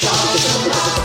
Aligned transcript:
Charlton 0.00 0.70
Live. 0.70 1.00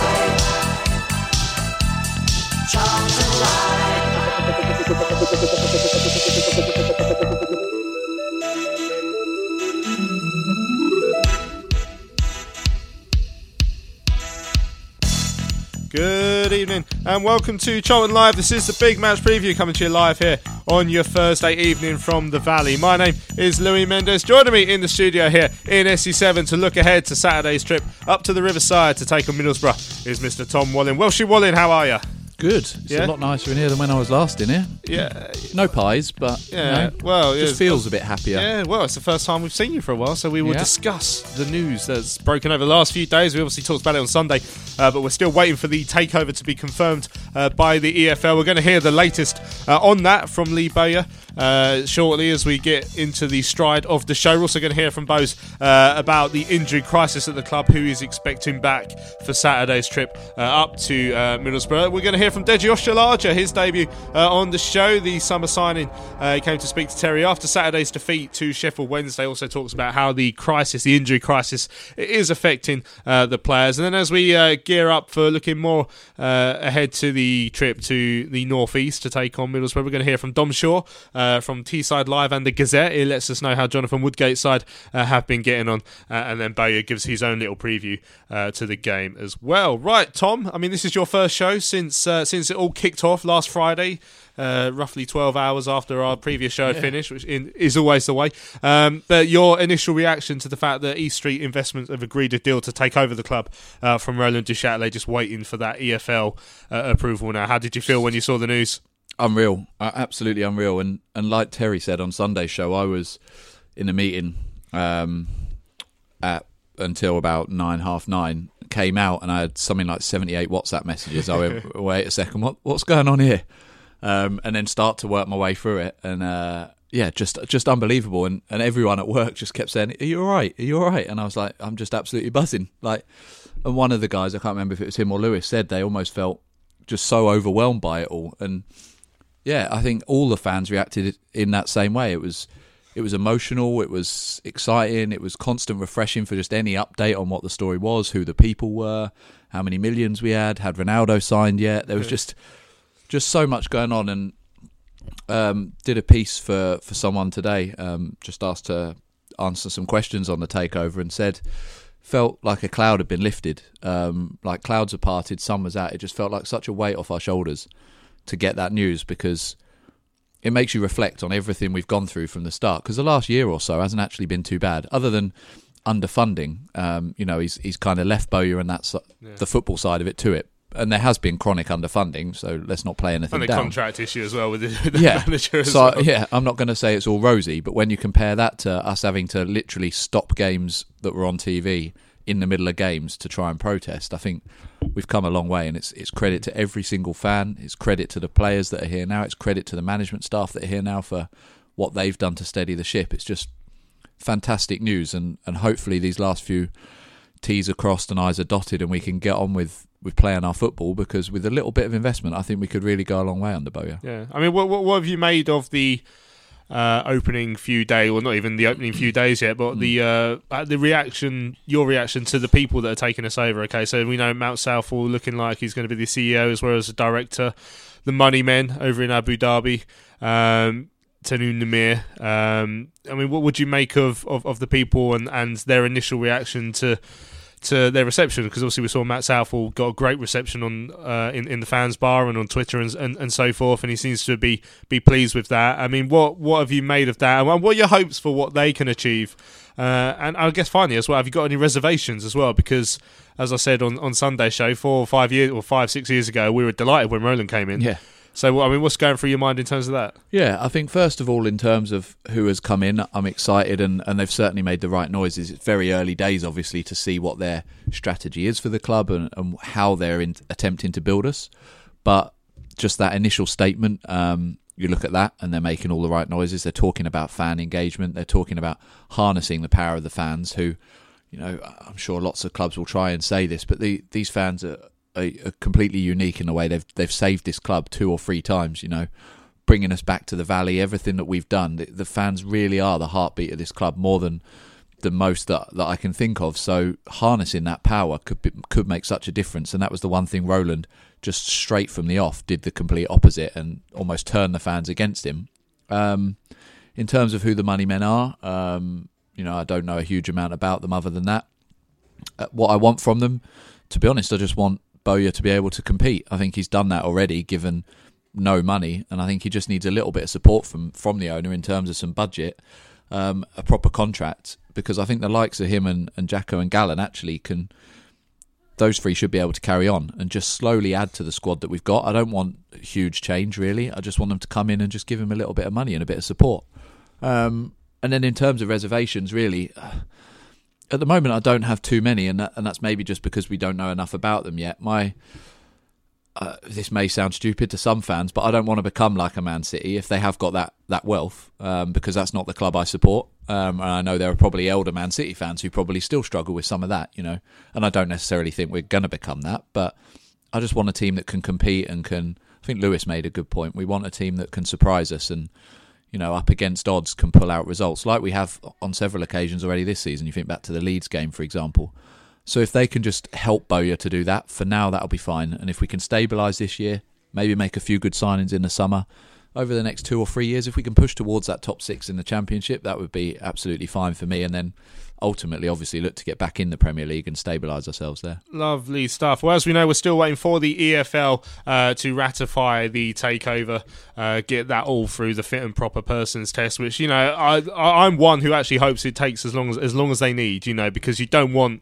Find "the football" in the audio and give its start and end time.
179.21-179.77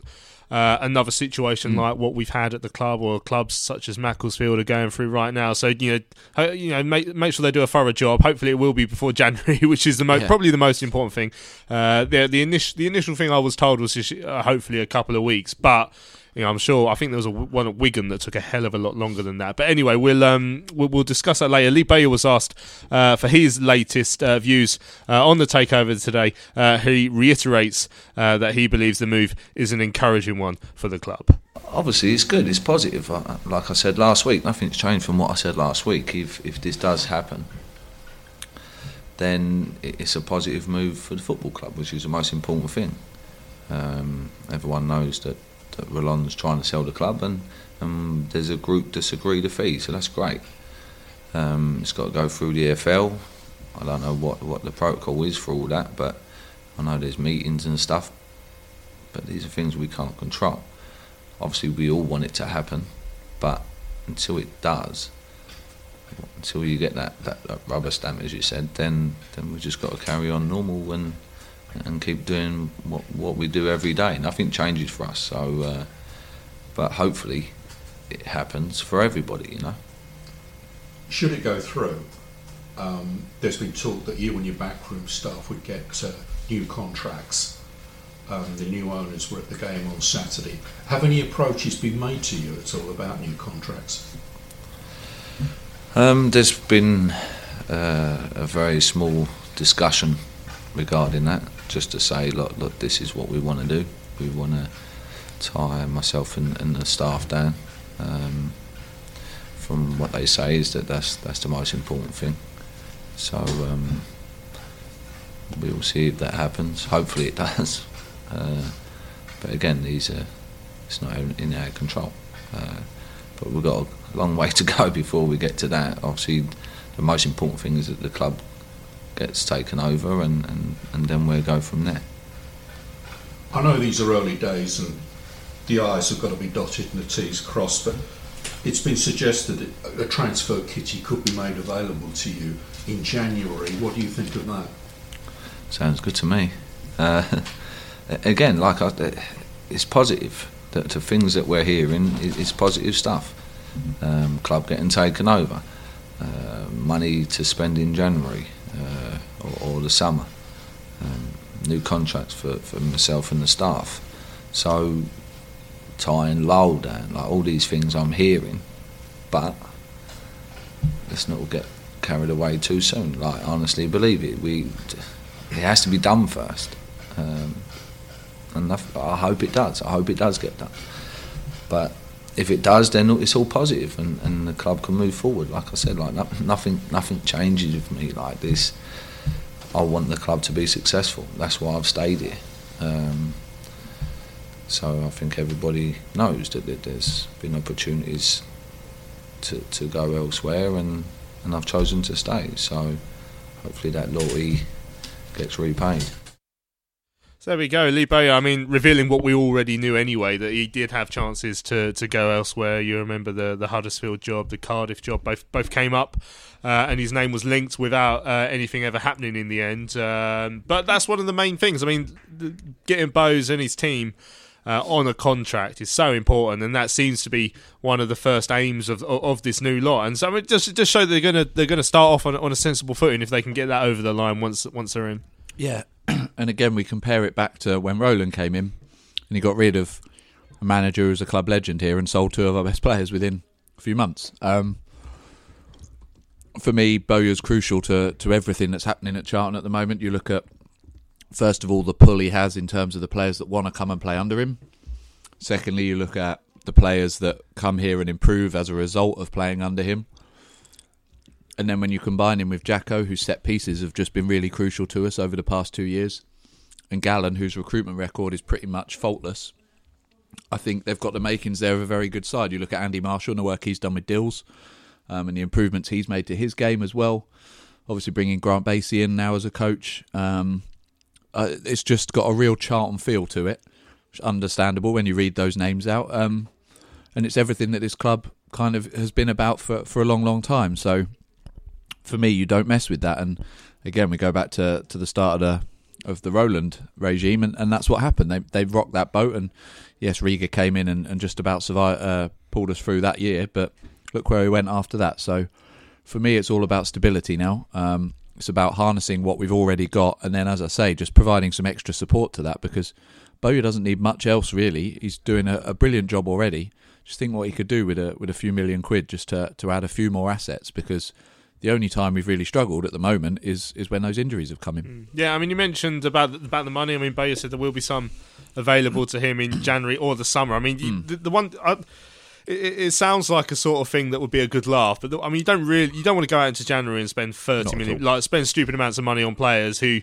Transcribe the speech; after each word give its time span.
uh, 0.51 0.78
another 0.81 1.12
situation 1.12 1.74
mm. 1.74 1.78
like 1.78 1.98
what 1.98 2.13
we've 2.13 2.30
had 2.30 2.54
at 2.54 2.62
the 2.62 2.69
club 2.69 3.01
or 3.01 3.19
clubs 3.19 3.54
such 3.54 3.90
as 3.90 3.98
Macclesfield 3.98 4.60
are 4.60 4.63
going 4.63 4.90
through 4.90 5.10
right 5.10 5.34
now. 5.34 5.54
So 5.54 5.68
you 5.68 6.04
know, 6.38 6.51
you 6.51 6.69
know, 6.72 6.84
make 6.84 7.13
make 7.16 7.34
sure 7.34 7.44
they 7.44 7.51
do 7.51 7.62
a 7.62 7.68
thorough 7.68 7.92
job. 7.92 8.22
Hopefully, 8.22 8.51
it 8.51 8.56
will 8.56 8.74
be 8.74 8.86
before 8.86 9.12
January, 9.24 9.60
which 9.60 9.88
is 9.88 9.98
the 9.98 10.06
mo- 10.06 10.16
yeah. 10.16 10.28
probably 10.28 10.51
the 10.51 10.57
most 10.57 10.84
important 10.84 11.13
thing. 11.13 11.31
Uh, 11.69 12.06
the 12.06 12.28
the 12.28 12.42
initial 12.42 12.78
the 12.78 12.88
initial 12.88 13.16
thing 13.16 13.31
I 13.31 13.40
was 13.40 13.56
told 13.56 13.80
was 13.80 13.94
just, 13.94 14.13
uh, 14.13 14.44
hopefully 14.44 14.80
a 14.80 14.86
couple 14.86 15.16
of 15.16 15.24
weeks, 15.24 15.54
but 15.54 15.94
you 16.35 16.41
know, 16.41 16.50
I'm 16.50 16.57
sure. 16.57 16.89
I 16.89 16.95
think 16.95 17.12
there 17.12 17.18
was 17.18 17.25
a 17.25 17.31
one 17.31 17.68
at 17.68 17.75
Wigan 17.75 18.07
that 18.07 18.21
took 18.21 18.35
a 18.35 18.39
hell 18.39 18.65
of 18.65 18.74
a 18.74 18.77
lot 18.77 18.97
longer 18.97 19.21
than 19.21 19.38
that. 19.38 19.56
But 19.56 19.69
anyway, 19.69 19.95
we'll 19.95 20.24
um, 20.24 20.65
we'll, 20.74 20.89
we'll 20.89 21.03
discuss 21.03 21.39
that 21.39 21.50
later. 21.50 21.69
Lee 21.69 21.83
Bowyer 21.83 22.09
was 22.09 22.25
asked 22.25 22.57
uh, 22.89 23.15
for 23.15 23.27
his 23.27 23.62
latest 23.62 24.24
uh, 24.24 24.39
views 24.39 24.80
uh, 25.07 25.27
on 25.27 25.38
the 25.38 25.45
takeover 25.45 26.01
today. 26.01 26.33
Uh, 26.56 26.77
he 26.80 27.07
reiterates 27.07 27.88
uh, 28.18 28.38
that 28.39 28.56
he 28.56 28.68
believes 28.68 29.00
the 29.00 29.07
move 29.07 29.35
is 29.56 29.71
an 29.71 29.81
encouraging 29.81 30.39
one 30.39 30.57
for 30.74 30.88
the 30.88 31.00
club. 31.00 31.38
Obviously, 31.68 32.13
it's 32.13 32.24
good. 32.24 32.47
It's 32.47 32.59
positive. 32.59 33.09
Like 33.45 33.69
I 33.69 33.74
said 33.74 33.97
last 33.97 34.25
week, 34.25 34.44
nothing's 34.44 34.77
changed 34.77 35.06
from 35.06 35.18
what 35.18 35.31
I 35.31 35.36
said 35.36 35.56
last 35.56 35.86
week. 35.86 36.15
If 36.15 36.44
if 36.45 36.59
this 36.59 36.75
does 36.75 37.06
happen, 37.06 37.45
then 39.18 39.75
it's 39.83 40.15
a 40.15 40.21
positive 40.21 40.68
move 40.68 40.97
for 40.97 41.15
the 41.15 41.21
football 41.21 41.51
club, 41.51 41.77
which 41.77 41.94
is 41.94 42.03
the 42.03 42.09
most 42.09 42.33
important 42.33 42.71
thing. 42.71 42.95
Um, 43.69 44.29
everyone 44.51 44.88
knows 44.88 45.19
that 45.19 45.38
that 45.78 45.90
Roland's 45.90 46.36
trying 46.36 46.60
to 46.60 46.64
sell 46.64 46.84
the 46.84 46.92
club, 46.92 47.24
and 47.24 47.42
um, 47.81 48.28
there's 48.31 48.50
a 48.50 48.58
group 48.58 48.92
disagree 48.92 49.42
the 49.42 49.50
fee, 49.50 49.80
so 49.80 49.92
that's 49.92 50.08
great. 50.08 50.42
Um, 51.34 51.80
it's 51.81 51.92
got 51.92 52.06
to 52.06 52.12
go 52.12 52.30
through 52.30 52.54
the 52.54 52.68
EFL. 52.68 53.18
I 53.80 53.86
don't 53.86 54.02
know 54.02 54.14
what, 54.14 54.44
what 54.44 54.64
the 54.64 54.72
protocol 54.72 55.24
is 55.24 55.38
for 55.38 55.54
all 55.54 55.68
that, 55.68 55.96
but 55.96 56.18
I 56.78 56.84
know 56.84 56.98
there's 56.98 57.18
meetings 57.18 57.66
and 57.66 57.80
stuff. 57.80 58.12
But 59.14 59.25
these 59.25 59.46
are 59.46 59.50
things 59.50 59.75
we 59.75 59.88
can't 59.88 60.18
control. 60.18 60.64
Obviously, 61.42 61.70
we 61.70 61.90
all 61.90 62.04
want 62.04 62.24
it 62.24 62.34
to 62.36 62.46
happen, 62.46 62.86
but 63.40 63.64
until 64.08 64.38
it 64.38 64.62
does, 64.62 65.10
until 66.36 66.66
you 66.66 66.78
get 66.78 66.94
that, 66.96 67.22
that, 67.24 67.44
that 67.44 67.60
rubber 67.68 67.92
stamp, 67.92 68.22
as 68.22 68.34
you 68.34 68.42
said, 68.42 68.74
then 68.75 69.16
then 69.36 69.52
we've 69.52 69.62
just 69.62 69.81
got 69.81 69.92
to 69.92 69.98
carry 69.98 70.30
on 70.30 70.48
normal 70.48 70.92
and 70.94 71.14
and 71.86 72.02
keep 72.02 72.25
doing 72.25 72.72
what, 72.84 73.02
what 73.14 73.36
we 73.36 73.48
do 73.48 73.70
every 73.70 73.94
day. 73.94 74.18
Nothing 74.18 74.52
changes 74.52 74.90
for 74.90 75.06
us. 75.06 75.20
So, 75.20 75.62
uh, 75.64 75.86
but 76.75 76.94
hopefully, 76.94 77.50
it 78.10 78.24
happens 78.24 78.80
for 78.80 79.01
everybody. 79.01 79.53
You 79.53 79.60
know. 79.60 79.75
Should 81.10 81.32
it 81.32 81.44
go 81.44 81.60
through, 81.60 82.03
um, 82.77 83.24
there's 83.42 83.58
been 83.58 83.74
talk 83.74 84.06
that 84.06 84.20
you 84.20 84.36
and 84.36 84.46
your 84.46 84.56
backroom 84.56 85.08
staff 85.08 85.50
would 85.50 85.63
get 85.63 86.03
uh, 86.03 86.12
new 86.50 86.65
contracts. 86.65 87.60
Um, 88.30 88.56
the 88.56 88.65
new 88.65 88.92
owners 88.92 89.30
were 89.30 89.39
at 89.39 89.50
the 89.50 89.58
game 89.58 89.86
on 89.88 90.01
Saturday. 90.01 90.58
Have 90.88 91.03
any 91.03 91.22
approaches 91.22 91.75
been 91.75 92.00
made 92.00 92.24
to 92.24 92.38
you 92.38 92.56
at 92.56 92.74
all 92.74 92.89
about 92.89 93.20
new 93.20 93.36
contracts? 93.36 94.15
Um, 95.94 96.32
there's 96.32 96.58
been 96.58 97.12
uh, 97.70 98.30
a 98.34 98.48
very 98.48 98.82
small 98.82 99.27
discussion 99.56 100.15
regarding 100.74 101.25
that 101.25 101.44
just 101.74 101.92
to 101.92 102.00
say, 102.00 102.30
look, 102.30 102.56
look, 102.58 102.77
this 102.80 103.01
is 103.01 103.15
what 103.15 103.30
we 103.30 103.39
want 103.39 103.60
to 103.62 103.68
do. 103.68 103.86
We 104.20 104.30
want 104.30 104.53
to 104.53 104.70
tie 105.39 105.86
myself 105.88 106.38
and, 106.38 106.60
and 106.62 106.75
the 106.75 106.86
staff 106.86 107.27
down. 107.27 107.56
Um, 108.00 108.53
from 109.56 109.98
what 109.98 110.12
they 110.12 110.25
say, 110.25 110.58
is 110.58 110.74
that 110.74 110.88
that's 110.88 111.15
that's 111.15 111.39
the 111.39 111.50
most 111.50 111.74
important 111.74 112.13
thing. 112.13 112.36
So 113.15 113.38
um, 113.38 114.01
we 115.62 115.72
will 115.72 115.82
see 115.82 116.08
if 116.08 116.20
that 116.20 116.34
happens. 116.34 116.86
Hopefully, 116.86 117.27
it 117.27 117.36
does. 117.36 117.86
Uh, 118.32 118.72
but 119.42 119.51
again, 119.53 119.84
these 119.84 120.10
are 120.10 120.25
it's 120.88 121.03
not 121.03 121.15
in 121.38 121.53
our 121.53 121.70
control. 121.70 122.12
Uh, 122.51 122.77
but 123.38 123.51
we've 123.51 123.62
got 123.62 123.86
a 123.86 124.18
long 124.18 124.36
way 124.36 124.50
to 124.50 124.63
go 124.63 124.89
before 125.01 125.27
we 125.27 125.38
get 125.38 125.56
to 125.58 125.68
that. 125.68 126.03
Obviously, 126.03 126.44
the 126.96 127.03
most 127.03 127.27
important 127.27 127.60
thing 127.60 127.77
is 127.77 127.89
that 127.89 128.01
the 128.01 128.10
club 128.10 128.39
gets 129.15 129.46
taken 129.46 129.79
over, 129.79 130.22
and, 130.22 130.46
and, 130.46 130.75
and 130.93 131.05
then 131.08 131.27
we'll 131.27 131.41
go 131.41 131.62
from 131.62 131.86
there. 131.86 132.01
I 133.53 133.62
know 133.62 133.77
these 133.77 134.01
are 134.01 134.12
early 134.12 134.36
days, 134.36 134.79
and 134.79 135.00
the 135.67 135.79
I's 135.79 136.10
have 136.10 136.22
got 136.22 136.29
to 136.32 136.36
be 136.36 136.48
dotted 136.48 136.93
and 136.93 137.03
the 137.03 137.08
T's 137.08 137.41
crossed, 137.41 137.86
but 137.86 137.96
it's 138.65 138.82
been 138.82 138.96
suggested 138.96 139.53
that 139.84 140.00
a 140.00 140.08
transfer 140.08 140.62
kitty 140.62 141.01
could 141.01 141.24
be 141.24 141.32
made 141.34 141.58
available 141.58 142.10
to 142.12 142.29
you 142.29 142.55
in 142.88 143.03
January. 143.03 143.72
What 143.74 143.96
do 143.96 144.01
you 144.01 144.08
think 144.08 144.36
of 144.36 144.48
that? 144.48 144.67
Sounds 145.70 146.00
good 146.00 146.15
to 146.15 146.25
me. 146.25 146.51
Uh, 146.98 147.41
again, 148.25 148.58
like 148.58 148.82
I, 148.82 148.91
it's 149.70 149.86
positive. 149.86 150.50
That 150.72 150.89
the 150.89 151.00
things 151.00 151.36
that 151.36 151.48
we're 151.48 151.63
hearing 151.63 152.17
is, 152.17 152.36
is 152.38 152.51
positive 152.51 152.96
stuff. 152.96 153.36
Um, 154.01 154.39
club 154.39 154.67
getting 154.67 154.89
taken 154.89 155.27
over. 155.27 155.62
uh, 156.24 156.65
money 156.72 157.25
to 157.25 157.43
spend 157.43 157.77
in 157.77 157.93
January 157.93 158.48
the 159.84 159.90
summer, 159.90 160.25
um, 161.02 161.34
new 161.68 161.80
contracts 161.80 162.34
for, 162.34 162.56
for 162.56 162.80
myself 162.80 163.32
and 163.32 163.42
the 163.42 163.48
staff. 163.48 164.02
So 164.52 165.04
tying 165.98 166.44
Lowell 166.44 166.78
down, 166.80 167.13
like 167.13 167.25
all 167.25 167.42
these 167.42 167.68
things 167.68 167.96
I'm 167.96 168.13
hearing, 168.13 168.62
but 169.32 169.56
let's 171.10 171.28
not 171.28 171.50
get 171.50 171.66
carried 172.02 172.30
away 172.30 172.58
too 172.58 172.82
soon. 172.82 173.20
Like 173.20 173.48
honestly, 173.48 173.88
believe 173.88 174.24
it, 174.24 174.40
we 174.40 174.68
it 175.52 175.58
has 175.58 175.82
to 175.82 175.90
be 175.90 175.98
done 175.98 176.28
first, 176.28 176.75
um, 177.18 177.56
and 178.56 178.72
I 178.72 179.16
hope 179.18 179.44
it 179.44 179.54
does. 179.54 179.82
I 179.82 179.92
hope 179.92 180.10
it 180.10 180.18
does 180.18 180.38
get 180.38 180.58
done, 180.58 180.72
but 181.70 181.94
if 182.36 182.50
it 182.50 182.62
does, 182.62 182.90
then 182.90 183.10
it's 183.22 183.36
all 183.36 183.46
positive 183.46 183.98
and, 184.00 184.20
and 184.24 184.48
the 184.48 184.54
club 184.54 184.82
can 184.82 184.96
move 184.96 185.13
forward. 185.13 185.50
Like 185.50 185.72
I 185.72 185.75
said, 185.75 185.98
like 185.98 186.13
nothing 186.42 186.82
nothing 186.92 187.22
changes 187.22 187.74
with 187.75 187.92
me 187.92 188.12
like 188.12 188.42
this. 188.42 188.74
I 189.75 189.82
want 189.82 190.10
the 190.10 190.18
club 190.18 190.44
to 190.44 190.51
be 190.51 190.68
successful. 190.68 191.27
That's 191.38 191.60
why 191.60 191.75
I've 191.75 191.88
stayed 191.88 192.22
here. 192.22 192.38
Um, 192.80 193.34
so 194.68 195.03
I 195.06 195.10
think 195.10 195.38
everybody 195.38 195.98
knows 196.15 196.50
that, 196.50 196.65
that 196.65 196.84
there's 196.84 197.27
been 197.42 197.56
opportunities 197.56 198.44
to, 199.42 199.60
to 199.60 199.88
go 199.88 200.15
elsewhere, 200.15 200.75
and, 200.75 201.03
and 201.44 201.56
I've 201.56 201.65
chosen 201.65 202.01
to 202.03 202.15
stay. 202.15 202.51
So 202.56 202.98
hopefully 203.63 203.92
that 203.92 204.12
loyalty 204.12 204.62
gets 205.36 205.60
repaid. 205.60 206.06
So 207.43 207.51
there 207.51 207.57
we 207.57 207.67
go, 207.67 207.89
Lee 207.89 208.05
Bowyer. 208.05 208.31
I 208.31 208.39
mean, 208.39 208.67
revealing 208.69 209.09
what 209.09 209.21
we 209.21 209.33
already 209.33 209.77
knew 209.77 209.97
anyway, 209.97 210.38
that 210.38 210.53
he 210.53 210.65
did 210.65 210.91
have 210.91 211.09
chances 211.09 211.62
to, 211.63 211.91
to 211.91 212.07
go 212.07 212.31
elsewhere. 212.31 212.79
You 212.79 213.00
remember 213.00 213.33
the, 213.33 213.57
the 213.57 213.67
Huddersfield 213.67 214.21
job, 214.21 214.47
the 214.47 214.57
Cardiff 214.57 215.01
job, 215.01 215.25
both 215.25 215.51
both 215.51 215.69
came 215.69 215.93
up, 215.93 216.15
uh, 216.63 216.88
and 216.88 217.01
his 217.01 217.12
name 217.12 217.33
was 217.33 217.43
linked 217.43 217.77
without 217.77 218.25
uh, 218.25 218.47
anything 218.50 218.85
ever 218.85 218.97
happening 218.97 219.35
in 219.35 219.50
the 219.50 219.62
end. 219.62 219.97
Um, 219.97 220.63
but 220.65 220.85
that's 220.85 221.05
one 221.05 221.19
of 221.19 221.25
the 221.25 221.33
main 221.33 221.57
things. 221.57 221.83
I 221.83 221.85
mean, 221.85 222.17
getting 222.85 223.09
Bowes 223.09 223.50
and 223.50 223.62
his 223.62 223.75
team 223.75 224.13
uh, 224.65 224.81
on 224.85 225.05
a 225.05 225.13
contract 225.13 225.81
is 225.81 225.89
so 225.89 226.13
important, 226.13 226.63
and 226.63 226.73
that 226.73 226.91
seems 226.91 227.23
to 227.23 227.29
be 227.29 227.53
one 227.81 228.00
of 228.00 228.07
the 228.07 228.15
first 228.15 228.53
aims 228.53 228.88
of 228.88 229.03
of, 229.03 229.21
of 229.21 229.41
this 229.41 229.59
new 229.59 229.81
lot. 229.81 230.05
And 230.05 230.17
so 230.17 230.29
I 230.29 230.31
mean, 230.31 230.45
just 230.45 230.73
just 230.73 230.89
show 230.89 231.05
they're 231.05 231.19
gonna 231.19 231.43
they're 231.43 231.65
gonna 231.65 231.83
start 231.83 232.09
off 232.09 232.25
on, 232.25 232.38
on 232.38 232.53
a 232.53 232.55
sensible 232.55 232.95
footing 232.95 233.21
if 233.21 233.29
they 233.29 233.41
can 233.41 233.51
get 233.51 233.65
that 233.65 233.83
over 233.83 234.01
the 234.01 234.13
line 234.13 234.39
once 234.39 234.65
once 234.67 234.93
they're 234.93 235.09
in. 235.09 235.23
Yeah, 235.57 235.83
and 236.38 236.50
again, 236.50 236.75
we 236.75 236.83
compare 236.83 237.25
it 237.25 237.36
back 237.36 237.60
to 237.60 237.79
when 237.79 238.00
Roland 238.00 238.33
came 238.33 238.55
in 238.55 238.74
and 239.29 239.36
he 239.36 239.39
got 239.39 239.55
rid 239.55 239.75
of 239.75 240.01
a 240.62 240.65
manager 240.65 241.03
who's 241.03 241.22
a 241.22 241.25
club 241.25 241.50
legend 241.50 241.81
here 241.81 241.98
and 241.98 242.07
sold 242.07 242.33
two 242.33 242.48
of 242.48 242.55
our 242.55 242.63
best 242.63 242.81
players 242.81 243.12
within 243.12 243.43
a 243.77 243.81
few 243.81 243.95
months. 243.95 244.31
Um, 244.41 244.77
for 246.60 246.72
me, 246.72 246.98
Bowyer's 246.98 247.41
crucial 247.41 247.81
to, 247.81 248.13
to 248.13 248.33
everything 248.33 248.72
that's 248.72 248.83
happening 248.83 249.15
at 249.15 249.25
Charlton 249.25 249.55
at 249.55 249.63
the 249.63 249.69
moment. 249.69 250.01
You 250.01 250.12
look 250.12 250.29
at, 250.29 250.43
first 251.31 251.63
of 251.63 251.72
all, 251.72 251.83
the 251.83 251.93
pull 251.93 252.19
he 252.19 252.29
has 252.29 252.55
in 252.55 252.67
terms 252.67 252.95
of 252.95 253.01
the 253.01 253.07
players 253.07 253.39
that 253.39 253.48
want 253.48 253.67
to 253.67 253.72
come 253.72 253.91
and 253.91 254.00
play 254.00 254.17
under 254.17 254.39
him. 254.39 254.60
Secondly, 255.39 255.83
you 255.83 255.95
look 255.95 256.15
at 256.15 256.41
the 256.65 256.74
players 256.74 257.19
that 257.19 257.41
come 257.55 257.79
here 257.79 258.00
and 258.00 258.10
improve 258.10 258.55
as 258.55 258.69
a 258.69 258.74
result 258.74 259.17
of 259.17 259.31
playing 259.31 259.62
under 259.62 259.83
him. 259.83 260.05
And 261.57 261.69
then 261.69 261.79
when 261.79 261.91
you 261.91 262.00
combine 262.00 262.39
him 262.39 262.50
with 262.50 262.63
Jacko, 262.63 263.03
whose 263.03 263.22
set 263.22 263.43
pieces 263.43 263.81
have 263.81 263.93
just 263.93 264.13
been 264.13 264.27
really 264.27 264.50
crucial 264.50 264.88
to 264.88 265.05
us 265.05 265.19
over 265.19 265.36
the 265.36 265.43
past 265.43 265.74
two 265.74 265.83
years, 265.83 266.22
and 266.89 267.01
Gallen, 267.01 267.36
whose 267.36 267.55
recruitment 267.57 267.98
record 267.98 268.33
is 268.33 268.41
pretty 268.41 268.67
much 268.67 268.95
faultless, 268.95 269.53
I 270.51 270.57
think 270.57 270.86
they've 270.86 271.00
got 271.00 271.13
the 271.13 271.19
makings 271.19 271.60
there 271.60 271.75
of 271.75 271.81
a 271.81 271.86
very 271.86 272.10
good 272.10 272.25
side. 272.25 272.51
You 272.51 272.60
look 272.60 272.74
at 272.74 272.81
Andy 272.81 273.00
Marshall 273.00 273.33
and 273.33 273.39
the 273.39 273.43
work 273.43 273.65
he's 273.65 273.79
done 273.79 273.93
with 273.93 274.05
Dills, 274.05 274.43
um, 275.10 275.27
and 275.27 275.38
the 275.38 275.41
improvements 275.41 275.89
he's 275.89 276.10
made 276.10 276.27
to 276.27 276.36
his 276.36 276.53
game 276.53 276.81
as 276.81 276.95
well. 276.95 277.27
Obviously, 277.88 278.12
bringing 278.12 278.39
Grant 278.39 278.65
Basey 278.65 279.03
in 279.03 279.15
now 279.15 279.36
as 279.36 279.45
a 279.45 279.51
coach, 279.51 280.03
um, 280.13 280.63
uh, 281.33 281.55
it's 281.65 281.83
just 281.83 282.13
got 282.13 282.29
a 282.29 282.33
real 282.33 282.55
Charlton 282.55 282.98
feel 282.98 283.25
to 283.27 283.48
it. 283.48 283.62
understandable 284.22 284.93
when 284.93 285.05
you 285.05 285.15
read 285.15 285.36
those 285.36 285.57
names 285.57 285.88
out, 285.88 286.13
um, 286.13 286.48
and 287.15 287.25
it's 287.25 287.38
everything 287.38 287.72
that 287.72 287.79
this 287.79 287.95
club 287.95 288.27
kind 288.51 288.75
of 288.75 288.93
has 288.93 289.12
been 289.12 289.29
about 289.29 289.60
for 289.60 289.83
for 289.86 290.01
a 290.01 290.05
long, 290.05 290.24
long 290.24 290.41
time. 290.41 290.75
So 290.75 291.07
for 292.03 292.17
me, 292.17 292.29
you 292.29 292.45
don't 292.45 292.67
mess 292.67 292.89
with 292.89 293.01
that. 293.01 293.19
And 293.19 293.43
again, 293.86 294.10
we 294.10 294.17
go 294.17 294.31
back 294.31 294.51
to 294.51 294.86
to 294.88 294.98
the 294.98 295.07
start 295.07 295.36
of 295.36 295.39
the 295.41 295.67
of 296.05 296.22
the 296.22 296.31
Roland 296.31 296.88
regime, 296.98 297.43
and, 297.43 297.55
and 297.57 297.72
that's 297.72 297.89
what 297.89 298.01
happened. 298.01 298.31
They 298.31 298.39
they 298.39 298.65
rocked 298.65 298.93
that 298.93 299.12
boat, 299.12 299.36
and 299.36 299.51
yes, 300.00 300.22
Riga 300.22 300.48
came 300.48 300.75
in 300.75 300.88
and, 300.88 301.05
and 301.05 301.22
just 301.22 301.39
about 301.39 301.63
survived, 301.63 302.01
uh, 302.01 302.29
pulled 302.51 302.69
us 302.69 302.79
through 302.79 303.01
that 303.01 303.19
year. 303.19 303.48
But 303.48 303.74
look 304.13 304.29
where 304.29 304.43
we 304.43 304.50
went 304.50 304.67
after 304.67 304.98
that. 304.98 305.19
So 305.19 305.48
for 306.03 306.19
me, 306.19 306.38
it's 306.38 306.50
all 306.50 306.63
about 306.63 306.88
stability 306.88 307.38
now. 307.38 307.67
Um, 307.74 308.13
it's 308.36 308.50
about 308.50 308.74
harnessing 308.74 309.24
what 309.24 309.38
we've 309.38 309.51
already 309.51 309.88
got, 309.88 310.17
and 310.22 310.33
then, 310.33 310.48
as 310.48 310.62
I 310.62 310.67
say, 310.67 310.93
just 310.93 311.13
providing 311.13 311.51
some 311.51 311.65
extra 311.65 311.93
support 311.93 312.33
to 312.33 312.41
that 312.43 312.62
because 312.62 312.93
Bowyer 313.41 313.62
doesn't 313.62 313.83
need 313.83 314.00
much 314.00 314.25
else 314.25 314.53
really. 314.53 314.98
He's 315.01 315.17
doing 315.17 315.48
a, 315.48 315.57
a 315.60 315.74
brilliant 315.74 316.10
job 316.10 316.27
already. 316.27 316.72
Just 317.03 317.19
think 317.19 317.33
what 317.33 317.48
he 317.48 317.51
could 317.51 317.67
do 317.67 317.86
with 317.86 318.00
a 318.00 318.15
with 318.17 318.29
a 318.29 318.33
few 318.33 318.53
million 318.53 318.81
quid 318.81 319.10
just 319.10 319.29
to 319.29 319.53
to 319.57 319.69
add 319.69 319.83
a 319.83 319.89
few 319.89 320.10
more 320.10 320.31
assets 320.31 320.72
because 320.72 321.12
the 321.63 321.72
only 321.72 321.88
time 321.88 322.13
we've 322.13 322.27
really 322.27 322.43
struggled 322.43 322.84
at 322.84 322.91
the 322.91 323.00
moment 323.00 323.39
is 323.41 323.74
is 323.77 323.89
when 323.89 324.01
those 324.01 324.17
injuries 324.17 324.50
have 324.50 324.60
come 324.60 324.77
in. 324.77 324.84
Mm. 324.84 325.05
Yeah, 325.13 325.34
I 325.34 325.38
mean, 325.38 325.50
you 325.50 325.55
mentioned 325.55 326.03
about 326.03 326.36
about 326.36 326.65
the 326.65 326.72
money. 326.72 326.93
I 326.93 326.98
mean, 326.98 327.13
Bowyer 327.13 327.36
said 327.36 327.51
there 327.51 327.58
will 327.58 327.72
be 327.72 327.82
some 327.82 328.12
available 328.58 329.05
to 329.08 329.20
him 329.20 329.39
in 329.39 329.62
January 329.63 329.96
or 329.96 330.15
the 330.17 330.25
summer. 330.25 330.55
I 330.55 330.60
mean, 330.60 330.77
mm. 330.77 331.08
the, 331.08 331.15
the, 331.15 331.29
one. 331.29 331.53
Uh, 331.63 331.77
it, 332.46 332.79
it, 332.79 332.91
sounds 332.91 333.29
like 333.29 333.53
a 333.53 333.55
sort 333.55 333.79
of 333.79 333.88
thing 333.88 334.12
that 334.12 334.20
would 334.20 334.29
be 334.29 334.41
a 334.41 334.48
good 334.48 334.67
laugh, 334.67 335.00
but 335.00 335.12
the, 335.12 335.22
I 335.22 335.29
mean, 335.29 335.39
you 335.39 335.46
don't 335.46 335.65
really, 335.65 335.96
you 335.96 336.03
don't 336.03 336.17
want 336.17 336.27
to 336.27 336.34
go 336.34 336.38
out 336.38 336.50
into 336.50 336.65
January 336.65 337.00
and 337.00 337.10
spend 337.10 337.34
thirty 337.34 337.74
million, 337.77 338.03
like 338.03 338.24
spend 338.24 338.50
stupid 338.50 338.75
amounts 338.75 338.98
of 338.98 339.05
money 339.05 339.24
on 339.24 339.34
players 339.34 339.79
who 339.79 340.01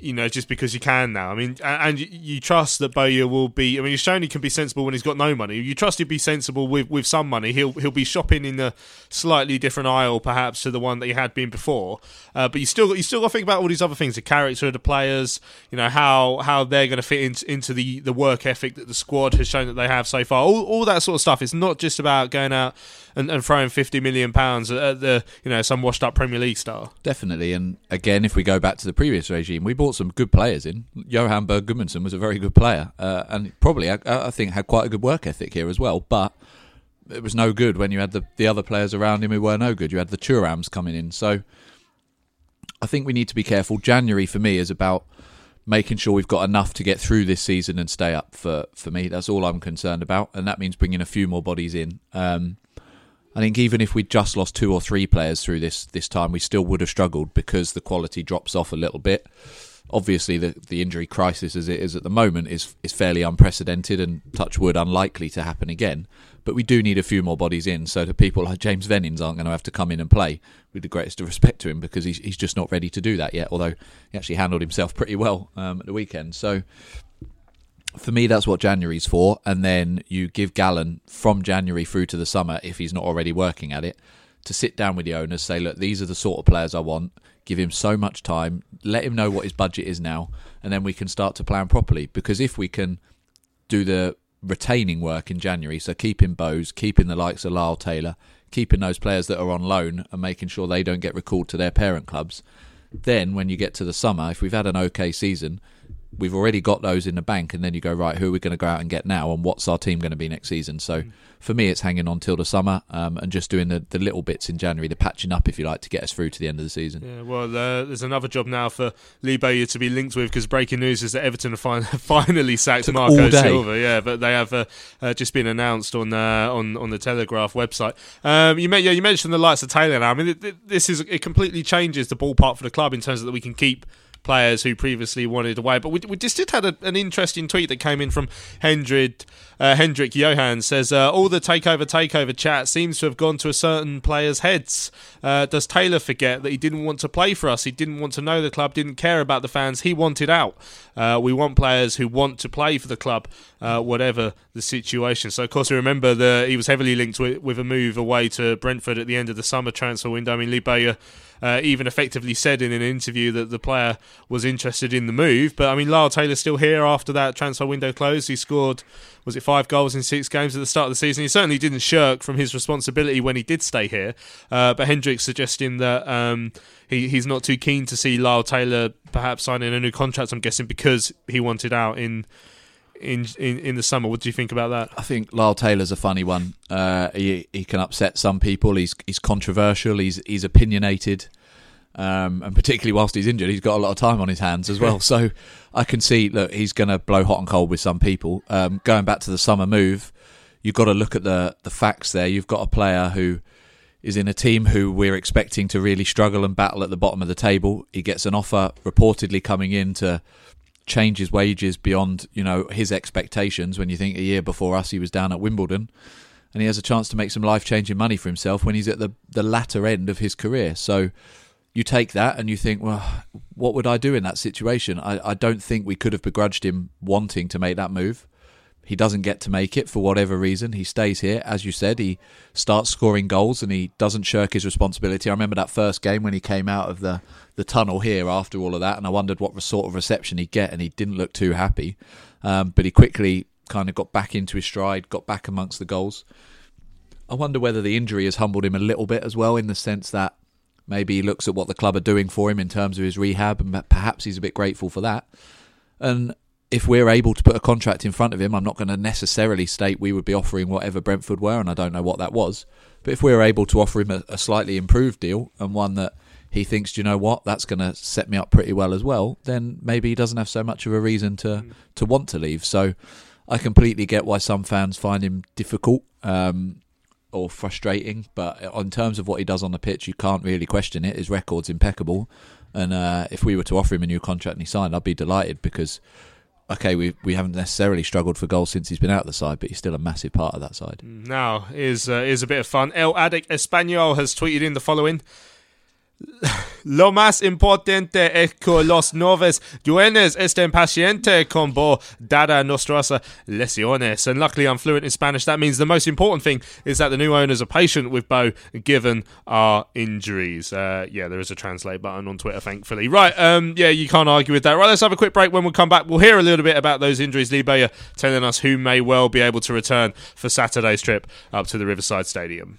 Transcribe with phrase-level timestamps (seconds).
[0.00, 1.30] you know, just because you can now.
[1.30, 3.78] I mean, and you trust that Bowyer will be.
[3.78, 5.56] I mean, he's shown he can be sensible when he's got no money.
[5.56, 7.52] You trust he'll be sensible with, with some money.
[7.52, 8.74] He'll he'll be shopping in a
[9.08, 12.00] slightly different aisle, perhaps, to the one that he had been before.
[12.34, 14.22] Uh, but you still you still got to think about all these other things: the
[14.22, 18.00] character of the players, you know, how how they're going to fit in, into the
[18.00, 20.42] the work ethic that the squad has shown that they have so far.
[20.42, 21.40] All all that sort of stuff.
[21.40, 22.74] It's not just about going out
[23.16, 26.58] and, and throwing fifty million pounds at the you know some washed up Premier League
[26.58, 26.90] star.
[27.02, 30.32] Definitely, and again, if we go back to the previous regime, we bought some good
[30.32, 30.84] players in.
[30.94, 34.66] Johann Berg Gudmundsson was a very good player, uh, and probably I, I, think had
[34.66, 36.00] quite a good work ethic here as well.
[36.00, 36.32] But
[37.10, 39.58] it was no good when you had the the other players around him who were
[39.58, 39.92] no good.
[39.92, 41.42] You had the Thurams coming in, so
[42.80, 43.78] I think we need to be careful.
[43.78, 45.06] January for me is about
[45.66, 48.90] making sure we've got enough to get through this season and stay up for for
[48.90, 49.08] me.
[49.08, 52.00] That's all I'm concerned about, and that means bringing a few more bodies in.
[52.12, 52.56] Um,
[53.36, 56.32] I think even if we'd just lost two or three players through this this time,
[56.32, 59.26] we still would have struggled because the quality drops off a little bit.
[59.90, 64.00] Obviously, the the injury crisis as it is at the moment is is fairly unprecedented
[64.00, 66.06] and touch wood unlikely to happen again.
[66.44, 69.20] But we do need a few more bodies in, so that people like James Vennings
[69.20, 70.40] aren't going to have to come in and play.
[70.72, 73.16] With the greatest of respect to him, because he's he's just not ready to do
[73.16, 73.48] that yet.
[73.50, 73.74] Although
[74.10, 76.34] he actually handled himself pretty well um, at the weekend.
[76.34, 76.62] So
[77.96, 79.38] for me, that's what January's for.
[79.44, 83.32] And then you give Gallen from January through to the summer, if he's not already
[83.32, 83.98] working at it,
[84.44, 86.80] to sit down with the owners, say, look, these are the sort of players I
[86.80, 87.12] want.
[87.44, 90.30] Give him so much time, let him know what his budget is now,
[90.62, 92.06] and then we can start to plan properly.
[92.06, 92.98] Because if we can
[93.68, 98.16] do the retaining work in January, so keeping Bowes, keeping the likes of Lyle Taylor,
[98.50, 101.56] keeping those players that are on loan and making sure they don't get recalled to
[101.56, 102.42] their parent clubs,
[102.92, 105.60] then when you get to the summer, if we've had an okay season,
[106.18, 108.38] we've already got those in the bank, and then you go right, who are we
[108.38, 110.48] going to go out and get now, and what's our team going to be next
[110.48, 110.78] season?
[110.78, 111.10] So Mm.
[111.40, 114.22] for me, it's hanging on till the summer um, and just doing the, the little
[114.22, 116.48] bits in January, the patching up, if you like, to get us through to the
[116.48, 117.02] end of the season.
[117.04, 118.92] Yeah, well, uh, there's another job now for
[119.22, 122.56] Lee Bowyer to be linked with because breaking news is that Everton have fin- finally
[122.56, 123.28] sacked Took Marco.
[123.30, 123.78] Silva.
[123.78, 124.64] Yeah, but they have uh,
[125.02, 127.94] uh, just been announced on uh, on on the Telegraph website.
[128.24, 129.98] Um, you, men- yeah, you mentioned the lights of Taylor.
[129.98, 132.94] Now, I mean, it, it- this is it completely changes the ballpark for the club
[132.94, 133.84] in terms of that we can keep
[134.24, 135.78] players who previously wanted away.
[135.78, 138.28] But we, we just did had a, an interesting tweet that came in from
[138.60, 139.24] Hendrid,
[139.60, 143.48] uh, Hendrik Johan says uh, all the takeover takeover chat seems to have gone to
[143.48, 144.90] a certain players' heads.
[145.22, 147.64] Uh, does Taylor forget that he didn't want to play for us?
[147.64, 149.82] He didn't want to know the club, didn't care about the fans.
[149.82, 150.56] He wanted out.
[150.96, 153.28] Uh, we want players who want to play for the club,
[153.60, 155.30] uh, whatever the situation.
[155.30, 158.28] So of course we remember that he was heavily linked with, with a move away
[158.30, 160.32] to Brentford at the end of the summer transfer window.
[160.32, 160.96] I mean, Lee Bowyer
[161.42, 163.98] uh, even effectively said in an interview that the player
[164.28, 165.54] was interested in the move.
[165.56, 168.28] But I mean, Lyle Taylor's still here after that transfer window closed.
[168.28, 168.82] He scored,
[169.24, 171.22] was it five goals in six games at the start of the season?
[171.22, 174.14] He certainly didn't shirk from his responsibility when he did stay here.
[174.50, 176.52] Uh, but Hendrick's suggesting that um,
[176.88, 180.32] he, he's not too keen to see Lyle Taylor perhaps signing a new contract.
[180.32, 182.26] I'm guessing because he wanted out in.
[183.00, 184.88] In, in in the summer, what do you think about that?
[184.96, 186.54] I think Lyle Taylor's a funny one.
[186.70, 188.76] Uh, he he can upset some people.
[188.76, 189.98] He's he's controversial.
[189.98, 191.26] He's he's opinionated,
[191.96, 194.70] um, and particularly whilst he's injured, he's got a lot of time on his hands
[194.70, 195.00] as well.
[195.12, 195.30] so
[195.74, 198.44] I can see look, he's going to blow hot and cold with some people.
[198.48, 200.12] Um, going back to the summer move,
[200.62, 202.28] you've got to look at the the facts there.
[202.28, 203.40] You've got a player who
[204.04, 207.22] is in a team who we're expecting to really struggle and battle at the bottom
[207.22, 207.86] of the table.
[207.90, 210.20] He gets an offer reportedly coming in to
[210.86, 213.78] change his wages beyond you know his expectations.
[213.78, 215.88] When you think a year before us he was down at Wimbledon,
[216.52, 218.88] and he has a chance to make some life changing money for himself when he's
[218.88, 220.74] at the the latter end of his career.
[220.74, 221.10] So
[221.72, 225.00] you take that and you think, well, what would I do in that situation?
[225.00, 228.28] I, I don't think we could have begrudged him wanting to make that move.
[228.84, 230.72] He doesn't get to make it for whatever reason.
[230.72, 231.98] He stays here, as you said.
[231.98, 232.18] He
[232.52, 235.30] starts scoring goals and he doesn't shirk his responsibility.
[235.30, 237.22] I remember that first game when he came out of the,
[237.56, 240.50] the tunnel here after all of that, and I wondered what sort of reception he'd
[240.50, 241.96] get, and he didn't look too happy.
[242.42, 245.86] Um, but he quickly kind of got back into his stride, got back amongst the
[245.86, 246.24] goals.
[247.28, 249.74] I wonder whether the injury has humbled him a little bit as well, in the
[249.74, 250.34] sense that
[250.86, 253.16] maybe he looks at what the club are doing for him in terms of his
[253.16, 255.26] rehab, and perhaps he's a bit grateful for that.
[255.98, 256.34] And
[256.74, 258.96] if we're able to put a contract in front of him, I'm not going to
[258.96, 262.32] necessarily state we would be offering whatever Brentford were, and I don't know what that
[262.32, 262.66] was.
[263.04, 266.14] But if we're able to offer him a, a slightly improved deal and one that
[266.50, 269.04] he thinks, do you know what, that's going to set me up pretty well as
[269.04, 272.40] well, then maybe he doesn't have so much of a reason to, to want to
[272.40, 272.64] leave.
[272.64, 272.94] So
[273.48, 276.80] I completely get why some fans find him difficult um,
[277.30, 278.26] or frustrating.
[278.34, 281.14] But in terms of what he does on the pitch, you can't really question it.
[281.14, 282.28] His record's impeccable.
[282.72, 285.04] And uh, if we were to offer him a new contract and he signed, I'd
[285.04, 286.00] be delighted because
[286.70, 289.58] okay, we we haven't necessarily struggled for goals since he's been out of the side,
[289.58, 291.00] but he's still a massive part of that side.
[291.02, 292.92] Now is uh, is a bit of fun.
[292.94, 295.20] El Adic Espanol has tweeted in the following.
[296.84, 303.12] Lo más importante es que los nuevos dueños estén pacientes con bo dada nuestras
[303.46, 304.26] lesiones.
[304.26, 305.46] And luckily, I'm fluent in Spanish.
[305.46, 308.52] That means the most important thing is that the new owners are patient with Bo
[308.84, 310.72] given our injuries.
[310.72, 313.08] Uh, yeah, there is a translate button on Twitter, thankfully.
[313.08, 314.74] Right, um, yeah, you can't argue with that.
[314.74, 315.52] Right, let's have a quick break.
[315.52, 317.50] When we come back, we'll hear a little bit about those injuries.
[317.50, 321.66] Lee Bowyer telling us who may well be able to return for Saturday's trip up
[321.68, 322.78] to the Riverside Stadium.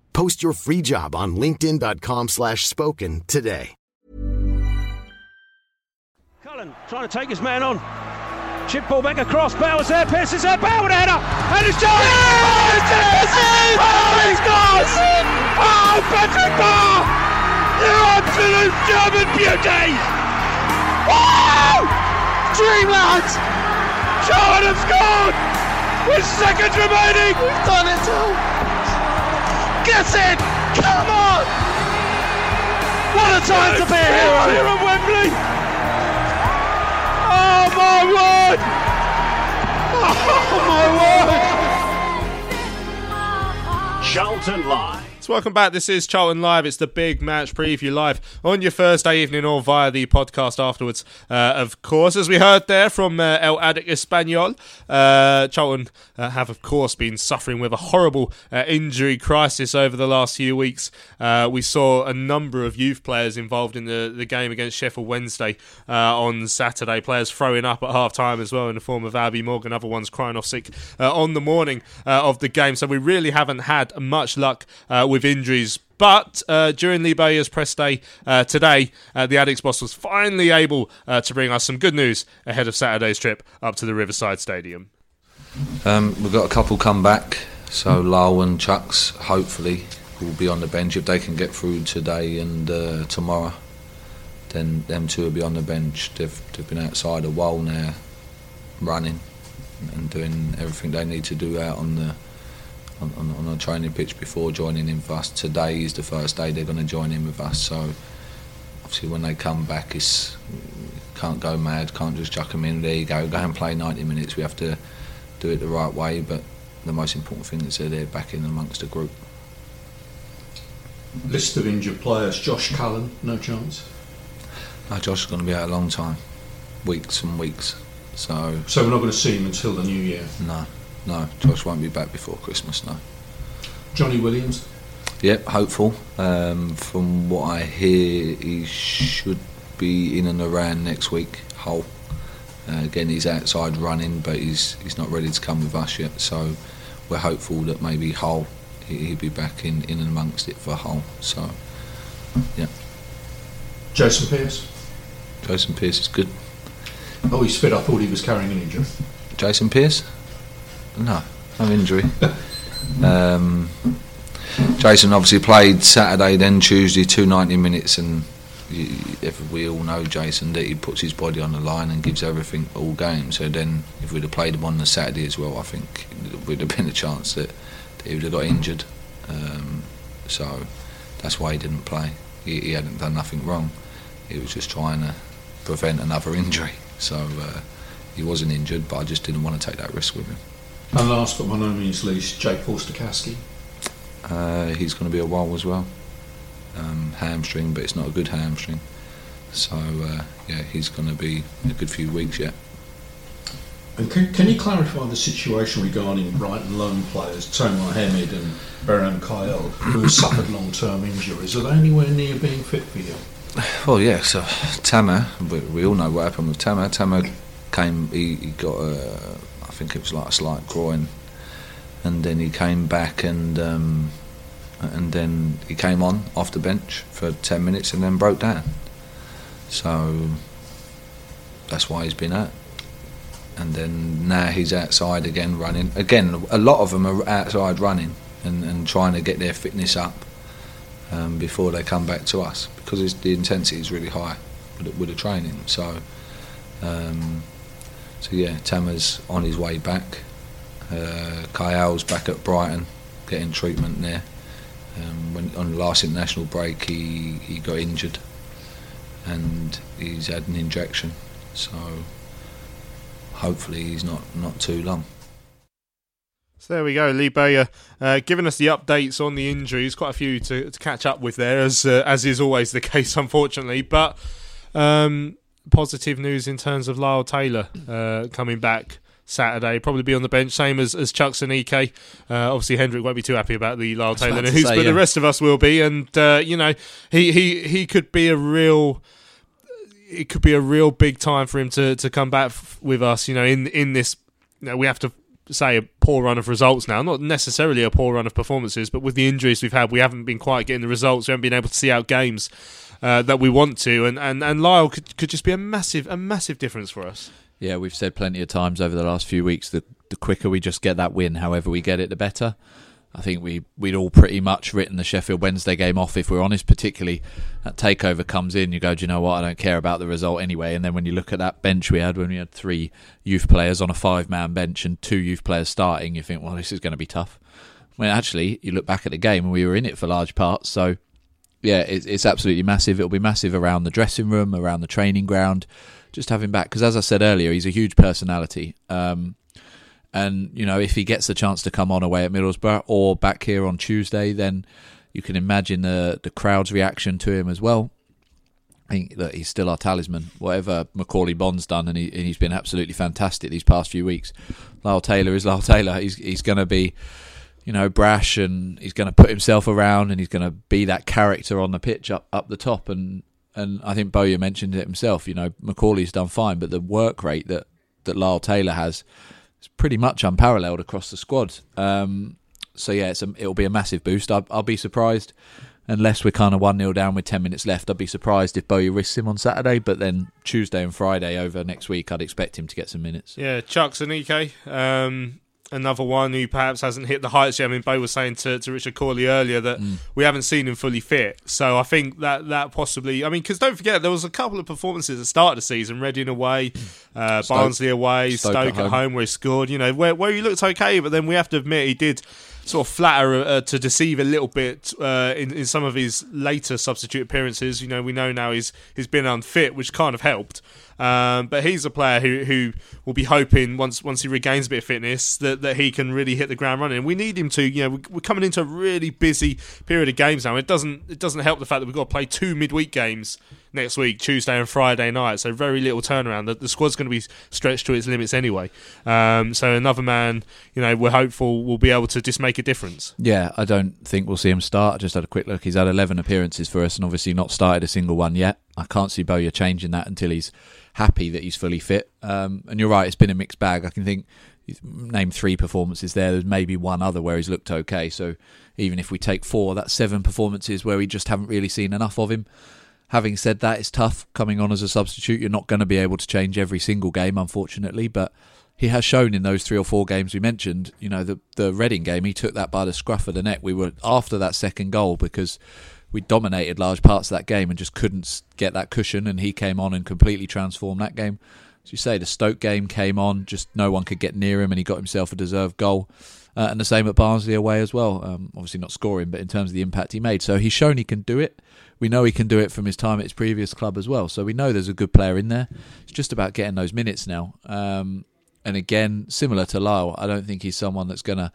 [0.13, 3.75] Post your free job on linkedin.com slash spoken today.
[6.43, 7.77] Cullen trying to take his man on.
[8.67, 9.53] Chip ball back across.
[9.55, 10.05] Bowers there.
[10.05, 10.57] Pearce's there.
[10.57, 11.19] Bauer with a header.
[11.19, 11.91] And it's done.
[11.91, 12.81] Yes!
[12.87, 13.29] Yes!
[13.77, 14.85] Oh, it's gone!
[15.61, 17.03] Oh, Patrick Bauer!
[17.81, 19.85] You absolute German beauty!
[21.09, 21.83] Wow!
[22.53, 23.27] Dreamland!
[24.27, 25.35] Charlton have scored!
[26.07, 27.33] With seconds remaining!
[27.41, 28.50] We've done it, Tom!
[29.85, 30.37] Get it!
[30.77, 31.41] Come on!
[33.15, 35.29] What a time to be a hero here at Wembley!
[37.33, 38.59] Oh my word!
[40.53, 41.61] Oh my word!
[44.03, 45.00] Charlton Live.
[45.21, 45.71] So welcome back.
[45.71, 46.65] This is Charlton Live.
[46.65, 51.05] It's the big match preview live on your Thursday evening or via the podcast afterwards.
[51.29, 54.55] Uh, of course, as we heard there from uh, El Adik Espanol,
[54.89, 59.95] uh, Charlton uh, have of course been suffering with a horrible uh, injury crisis over
[59.95, 60.89] the last few weeks.
[61.19, 65.05] Uh, we saw a number of youth players involved in the, the game against Sheffield
[65.05, 65.55] Wednesday
[65.87, 66.99] on Saturday.
[66.99, 69.87] Players throwing up at half time as well in the form of Abby Morgan, other
[69.87, 72.75] ones crying off sick on the morning of the game.
[72.75, 74.65] So we really haven't had much luck
[75.11, 75.77] with injuries.
[75.97, 80.49] But uh, during Lee Bowyer's press day uh, today, uh, the Addicks boss was finally
[80.49, 83.93] able uh, to bring us some good news ahead of Saturday's trip up to the
[83.93, 84.89] Riverside Stadium.
[85.85, 89.85] Um, we've got a couple come back, so Lyle and Chuks hopefully
[90.19, 93.53] will be on the bench if they can get through today and uh, tomorrow.
[94.49, 96.13] Then them two will be on the bench.
[96.15, 97.93] They've, they've been outside a while now,
[98.81, 99.19] running
[99.93, 102.15] and doing everything they need to do out on the
[103.01, 105.29] on, on, on a training pitch before joining in with us.
[105.29, 107.59] Today is the first day they're going to join in with us.
[107.59, 107.89] So
[108.83, 110.37] obviously when they come back, it's
[111.15, 111.93] can't go mad.
[111.93, 112.81] Can't just chuck them in.
[112.81, 113.27] There you go.
[113.27, 114.35] Go and play 90 minutes.
[114.35, 114.77] We have to
[115.39, 116.21] do it the right way.
[116.21, 116.41] But
[116.85, 119.11] the most important thing is that they're back in amongst the group.
[121.27, 123.87] List of injured players: Josh Cullen, no chance.
[124.89, 126.15] No, Josh is going to be out a long time,
[126.85, 127.75] weeks and weeks.
[128.15, 128.59] So.
[128.67, 130.25] So we're not going to see him until the new year.
[130.47, 130.65] No.
[131.05, 132.85] No, Josh won't be back before Christmas.
[132.85, 132.97] No.
[133.93, 134.67] Johnny Williams.
[135.21, 135.93] Yep, hopeful.
[136.17, 139.39] Um, from what I hear, he should
[139.77, 141.41] be in and around next week.
[141.57, 141.85] Hull.
[142.69, 146.19] Uh, again, he's outside running, but he's he's not ready to come with us yet.
[146.19, 146.55] So
[147.09, 148.47] we're hopeful that maybe Hull
[148.85, 151.03] he'll be back in, in and amongst it for Hull.
[151.19, 151.49] So
[152.57, 152.67] yeah.
[153.93, 154.67] Jason Pearce.
[155.43, 156.27] Jason Pearce is good.
[157.31, 157.73] Oh, he's fit.
[157.73, 158.85] I thought he was carrying an injury.
[159.37, 160.03] Jason Pearce.
[160.97, 161.21] No,
[161.59, 162.03] no injury.
[163.03, 163.69] um,
[164.77, 168.23] Jason obviously played Saturday, then Tuesday, two ninety minutes, and
[168.71, 168.89] you,
[169.51, 172.67] we all know Jason that he puts his body on the line and gives everything
[172.75, 173.31] all game.
[173.31, 176.07] So then, if we'd have played him on the Saturday as well, I think
[176.47, 177.49] we'd have been a chance that,
[177.97, 178.83] that he would have got injured.
[179.27, 179.83] Um,
[180.27, 180.65] so
[181.19, 182.11] that's why he didn't play.
[182.45, 183.69] He, he, hadn't done nothing wrong.
[184.29, 185.13] He was just trying to
[185.65, 186.71] prevent another injury.
[186.97, 187.61] So uh,
[188.15, 190.37] he wasn't injured, but I just didn't want to take that risk with him.
[190.93, 193.35] And last but by no means least, Jake Forster-Caskey.
[194.25, 195.85] Uh, he's going to be a while as well.
[196.77, 198.79] Um, hamstring, but it's not a good hamstring.
[199.51, 202.53] So uh, yeah, he's going to be a good few weeks yet.
[203.97, 208.53] And can, can you clarify the situation regarding Brighton loan players Tomer Hemed and
[208.85, 211.55] Beram Kayal, who have suffered long-term injuries?
[211.55, 213.15] Are they anywhere near being fit for you?
[213.85, 214.21] Well, yeah.
[214.21, 216.87] So Tomer, we, we all know what happened with Tomer.
[216.87, 217.29] Tomer
[217.73, 219.37] came, he, he got a
[219.81, 221.07] think it was like a slight groin,
[222.03, 224.11] and then he came back and um,
[224.79, 228.63] and then he came on off the bench for ten minutes and then broke down.
[229.69, 230.29] So
[231.67, 232.51] that's why he's been out.
[233.57, 235.91] And then now he's outside again running.
[235.95, 239.95] Again, a lot of them are outside running and, and trying to get their fitness
[239.95, 240.13] up
[241.11, 244.37] um, before they come back to us because the intensity is really high
[244.77, 245.59] with, with the training.
[245.65, 245.97] So
[246.81, 247.43] um,
[248.21, 250.19] so yeah, Tomer's on his way back.
[250.89, 252.85] Uh, Kayal's back at Brighton,
[253.27, 254.23] getting treatment there.
[254.97, 258.19] Um, when on the last international break, he he got injured,
[259.25, 261.11] and he's had an injection.
[261.53, 261.71] So
[263.33, 265.05] hopefully he's not not too long.
[266.59, 267.67] So there we go, Lee Bowyer
[267.99, 269.95] uh, giving us the updates on the injuries.
[269.95, 272.81] Quite a few to, to catch up with there, as uh, as is always the
[272.93, 273.81] case, unfortunately.
[273.81, 274.17] But
[274.75, 275.37] um,
[275.69, 279.79] positive news in terms of Lyle Taylor uh, coming back Saturday.
[279.79, 281.93] Probably be on the bench, same as, as Chuks and Ek.
[282.29, 284.83] Uh, obviously, Hendrick won't be too happy about the Lyle Taylor news, say, but yeah.
[284.83, 285.81] the rest of us will be.
[285.81, 286.73] And uh, you know,
[287.11, 289.01] he, he he could be a real.
[290.09, 293.01] It could be a real big time for him to, to come back f- with
[293.01, 293.29] us.
[293.29, 294.17] You know, in in this,
[294.59, 295.11] you know, we have to
[295.49, 297.01] say a poor run of results now.
[297.01, 300.25] Not necessarily a poor run of performances, but with the injuries we've had, we haven't
[300.25, 301.27] been quite getting the results.
[301.27, 302.49] We haven't been able to see out games
[303.01, 306.07] uh, that we want to, and, and, and Lyle could, could just be a massive
[306.07, 307.31] a massive difference for us.
[307.59, 310.59] Yeah, we've said plenty of times over the last few weeks that the quicker we
[310.59, 312.55] just get that win, however we get it, the better.
[313.13, 316.41] I think we we'd all pretty much written the Sheffield Wednesday game off if we're
[316.41, 316.65] honest.
[316.65, 317.21] Particularly
[317.63, 319.33] that takeover comes in, you go, do you know what?
[319.33, 320.75] I don't care about the result anyway.
[320.75, 322.91] And then when you look at that bench we had when we had three
[323.23, 326.55] youth players on a five man bench and two youth players starting, you think, well,
[326.55, 327.37] this is going to be tough.
[327.97, 330.33] When actually you look back at the game and we were in it for large
[330.33, 330.95] parts, so
[331.61, 332.99] yeah, it's, it's absolutely massive.
[332.99, 335.67] It'll be massive around the dressing room, around the training ground,
[336.11, 338.75] just having back because as I said earlier, he's a huge personality.
[338.89, 339.35] Um,
[340.13, 343.15] and you know, if he gets the chance to come on away at Middlesbrough or
[343.15, 344.65] back here on Tuesday, then
[345.13, 347.91] you can imagine the the crowd's reaction to him as well.
[348.89, 350.31] I think that he's still our talisman.
[350.37, 354.33] Whatever Macauley Bonne's done, and, he, he's been absolutely fantastic these past few weeks.
[354.83, 355.97] Lyle Taylor is Lyle Taylor.
[355.99, 356.93] He's he's going to be,
[357.65, 360.85] you know, brash, and he's going to put himself around, and he's going to be
[360.85, 362.89] that character on the pitch up up the top.
[362.89, 363.23] And
[363.55, 365.27] and I think Bowyer mentioned it himself.
[365.27, 367.67] You know, Macauley's done fine, but the work rate that
[368.05, 369.03] that Lyle Taylor has
[369.61, 371.55] is pretty much unparalleled across the squad.
[371.77, 372.37] Um,
[372.75, 374.31] so yeah, a, it'll be a massive boost.
[374.31, 375.33] I, will be surprised
[375.87, 377.89] unless we're kind of one 0 down with ten minutes left.
[377.89, 381.63] I'd be surprised if Bowyer risks him on Saturday, but then Tuesday and Friday over
[381.63, 383.37] next week, I'd expect him to get some minutes.
[383.37, 384.51] Yeah, Chuks Aneke.
[384.71, 385.40] Um,
[385.71, 387.65] another one who perhaps hasn't hit the heights yet.
[387.65, 389.97] I mean, Bo was saying to, to Richard Cawley earlier that mm.
[390.15, 391.39] we haven't seen him fully fit.
[391.45, 394.59] So I think that that possibly, I mean, because don't forget, there was a couple
[394.59, 396.73] of performances at the start of the season Reading away,
[397.15, 398.89] uh, Stoke, Barnsley away, Stoke, Stoke at, home.
[398.89, 399.13] home.
[399.13, 401.57] where he scored, you know, where, where he looked okay, but then we have to
[401.57, 402.21] admit he did
[402.65, 406.25] sort of flatter uh, to deceive a little bit uh, in in some of his
[406.31, 407.81] later substitute appearances.
[407.81, 410.61] You know, we know now he's he's been unfit, which kind of helped.
[410.99, 412.73] Um, but he's a player who, who
[413.05, 416.13] will be hoping once once he regains a bit of fitness that, that he can
[416.13, 417.03] really hit the ground running.
[417.03, 417.63] We need him to.
[417.63, 420.55] You know, we're coming into a really busy period of games now.
[420.55, 423.37] It doesn't it doesn't help the fact that we've got to play two midweek games
[423.73, 425.39] next week, Tuesday and Friday night.
[425.39, 426.45] So very little turnaround.
[426.47, 428.69] The, the squad's going to be stretched to its limits anyway.
[429.05, 432.63] Um, so another man, you know, we're hopeful will be able to just make a
[432.63, 433.15] difference.
[433.17, 434.95] Yeah, I don't think we'll see him start.
[434.95, 435.63] I just had a quick look.
[435.63, 438.59] He's had 11 appearances for us and obviously not started a single one yet.
[438.77, 440.51] I can't see Bowyer changing that until he's
[440.93, 442.11] happy that he's fully fit.
[442.21, 443.85] Um, and you're right, it's been a mixed bag.
[443.85, 444.25] I can think
[444.83, 446.31] name three performances there.
[446.31, 448.09] There's maybe one other where he's looked okay.
[448.09, 448.35] So
[448.77, 452.19] even if we take four, that's seven performances where we just haven't really seen enough
[452.19, 452.45] of him.
[453.09, 455.41] Having said that, it's tough coming on as a substitute.
[455.41, 458.31] You're not going to be able to change every single game, unfortunately, but
[458.77, 460.91] he has shown in those three or four games we mentioned.
[460.97, 463.59] You know, the the Reading game, he took that by the scruff of the neck.
[463.61, 465.59] We were after that second goal because
[466.11, 469.27] we dominated large parts of that game and just couldn't get that cushion.
[469.27, 471.39] And he came on and completely transformed that game.
[471.83, 474.71] As you say, the Stoke game came on, just no one could get near him,
[474.71, 476.09] and he got himself a deserved goal.
[476.55, 478.23] Uh, and the same at Barnsley away as well.
[478.23, 480.41] Um, obviously not scoring, but in terms of the impact he made.
[480.41, 481.61] So he's shown he can do it.
[481.99, 484.27] We know he can do it from his time at his previous club as well.
[484.27, 485.69] So we know there's a good player in there.
[486.03, 487.53] It's just about getting those minutes now.
[487.65, 488.25] Um,
[488.65, 491.51] and again, similar to Lyle, I don't think he's someone that's going to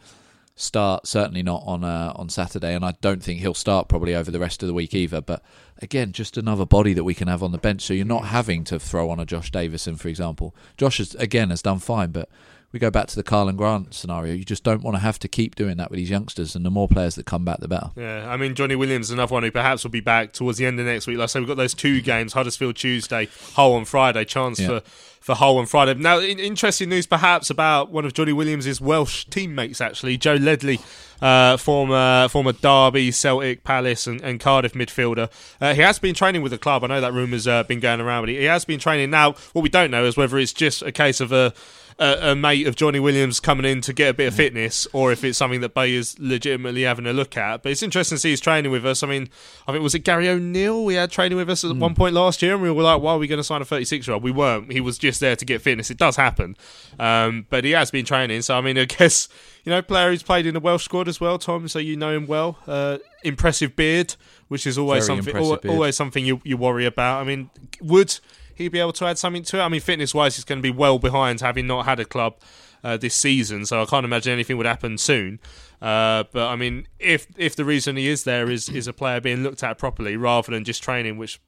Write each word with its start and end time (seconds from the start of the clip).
start. 0.56 1.06
Certainly 1.06 1.42
not 1.42 1.62
on 1.64 1.84
uh, 1.84 2.12
on 2.16 2.28
Saturday, 2.28 2.74
and 2.74 2.84
I 2.84 2.94
don't 3.00 3.22
think 3.22 3.40
he'll 3.40 3.54
start 3.54 3.88
probably 3.88 4.14
over 4.14 4.30
the 4.30 4.40
rest 4.40 4.62
of 4.62 4.66
the 4.66 4.74
week 4.74 4.94
either. 4.94 5.20
But 5.20 5.42
again, 5.80 6.12
just 6.12 6.36
another 6.36 6.66
body 6.66 6.94
that 6.94 7.04
we 7.04 7.14
can 7.14 7.28
have 7.28 7.42
on 7.42 7.52
the 7.52 7.58
bench, 7.58 7.82
so 7.82 7.94
you're 7.94 8.04
not 8.04 8.26
having 8.26 8.64
to 8.64 8.80
throw 8.80 9.10
on 9.10 9.20
a 9.20 9.26
Josh 9.26 9.52
Davison, 9.52 9.96
for 9.96 10.08
example. 10.08 10.54
Josh 10.76 10.98
has, 10.98 11.14
again 11.16 11.50
has 11.50 11.62
done 11.62 11.78
fine, 11.78 12.10
but 12.10 12.28
we 12.76 12.80
go 12.80 12.90
back 12.90 13.06
to 13.06 13.16
the 13.16 13.24
Karlan 13.24 13.56
Grant 13.56 13.94
scenario. 13.94 14.34
You 14.34 14.44
just 14.44 14.62
don't 14.62 14.82
want 14.82 14.96
to 14.96 15.00
have 15.00 15.18
to 15.20 15.28
keep 15.28 15.54
doing 15.54 15.78
that 15.78 15.90
with 15.90 15.96
these 15.96 16.10
youngsters, 16.10 16.54
and 16.54 16.64
the 16.64 16.70
more 16.70 16.88
players 16.88 17.14
that 17.14 17.24
come 17.24 17.42
back, 17.42 17.60
the 17.60 17.68
better. 17.68 17.90
Yeah, 17.96 18.30
I 18.30 18.36
mean 18.36 18.54
Johnny 18.54 18.76
Williams 18.76 19.06
is 19.06 19.12
another 19.12 19.32
one 19.32 19.42
who 19.42 19.50
perhaps 19.50 19.82
will 19.82 19.90
be 19.90 20.00
back 20.00 20.34
towards 20.34 20.58
the 20.58 20.66
end 20.66 20.78
of 20.78 20.84
next 20.84 21.06
week. 21.06 21.16
Like 21.16 21.24
I 21.24 21.26
say, 21.26 21.40
we've 21.40 21.48
got 21.48 21.56
those 21.56 21.72
two 21.72 22.02
games: 22.02 22.34
Huddersfield 22.34 22.76
Tuesday, 22.76 23.28
Hull 23.54 23.72
on 23.72 23.86
Friday. 23.86 24.26
Chance 24.26 24.60
yeah. 24.60 24.66
for 24.66 24.80
for 25.26 25.34
Hull 25.34 25.56
on 25.56 25.64
Friday. 25.66 25.94
Now, 25.94 26.20
interesting 26.20 26.90
news 26.90 27.06
perhaps 27.06 27.48
about 27.48 27.90
one 27.90 28.04
of 28.04 28.12
Johnny 28.12 28.32
Williams' 28.32 28.80
Welsh 28.80 29.24
teammates, 29.24 29.80
actually, 29.80 30.18
Joe 30.18 30.34
Ledley, 30.34 30.78
uh, 31.22 31.56
former 31.56 32.28
former 32.28 32.52
Derby, 32.52 33.10
Celtic, 33.10 33.64
Palace, 33.64 34.06
and, 34.06 34.20
and 34.20 34.38
Cardiff 34.38 34.74
midfielder. 34.74 35.30
Uh, 35.60 35.72
he 35.72 35.80
has 35.80 35.98
been 35.98 36.14
training 36.14 36.42
with 36.42 36.52
the 36.52 36.58
club. 36.58 36.84
I 36.84 36.88
know 36.88 37.00
that 37.00 37.14
rumour's 37.14 37.48
uh, 37.48 37.62
been 37.62 37.80
going 37.80 38.02
around, 38.02 38.22
but 38.22 38.28
he, 38.28 38.36
he 38.36 38.44
has 38.44 38.66
been 38.66 38.78
training. 38.78 39.10
Now, 39.10 39.32
what 39.54 39.62
we 39.62 39.70
don't 39.70 39.90
know 39.90 40.04
is 40.04 40.16
whether 40.16 40.36
it's 40.36 40.52
just 40.52 40.82
a 40.82 40.92
case 40.92 41.20
of 41.20 41.32
a 41.32 41.54
a, 41.98 42.32
a, 42.32 42.36
mate 42.36 42.66
of 42.66 42.76
Johnny 42.76 43.00
Williams 43.00 43.40
coming 43.40 43.64
in 43.64 43.80
to 43.82 43.92
get 43.92 44.10
a 44.10 44.14
bit 44.14 44.28
of 44.28 44.34
fitness, 44.34 44.86
or 44.92 45.12
if 45.12 45.24
it's 45.24 45.38
something 45.38 45.60
that 45.62 45.74
Bay 45.74 45.94
is 45.94 46.18
legitimately 46.18 46.82
having 46.82 47.06
a 47.06 47.12
look 47.12 47.36
at. 47.36 47.62
But 47.62 47.72
it's 47.72 47.82
interesting 47.82 48.16
to 48.16 48.20
see 48.20 48.30
he's 48.30 48.40
training 48.40 48.70
with 48.70 48.84
us. 48.84 49.02
I 49.02 49.06
mean, 49.06 49.28
I 49.66 49.72
think 49.72 49.82
was 49.82 49.94
it 49.94 50.00
Gary 50.00 50.28
O'Neill 50.28 50.84
we 50.84 50.94
had 50.94 51.10
training 51.10 51.38
with 51.38 51.48
us 51.48 51.64
at 51.64 51.70
mm. 51.70 51.78
one 51.78 51.94
point 51.94 52.14
last 52.14 52.42
year, 52.42 52.52
and 52.52 52.62
we 52.62 52.70
were 52.70 52.82
like, 52.82 53.00
"Why 53.00 53.12
are 53.12 53.18
we 53.18 53.26
going 53.26 53.38
to 53.38 53.44
sign 53.44 53.62
a 53.62 53.64
36 53.64 54.06
year 54.06 54.14
old?" 54.14 54.22
We 54.22 54.30
weren't. 54.30 54.70
He 54.70 54.80
was 54.80 54.98
just 54.98 55.20
there 55.20 55.36
to 55.36 55.44
get 55.44 55.62
fitness. 55.62 55.90
It 55.90 55.96
does 55.96 56.16
happen, 56.16 56.56
um, 56.98 57.46
but 57.48 57.64
he 57.64 57.70
has 57.70 57.90
been 57.90 58.04
training. 58.04 58.42
So 58.42 58.58
I 58.58 58.60
mean, 58.60 58.76
I 58.78 58.84
guess 58.84 59.28
you 59.64 59.70
know, 59.70 59.80
player 59.82 60.10
who's 60.10 60.22
played 60.22 60.46
in 60.46 60.54
the 60.54 60.60
Welsh 60.60 60.84
squad 60.84 61.08
as 61.08 61.20
well, 61.20 61.38
Tom. 61.38 61.66
So 61.68 61.78
you 61.78 61.96
know 61.96 62.14
him 62.14 62.26
well. 62.26 62.58
Uh, 62.66 62.98
impressive 63.24 63.74
beard, 63.74 64.14
which 64.48 64.66
is 64.66 64.78
always 64.78 65.06
Very 65.06 65.16
something 65.16 65.36
always, 65.36 65.60
always 65.66 65.96
something 65.96 66.24
you, 66.24 66.40
you 66.44 66.56
worry 66.56 66.86
about. 66.86 67.20
I 67.20 67.24
mean, 67.24 67.50
would 67.80 68.18
he'd 68.56 68.72
be 68.72 68.80
able 68.80 68.92
to 68.94 69.06
add 69.06 69.18
something 69.18 69.44
to 69.44 69.58
it. 69.58 69.62
I 69.62 69.68
mean, 69.68 69.80
fitness 69.80 70.12
wise, 70.12 70.36
he's 70.36 70.44
going 70.44 70.58
to 70.58 70.62
be 70.62 70.76
well 70.76 70.98
behind 70.98 71.40
having 71.40 71.66
not 71.66 71.84
had 71.84 72.00
a 72.00 72.04
club 72.04 72.36
uh, 72.82 72.96
this 72.96 73.14
season, 73.14 73.66
so 73.66 73.82
I 73.82 73.84
can't 73.84 74.04
imagine 74.04 74.32
anything 74.32 74.56
would 74.56 74.66
happen 74.66 74.98
soon. 74.98 75.38
Uh, 75.80 76.24
but 76.32 76.48
I 76.48 76.56
mean, 76.56 76.88
if 76.98 77.26
if 77.36 77.54
the 77.54 77.64
reason 77.64 77.96
he 77.96 78.08
is 78.08 78.24
there 78.24 78.50
is 78.50 78.68
is 78.68 78.86
a 78.88 78.92
player 78.92 79.20
being 79.20 79.42
looked 79.42 79.62
at 79.62 79.78
properly 79.78 80.16
rather 80.16 80.52
than 80.52 80.64
just 80.64 80.82
training, 80.82 81.18
which 81.18 81.40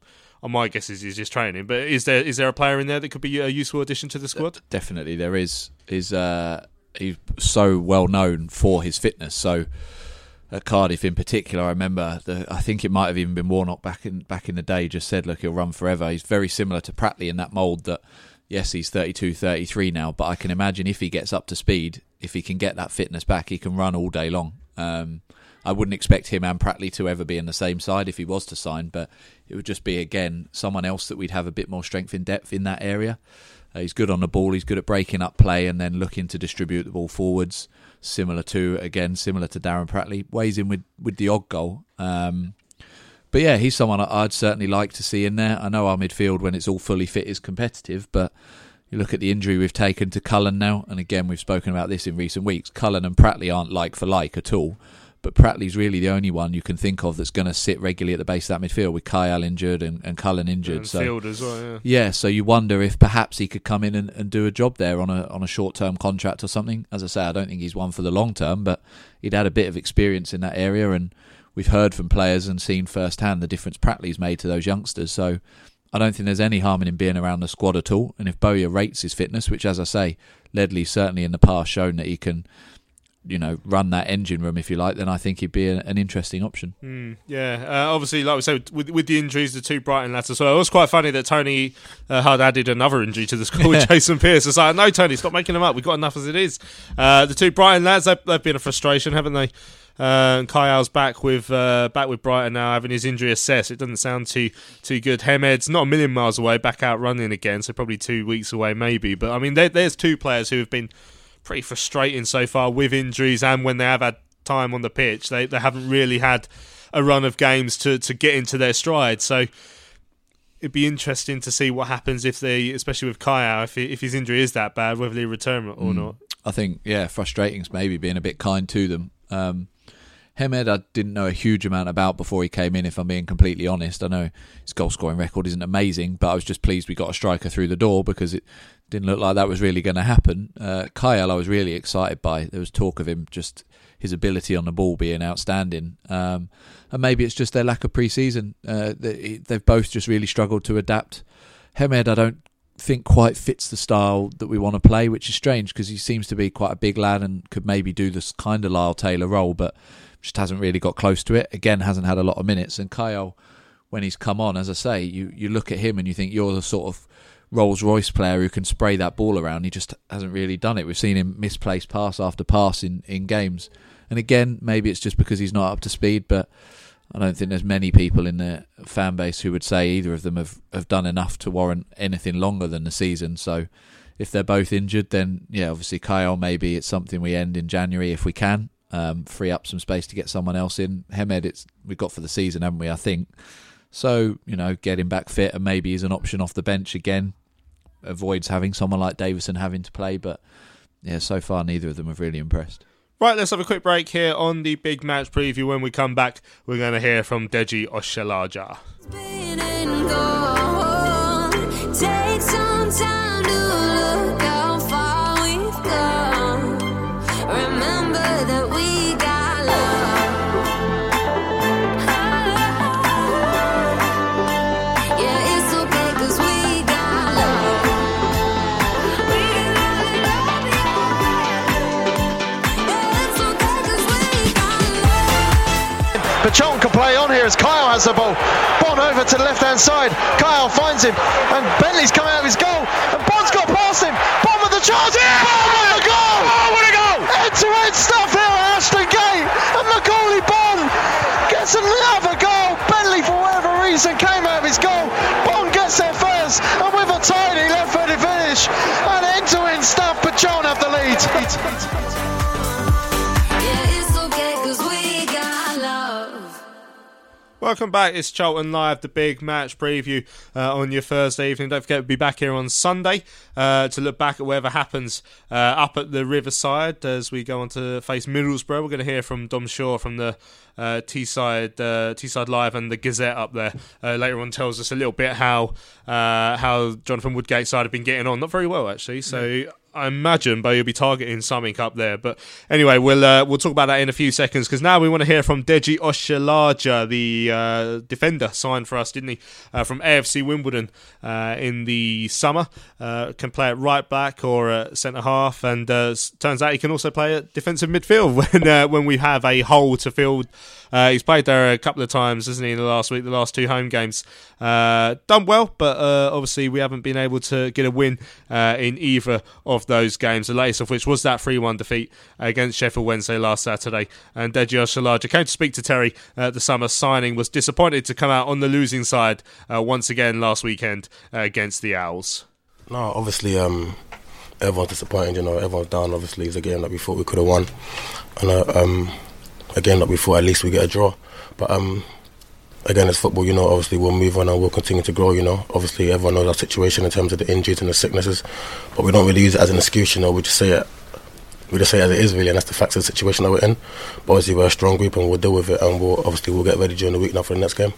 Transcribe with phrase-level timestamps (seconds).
[0.43, 1.67] on my guess is he's just training.
[1.67, 4.09] But is there is there a player in there that could be a useful addition
[4.11, 4.61] to the squad?
[4.71, 5.71] Definitely, there is.
[5.87, 9.67] Is uh, he's so well known for his fitness, so
[10.51, 13.83] at Cardiff in particular, I remember the, I think it might have even been Warnock
[13.83, 14.89] back in back in the day.
[14.89, 16.11] Just said, look, he'll run forever.
[16.11, 17.85] He's very similar to Pratley in that mould.
[17.85, 18.01] That
[18.49, 22.03] yes, he's 32, 33 now, but I can imagine if he gets up to speed,
[22.21, 24.55] if he can get that fitness back, he can run all day long.
[24.77, 25.21] Um,
[25.69, 28.25] I wouldn't expect him and Pratley to ever be in the same side if he
[28.25, 29.11] was to sign, but
[29.49, 32.25] it would just be again someone else that we'd have a bit more strength in
[32.25, 33.19] depth in that area.
[33.75, 34.53] Uh, he's good on the ball.
[34.53, 37.69] He's good at breaking up play and then looking to distribute the ball forwards.
[38.01, 41.85] similar to again similar to Darren Pratley, weighs in with with the odd goal.
[41.99, 42.55] Um,
[43.31, 45.59] but yeah, he's someone I'd certainly like to see in there.
[45.61, 48.33] I know our midfield, when it's all fully fit, is competitive, but
[48.89, 51.91] you look at the injury we've taken to Cullen now, and again, we've spoken about
[51.91, 52.71] this in recent weeks.
[52.71, 54.79] Cullen and Pratley aren't like for like at all,
[55.23, 58.15] but Pratley's really the only one you can think of that's going to sit regularly
[58.15, 60.79] at the base of that midfield with Kayal injured and, and Cullen injured.
[60.79, 61.79] And so well, yeah.
[61.83, 64.77] yeah, so you wonder if perhaps he could come in and, and do a job
[64.77, 66.87] there on a on a short term contract or something.
[66.93, 68.83] As I say, I don't think he's one for the long term, but
[69.21, 71.15] he'd had a bit of experience in that area, and
[71.55, 75.11] we've heard from players and seen firsthand the difference Pratley's made to those youngsters.
[75.11, 75.41] So
[75.93, 78.15] I don't think there's any harm in him being around the squad at all.
[78.19, 80.17] And if Bowyer rates his fitness, which as I say,
[80.53, 82.47] Ledley's certainly in the past shown that he can
[83.29, 85.81] you know run that engine room if you like, then I think he'd be a,
[85.81, 86.75] an interesting option.
[86.83, 90.31] Mm, yeah, uh, obviously, like we said, with with the injuries, the two Brighton lads
[90.31, 90.55] as well.
[90.55, 91.75] It was quite funny that Tony
[92.09, 94.47] uh, had added another injury to the squad with Jason Pearce.
[94.47, 95.75] It's like, no, Tony, stop making them up.
[95.75, 96.59] We've got enough as it is.
[96.97, 99.51] Uh, the two Brighton lads, they've, they've been a frustration, haven't they?
[99.99, 103.71] Uh, Kayal's back with uh, back with Brighton now, having his injury assessed.
[103.71, 104.51] It doesn't sound too
[104.83, 105.23] too good.
[105.23, 108.75] Hemed's not a million miles away, back out running again, so probably two weeks away,
[108.75, 109.17] maybe.
[109.17, 110.89] But I mean, there, there's two players who have been
[111.45, 115.29] pretty frustrating so far with injuries and when they have had time on the pitch.
[115.29, 116.49] They they haven't really had
[116.93, 119.21] a run of games to, to get into their stride.
[119.21, 119.47] So
[120.61, 124.01] it'd be interesting to see what happens if they, especially with Kayal, if he, if
[124.01, 125.97] his injury is that bad, whether they return or mm.
[125.97, 126.17] not.
[126.45, 129.11] I think yeah, frustrating's maybe being a bit kind to them.
[129.31, 129.69] Um,
[130.35, 132.87] Hemed, I didn't know a huge amount about before he came in.
[132.87, 134.31] If I'm being completely honest, I know
[134.63, 137.49] his goal scoring record isn't amazing, but I was just pleased we got a striker
[137.49, 138.45] through the door because it
[138.91, 140.53] didn't look like that was really going to happen.
[140.59, 142.45] Uh, Kayal, I was really excited by.
[142.45, 143.65] There was talk of him just
[143.99, 146.49] his ability on the ball being outstanding, um,
[146.91, 148.55] and maybe it's just their lack of preseason.
[148.67, 151.25] Uh, they, they've both just really struggled to adapt.
[151.75, 152.43] Hemed, I don't
[152.79, 155.97] think quite fits the style that we want to play, which is strange because he
[155.97, 158.95] seems to be quite a big lad and could maybe do this kind of Lyle
[158.95, 159.75] Taylor role, but
[160.23, 161.49] just hasn't really got close to it.
[161.53, 162.79] Again, hasn't had a lot of minutes.
[162.79, 163.35] And Kayal,
[163.91, 166.33] when he's come on, as I say, you, you look at him and you think
[166.33, 167.09] you're the sort of
[167.51, 169.65] Rolls Royce player who can spray that ball around.
[169.65, 170.87] He just hasn't really done it.
[170.87, 173.71] We've seen him misplace pass after pass in, in games.
[174.11, 176.49] And again, maybe it's just because he's not up to speed, but
[177.13, 180.23] I don't think there's many people in the fan base who would say either of
[180.23, 183.37] them have, have done enough to warrant anything longer than the season.
[183.37, 183.67] So
[184.19, 188.13] if they're both injured, then yeah, obviously Kayal, maybe it's something we end in January
[188.13, 191.05] if we can um, free up some space to get someone else in.
[191.11, 192.91] Hemed, it's we've got for the season, haven't we?
[192.91, 193.29] I think.
[193.91, 196.95] So you know, get him back fit and maybe he's an option off the bench
[196.95, 197.35] again.
[198.03, 200.41] Avoids having someone like Davison having to play, but
[201.03, 202.85] yeah, so far neither of them have really impressed.
[203.21, 205.67] Right, let's have a quick break here on the big match preview.
[205.67, 208.79] When we come back, we're going to hear from Deji Oshilaja.
[237.99, 238.31] Has the ball.
[238.79, 240.15] Bonne over to the left hand side.
[240.39, 242.87] Kayal finds him, and Bentley's coming out of his goal.
[242.87, 244.15] And Bonne's got past him.
[244.47, 245.19] Bonne with the chance.
[245.19, 245.27] Yeah!
[245.27, 246.39] Oh, bon with the goal!
[246.47, 247.19] Oh, what a goal!
[247.43, 249.51] End to end stuff here at Ashton Gate.
[249.51, 250.87] And Macauley Bonne
[251.51, 252.79] gets another goal.
[252.87, 255.11] Bentley, for whatever reason, came out of his goal.
[255.43, 258.71] Bonne gets there first, and with a tidy left footed finish.
[259.11, 262.18] And end to end stuff, Charlton have the lead.
[267.61, 268.15] Welcome back.
[268.15, 271.71] It's Charlton Live, the big match preview uh, on your Thursday evening.
[271.71, 273.25] Don't forget to be back here on Sunday
[273.57, 277.61] uh, to look back at whatever happens uh, up at the Riverside as we go
[277.61, 278.81] on to face Middlesbrough.
[278.81, 280.39] We're going to hear from Dom Shaw from the
[280.79, 284.53] uh, Teesside uh, Teesside Live and the Gazette up there uh, later on.
[284.53, 285.75] Tells us a little bit how
[286.07, 288.39] uh, how Jonathan Woodgate's side have been getting on.
[288.39, 289.21] Not very well actually.
[289.21, 289.65] So.
[289.95, 292.19] I imagine Bo will be targeting something up there.
[292.19, 295.09] But anyway, we'll uh, we'll talk about that in a few seconds because now we
[295.09, 299.39] want to hear from Deji Oshilaja, the uh, defender signed for us, didn't he,
[299.73, 300.91] uh, from AFC Wimbledon
[301.23, 302.69] uh, in the summer.
[303.01, 306.91] Uh, can play at right back or centre half, and uh, turns out he can
[306.91, 310.43] also play at defensive midfield when when we have a hole to fill
[310.91, 313.55] he's played there a couple of times, hasn't he, in the last week, the last
[313.55, 314.25] two home games.
[314.59, 315.99] Done well, but
[316.33, 318.19] obviously we haven't been able to get a win
[318.51, 320.47] in either of those games.
[320.47, 324.09] The latest of which was that 3 1 defeat against Sheffield Wednesday last Saturday.
[324.35, 328.15] And Deji Oshilaja came to speak to Terry at the summer signing, was disappointed to
[328.15, 332.45] come out on the losing side uh, once again last weekend against the Owls.
[332.91, 333.95] No, obviously, um,
[334.61, 335.37] everyone's disappointed.
[335.37, 336.15] You know, everyone's down.
[336.15, 337.67] Obviously, it's a game that we thought we could have won,
[338.41, 339.11] and uh, um,
[339.77, 341.15] a game that we thought at least we get a draw.
[341.57, 342.03] But um,
[342.87, 343.45] again, it's football.
[343.45, 345.33] You know, obviously we'll move on and we'll continue to grow.
[345.33, 348.43] You know, obviously everyone knows our situation in terms of the injuries and the sicknesses,
[348.97, 350.15] but we don't really use it as an excuse.
[350.15, 350.87] You know, we just say it
[351.71, 353.45] we just say it as it is really, and that's the facts of the situation
[353.45, 353.77] that we're in.
[354.27, 356.65] But obviously we're a strong group and we'll deal with it, and we'll obviously we'll
[356.65, 357.93] get ready during the week now for the next game.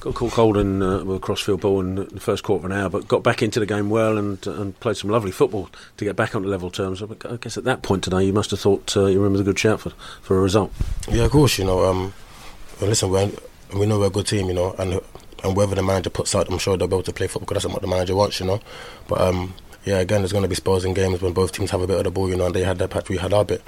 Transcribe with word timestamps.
Got 0.00 0.14
caught 0.14 0.32
cold 0.32 0.56
in 0.56 0.82
uh, 0.82 1.04
well, 1.04 1.18
crossfield 1.18 1.60
ball 1.60 1.80
in 1.80 1.94
the 1.94 2.20
first 2.20 2.42
quarter 2.42 2.66
of 2.66 2.72
an 2.72 2.76
hour, 2.76 2.88
but 2.88 3.06
got 3.06 3.22
back 3.22 3.42
into 3.42 3.60
the 3.60 3.66
game 3.66 3.90
well 3.90 4.18
and 4.18 4.44
and 4.46 4.78
played 4.80 4.96
some 4.96 5.10
lovely 5.10 5.30
football 5.30 5.70
to 5.96 6.04
get 6.04 6.16
back 6.16 6.34
onto 6.34 6.48
level 6.48 6.70
terms. 6.70 7.02
I 7.02 7.36
guess 7.36 7.56
at 7.56 7.64
that 7.64 7.82
point 7.82 8.04
today, 8.04 8.24
you 8.24 8.32
must 8.32 8.50
have 8.50 8.60
thought 8.60 8.96
uh, 8.96 9.06
you 9.06 9.18
remember 9.18 9.38
the 9.38 9.44
good 9.44 9.58
shout 9.58 9.80
for 9.80 9.90
for 10.22 10.38
a 10.38 10.40
result. 10.40 10.72
Yeah, 11.08 11.24
of 11.24 11.30
course. 11.30 11.58
You 11.58 11.64
know, 11.64 11.84
um, 11.84 12.12
well, 12.80 12.90
listen, 12.90 13.10
we 13.10 13.32
we 13.80 13.86
know 13.86 13.98
we're 13.98 14.06
a 14.06 14.10
good 14.10 14.26
team, 14.26 14.48
you 14.48 14.54
know, 14.54 14.74
and 14.78 15.00
and 15.44 15.56
whether 15.56 15.74
the 15.74 15.82
manager 15.82 16.10
puts 16.10 16.34
out, 16.34 16.48
I'm 16.50 16.58
sure 16.58 16.76
they'll 16.76 16.86
be 16.86 16.94
able 16.94 17.02
to 17.02 17.12
play 17.12 17.26
football 17.26 17.46
because 17.46 17.64
that's 17.64 17.72
what 17.72 17.82
the 17.82 17.88
manager 17.88 18.14
wants, 18.14 18.38
you 18.38 18.46
know. 18.46 18.60
But 19.08 19.20
um, 19.20 19.54
yeah, 19.84 19.98
again, 19.98 20.20
there's 20.20 20.32
going 20.32 20.42
to 20.42 20.48
be 20.48 20.54
spells 20.54 20.84
in 20.84 20.94
games 20.94 21.20
when 21.20 21.32
both 21.32 21.52
teams 21.52 21.70
have 21.72 21.80
a 21.80 21.86
bit 21.86 21.98
of 21.98 22.04
the 22.04 22.10
ball, 22.10 22.28
you 22.28 22.36
know, 22.36 22.46
and 22.46 22.54
they 22.54 22.62
had 22.62 22.78
their 22.78 22.88
patch, 22.88 23.08
we 23.08 23.16
had 23.16 23.32
our 23.32 23.44
bit. 23.44 23.62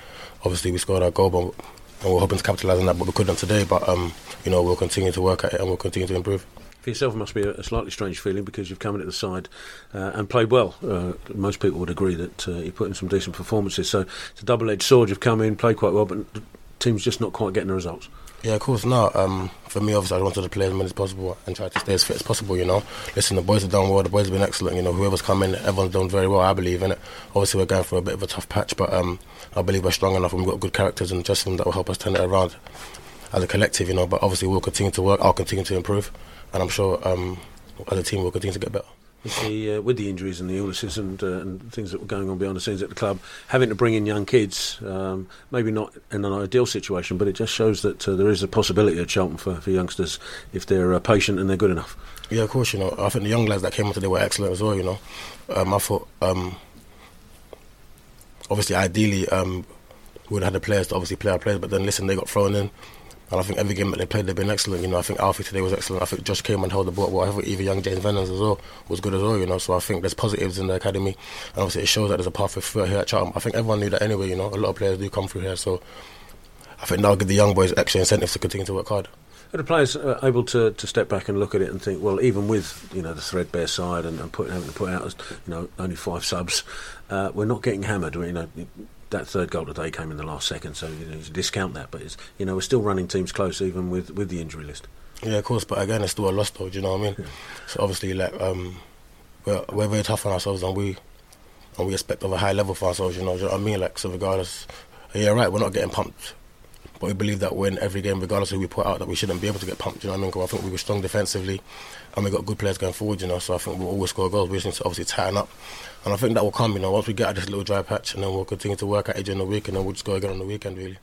Obviously, 0.44 0.70
we 0.70 0.78
scored 0.78 1.02
our 1.02 1.10
goal, 1.10 1.30
but 1.30 1.66
and 2.04 2.12
we're 2.12 2.20
hoping 2.20 2.38
to 2.38 2.44
capitalise 2.44 2.78
on 2.78 2.86
that, 2.86 2.98
but 2.98 3.06
we 3.06 3.12
couldn't 3.12 3.36
today. 3.36 3.64
But 3.64 3.88
um, 3.88 4.12
you 4.44 4.50
know, 4.50 4.62
we'll 4.62 4.76
continue 4.76 5.10
to 5.12 5.22
work 5.22 5.44
at 5.44 5.54
it 5.54 5.60
and 5.60 5.68
we'll 5.68 5.76
continue 5.76 6.06
to 6.06 6.14
improve. 6.14 6.46
For 6.82 6.90
yourself, 6.90 7.14
it 7.14 7.16
must 7.16 7.32
be 7.32 7.40
a, 7.40 7.62
slightly 7.62 7.90
strange 7.90 8.20
feeling 8.20 8.44
because 8.44 8.68
you've 8.68 8.78
come 8.78 8.94
in 8.94 9.00
at 9.00 9.06
the 9.06 9.12
side 9.12 9.48
uh, 9.94 10.12
and 10.14 10.28
played 10.28 10.50
well. 10.50 10.74
Uh, 10.86 11.14
most 11.34 11.60
people 11.60 11.80
would 11.80 11.88
agree 11.88 12.14
that 12.14 12.46
uh, 12.46 12.58
you 12.58 12.72
put 12.72 12.88
in 12.88 12.94
some 12.94 13.08
decent 13.08 13.34
performances. 13.34 13.88
So 13.88 14.00
it's 14.00 14.42
a 14.42 14.44
double-edged 14.44 14.82
sword. 14.82 15.08
You've 15.08 15.20
come 15.20 15.40
in, 15.40 15.56
played 15.56 15.78
quite 15.78 15.94
well, 15.94 16.04
but 16.04 16.32
the 16.34 16.42
team's 16.80 17.02
just 17.02 17.22
not 17.22 17.32
quite 17.32 17.54
getting 17.54 17.68
the 17.68 17.74
results. 17.74 18.10
Yeah, 18.44 18.56
of 18.56 18.60
course 18.60 18.84
not. 18.84 19.16
Um, 19.16 19.48
for 19.68 19.80
me, 19.80 19.94
obviously, 19.94 20.18
I 20.18 20.22
wanted 20.22 20.42
to 20.42 20.50
play 20.50 20.66
as 20.66 20.72
many 20.72 20.84
as 20.84 20.92
possible 20.92 21.38
and 21.46 21.56
try 21.56 21.70
to 21.70 21.78
stay 21.78 21.94
as 21.94 22.04
fit 22.04 22.16
as 22.16 22.22
possible. 22.22 22.58
You 22.58 22.66
know, 22.66 22.82
listen, 23.16 23.36
the 23.36 23.42
boys 23.42 23.62
have 23.62 23.70
done 23.70 23.88
well. 23.88 24.02
The 24.02 24.10
boys 24.10 24.26
have 24.26 24.34
been 24.34 24.42
excellent. 24.42 24.76
You 24.76 24.82
know, 24.82 24.92
whoever's 24.92 25.22
come 25.22 25.42
in, 25.42 25.54
everyone's 25.54 25.94
done 25.94 26.10
very 26.10 26.28
well. 26.28 26.40
I 26.40 26.52
believe 26.52 26.82
in 26.82 26.92
it. 26.92 26.98
Obviously, 27.28 27.60
we're 27.60 27.66
going 27.66 27.84
for 27.84 27.98
a 27.98 28.02
bit 28.02 28.12
of 28.12 28.22
a 28.22 28.26
tough 28.26 28.46
patch, 28.50 28.76
but 28.76 28.92
um, 28.92 29.18
I 29.56 29.62
believe 29.62 29.82
we're 29.82 29.92
strong 29.92 30.14
enough 30.14 30.34
and 30.34 30.42
we've 30.42 30.50
got 30.50 30.60
good 30.60 30.74
characters 30.74 31.10
and 31.10 31.22
adjustments 31.22 31.56
that 31.56 31.64
will 31.64 31.72
help 31.72 31.88
us 31.88 31.96
turn 31.96 32.16
it 32.16 32.20
around 32.20 32.54
as 33.32 33.42
a 33.42 33.46
collective. 33.46 33.88
You 33.88 33.94
know, 33.94 34.06
but 34.06 34.22
obviously, 34.22 34.48
we'll 34.48 34.60
continue 34.60 34.90
to 34.92 35.00
work. 35.00 35.20
I'll 35.22 35.32
continue 35.32 35.64
to 35.64 35.76
improve, 35.76 36.10
and 36.52 36.62
I'm 36.62 36.68
sure 36.68 37.00
um, 37.08 37.38
as 37.90 37.98
a 37.98 38.02
team, 38.02 38.20
we'll 38.20 38.30
continue 38.30 38.52
to 38.52 38.58
get 38.58 38.72
better 38.72 38.93
with 39.24 39.40
the, 39.42 39.74
uh, 39.74 39.80
with 39.80 39.96
the 39.96 40.08
injuries 40.08 40.40
and 40.40 40.48
the 40.48 40.56
illnesses 40.56 40.98
and, 40.98 41.22
uh, 41.22 41.40
and 41.40 41.72
things 41.72 41.90
that 41.90 42.00
were 42.00 42.06
going 42.06 42.30
on 42.30 42.38
behind 42.38 42.56
the 42.56 42.60
scenes 42.60 42.82
at 42.82 42.90
the 42.90 42.94
club, 42.94 43.18
having 43.48 43.70
to 43.70 43.74
bring 43.74 43.94
in 43.94 44.06
young 44.06 44.26
kids, 44.26 44.78
um, 44.86 45.26
maybe 45.50 45.72
not 45.72 45.92
in 46.12 46.24
an 46.24 46.32
ideal 46.32 46.66
situation, 46.66 47.16
but 47.16 47.26
it 47.26 47.32
just 47.32 47.52
shows 47.52 47.82
that 47.82 48.06
uh, 48.06 48.14
there 48.14 48.28
is 48.28 48.42
a 48.42 48.48
possibility 48.48 49.00
at 49.00 49.08
Charlton 49.08 49.38
for, 49.38 49.56
for 49.56 49.70
youngsters 49.70 50.20
if 50.52 50.66
they're 50.66 50.94
uh, 50.94 51.00
patient 51.00 51.40
and 51.40 51.48
they're 51.48 51.56
good 51.56 51.70
enough. 51.70 51.96
Yeah, 52.30 52.42
of 52.42 52.50
course. 52.50 52.72
You 52.72 52.80
know, 52.80 52.94
I 52.98 53.08
think 53.08 53.24
the 53.24 53.30
young 53.30 53.46
lads 53.46 53.62
that 53.62 53.72
came 53.72 53.86
on 53.86 53.92
today 53.92 54.06
were 54.06 54.18
excellent 54.18 54.52
as 54.52 54.62
well. 54.62 54.74
You 54.74 54.82
know, 54.82 54.98
um, 55.48 55.74
I 55.74 55.78
thought 55.78 56.06
um, 56.22 56.56
obviously 58.50 58.76
ideally 58.76 59.28
um, 59.28 59.64
we 60.28 60.34
would 60.34 60.42
have 60.42 60.52
had 60.52 60.62
the 60.62 60.64
players 60.64 60.88
to 60.88 60.94
obviously 60.94 61.16
play 61.16 61.32
our 61.32 61.38
players, 61.38 61.58
but 61.58 61.70
then 61.70 61.84
listen, 61.84 62.06
they 62.06 62.16
got 62.16 62.28
thrown 62.28 62.54
in. 62.54 62.70
And 63.34 63.40
I 63.40 63.42
think 63.42 63.58
every 63.58 63.74
game 63.74 63.90
that 63.90 63.98
they 63.98 64.06
played, 64.06 64.26
they've 64.26 64.36
been 64.36 64.48
excellent. 64.48 64.82
You 64.82 64.86
know, 64.86 64.96
I 64.96 65.02
think 65.02 65.18
Alfie 65.18 65.42
today 65.42 65.60
was 65.60 65.72
excellent. 65.72 66.02
I 66.02 66.06
think 66.06 66.22
Josh 66.22 66.40
came 66.40 66.62
and 66.62 66.70
held 66.70 66.86
the 66.86 66.92
ball. 66.92 67.10
Well, 67.10 67.28
I 67.28 67.32
think 67.32 67.48
even 67.48 67.66
young 67.66 67.82
James 67.82 67.98
Vennings 67.98 68.30
as 68.30 68.38
well 68.38 68.60
was 68.88 69.00
good 69.00 69.12
as 69.12 69.20
well. 69.20 69.36
You 69.36 69.44
know, 69.44 69.58
so 69.58 69.74
I 69.74 69.80
think 69.80 70.02
there's 70.02 70.14
positives 70.14 70.56
in 70.56 70.68
the 70.68 70.74
academy, 70.74 71.16
and 71.54 71.58
obviously 71.58 71.82
it 71.82 71.86
shows 71.86 72.10
that 72.10 72.18
there's 72.18 72.28
a 72.28 72.30
pathway 72.30 72.62
through 72.62 72.84
here 72.84 72.98
at 72.98 73.08
Charlton. 73.08 73.32
I 73.34 73.40
think 73.40 73.56
everyone 73.56 73.80
knew 73.80 73.90
that 73.90 74.02
anyway. 74.02 74.28
You 74.28 74.36
know, 74.36 74.46
a 74.46 74.54
lot 74.54 74.68
of 74.68 74.76
players 74.76 74.98
do 74.98 75.10
come 75.10 75.26
through 75.26 75.40
here, 75.40 75.56
so 75.56 75.82
I 76.80 76.86
think 76.86 77.00
now 77.00 77.16
give 77.16 77.26
the 77.26 77.34
young 77.34 77.54
boys 77.54 77.74
extra 77.76 77.98
incentives 77.98 78.34
to 78.34 78.38
continue 78.38 78.66
to 78.66 78.74
work 78.74 78.86
hard. 78.86 79.08
Are 79.52 79.56
the 79.56 79.64
players 79.64 79.96
uh, 79.96 80.20
able 80.22 80.44
to, 80.44 80.70
to 80.70 80.86
step 80.86 81.08
back 81.08 81.28
and 81.28 81.40
look 81.40 81.56
at 81.56 81.62
it 81.62 81.70
and 81.70 81.82
think, 81.82 82.00
well, 82.00 82.20
even 82.20 82.46
with 82.46 82.88
you 82.94 83.02
know 83.02 83.14
the 83.14 83.20
threadbare 83.20 83.66
side 83.66 84.04
and, 84.04 84.20
and 84.20 84.32
having 84.32 84.68
to 84.68 84.72
put 84.72 84.90
out 84.90 85.12
you 85.44 85.50
know 85.50 85.68
only 85.80 85.96
five 85.96 86.24
subs, 86.24 86.62
uh, 87.10 87.32
we're 87.34 87.46
not 87.46 87.62
getting 87.62 87.82
hammered. 87.82 88.14
You 88.14 88.30
know, 88.30 88.48
that 89.14 89.26
third 89.26 89.50
goal 89.50 89.64
today 89.64 89.90
came 89.90 90.10
in 90.10 90.16
the 90.16 90.26
last 90.26 90.46
second, 90.46 90.74
so 90.74 90.88
you, 90.88 91.06
know, 91.06 91.16
you 91.16 91.32
discount 91.32 91.74
that. 91.74 91.90
But 91.90 92.02
it's, 92.02 92.16
you 92.38 92.44
know, 92.44 92.54
we're 92.54 92.60
still 92.60 92.82
running 92.82 93.08
teams 93.08 93.32
close 93.32 93.62
even 93.62 93.90
with, 93.90 94.10
with 94.10 94.28
the 94.28 94.40
injury 94.40 94.64
list. 94.64 94.86
Yeah, 95.22 95.36
of 95.36 95.44
course, 95.44 95.64
but 95.64 95.80
again, 95.80 96.02
it's 96.02 96.12
still 96.12 96.28
a 96.28 96.32
loss, 96.32 96.50
though. 96.50 96.68
Do 96.68 96.76
you 96.76 96.82
know 96.82 96.92
what 96.92 97.00
I 97.00 97.04
mean? 97.04 97.14
Yeah. 97.18 97.26
So 97.68 97.82
obviously, 97.82 98.12
like 98.12 98.38
um, 98.40 98.76
we're, 99.44 99.64
we're 99.72 99.88
very 99.88 100.02
tough 100.02 100.26
on 100.26 100.32
ourselves, 100.32 100.62
and 100.62 100.76
we 100.76 100.96
and 101.78 101.86
we 101.86 101.94
expect 101.94 102.22
of 102.22 102.32
a 102.32 102.36
high 102.36 102.52
level 102.52 102.74
for 102.74 102.88
ourselves. 102.88 103.16
You 103.16 103.24
know, 103.24 103.34
you 103.34 103.42
know 103.42 103.48
what 103.48 103.60
I 103.60 103.64
mean? 103.64 103.80
Like 103.80 103.98
so, 103.98 104.10
regardless, 104.10 104.66
yeah, 105.14 105.28
right, 105.28 105.50
we're 105.50 105.60
not 105.60 105.72
getting 105.72 105.90
pumped. 105.90 106.34
But 107.00 107.08
we 107.08 107.12
believe 107.12 107.40
that 107.40 107.56
when 107.56 107.78
every 107.78 108.02
game, 108.02 108.20
regardless 108.20 108.52
of 108.52 108.56
who 108.56 108.60
we 108.60 108.66
put 108.66 108.86
out, 108.86 108.98
that 108.98 109.08
we 109.08 109.14
shouldn't 109.14 109.40
be 109.40 109.48
able 109.48 109.58
to 109.58 109.66
get 109.66 109.78
pumped. 109.78 110.04
You 110.04 110.08
know 110.08 110.12
what 110.14 110.18
I 110.18 110.22
mean? 110.22 110.30
Because 110.30 110.44
I 110.44 110.46
think 110.52 110.64
we 110.64 110.70
were 110.70 110.78
strong 110.78 111.00
defensively, 111.00 111.60
and 112.16 112.24
we 112.24 112.30
got 112.30 112.46
good 112.46 112.58
players 112.58 112.78
going 112.78 112.92
forward. 112.92 113.20
You 113.20 113.28
know, 113.28 113.38
so 113.38 113.54
I 113.54 113.58
think 113.58 113.78
we'll 113.78 113.88
always 113.88 114.10
score 114.10 114.30
goals. 114.30 114.50
We 114.50 114.58
just 114.58 114.66
need 114.66 114.74
to 114.74 114.84
obviously 114.84 115.04
tighten 115.04 115.36
up 115.36 115.48
and 116.04 116.12
I 116.12 116.16
think 116.16 116.34
that 116.34 116.44
will 116.44 116.52
come, 116.52 116.74
you 116.74 116.80
know, 116.80 116.90
once 116.90 117.06
we 117.06 117.14
get 117.14 117.28
out 117.28 117.34
this 117.36 117.48
little 117.48 117.64
dry 117.64 117.82
patch, 117.82 118.14
and 118.14 118.22
then 118.22 118.30
we'll 118.30 118.44
continue 118.44 118.76
to 118.76 118.86
work 118.86 119.08
at 119.08 119.18
it 119.18 119.24
during 119.24 119.38
the 119.38 119.44
week, 119.44 119.68
and 119.68 119.76
then 119.76 119.84
we'll 119.84 119.94
just 119.94 120.04
go 120.04 120.14
again 120.14 120.30
on 120.30 120.38
the 120.38 120.44
weekend, 120.44 120.76
really. 120.76 120.98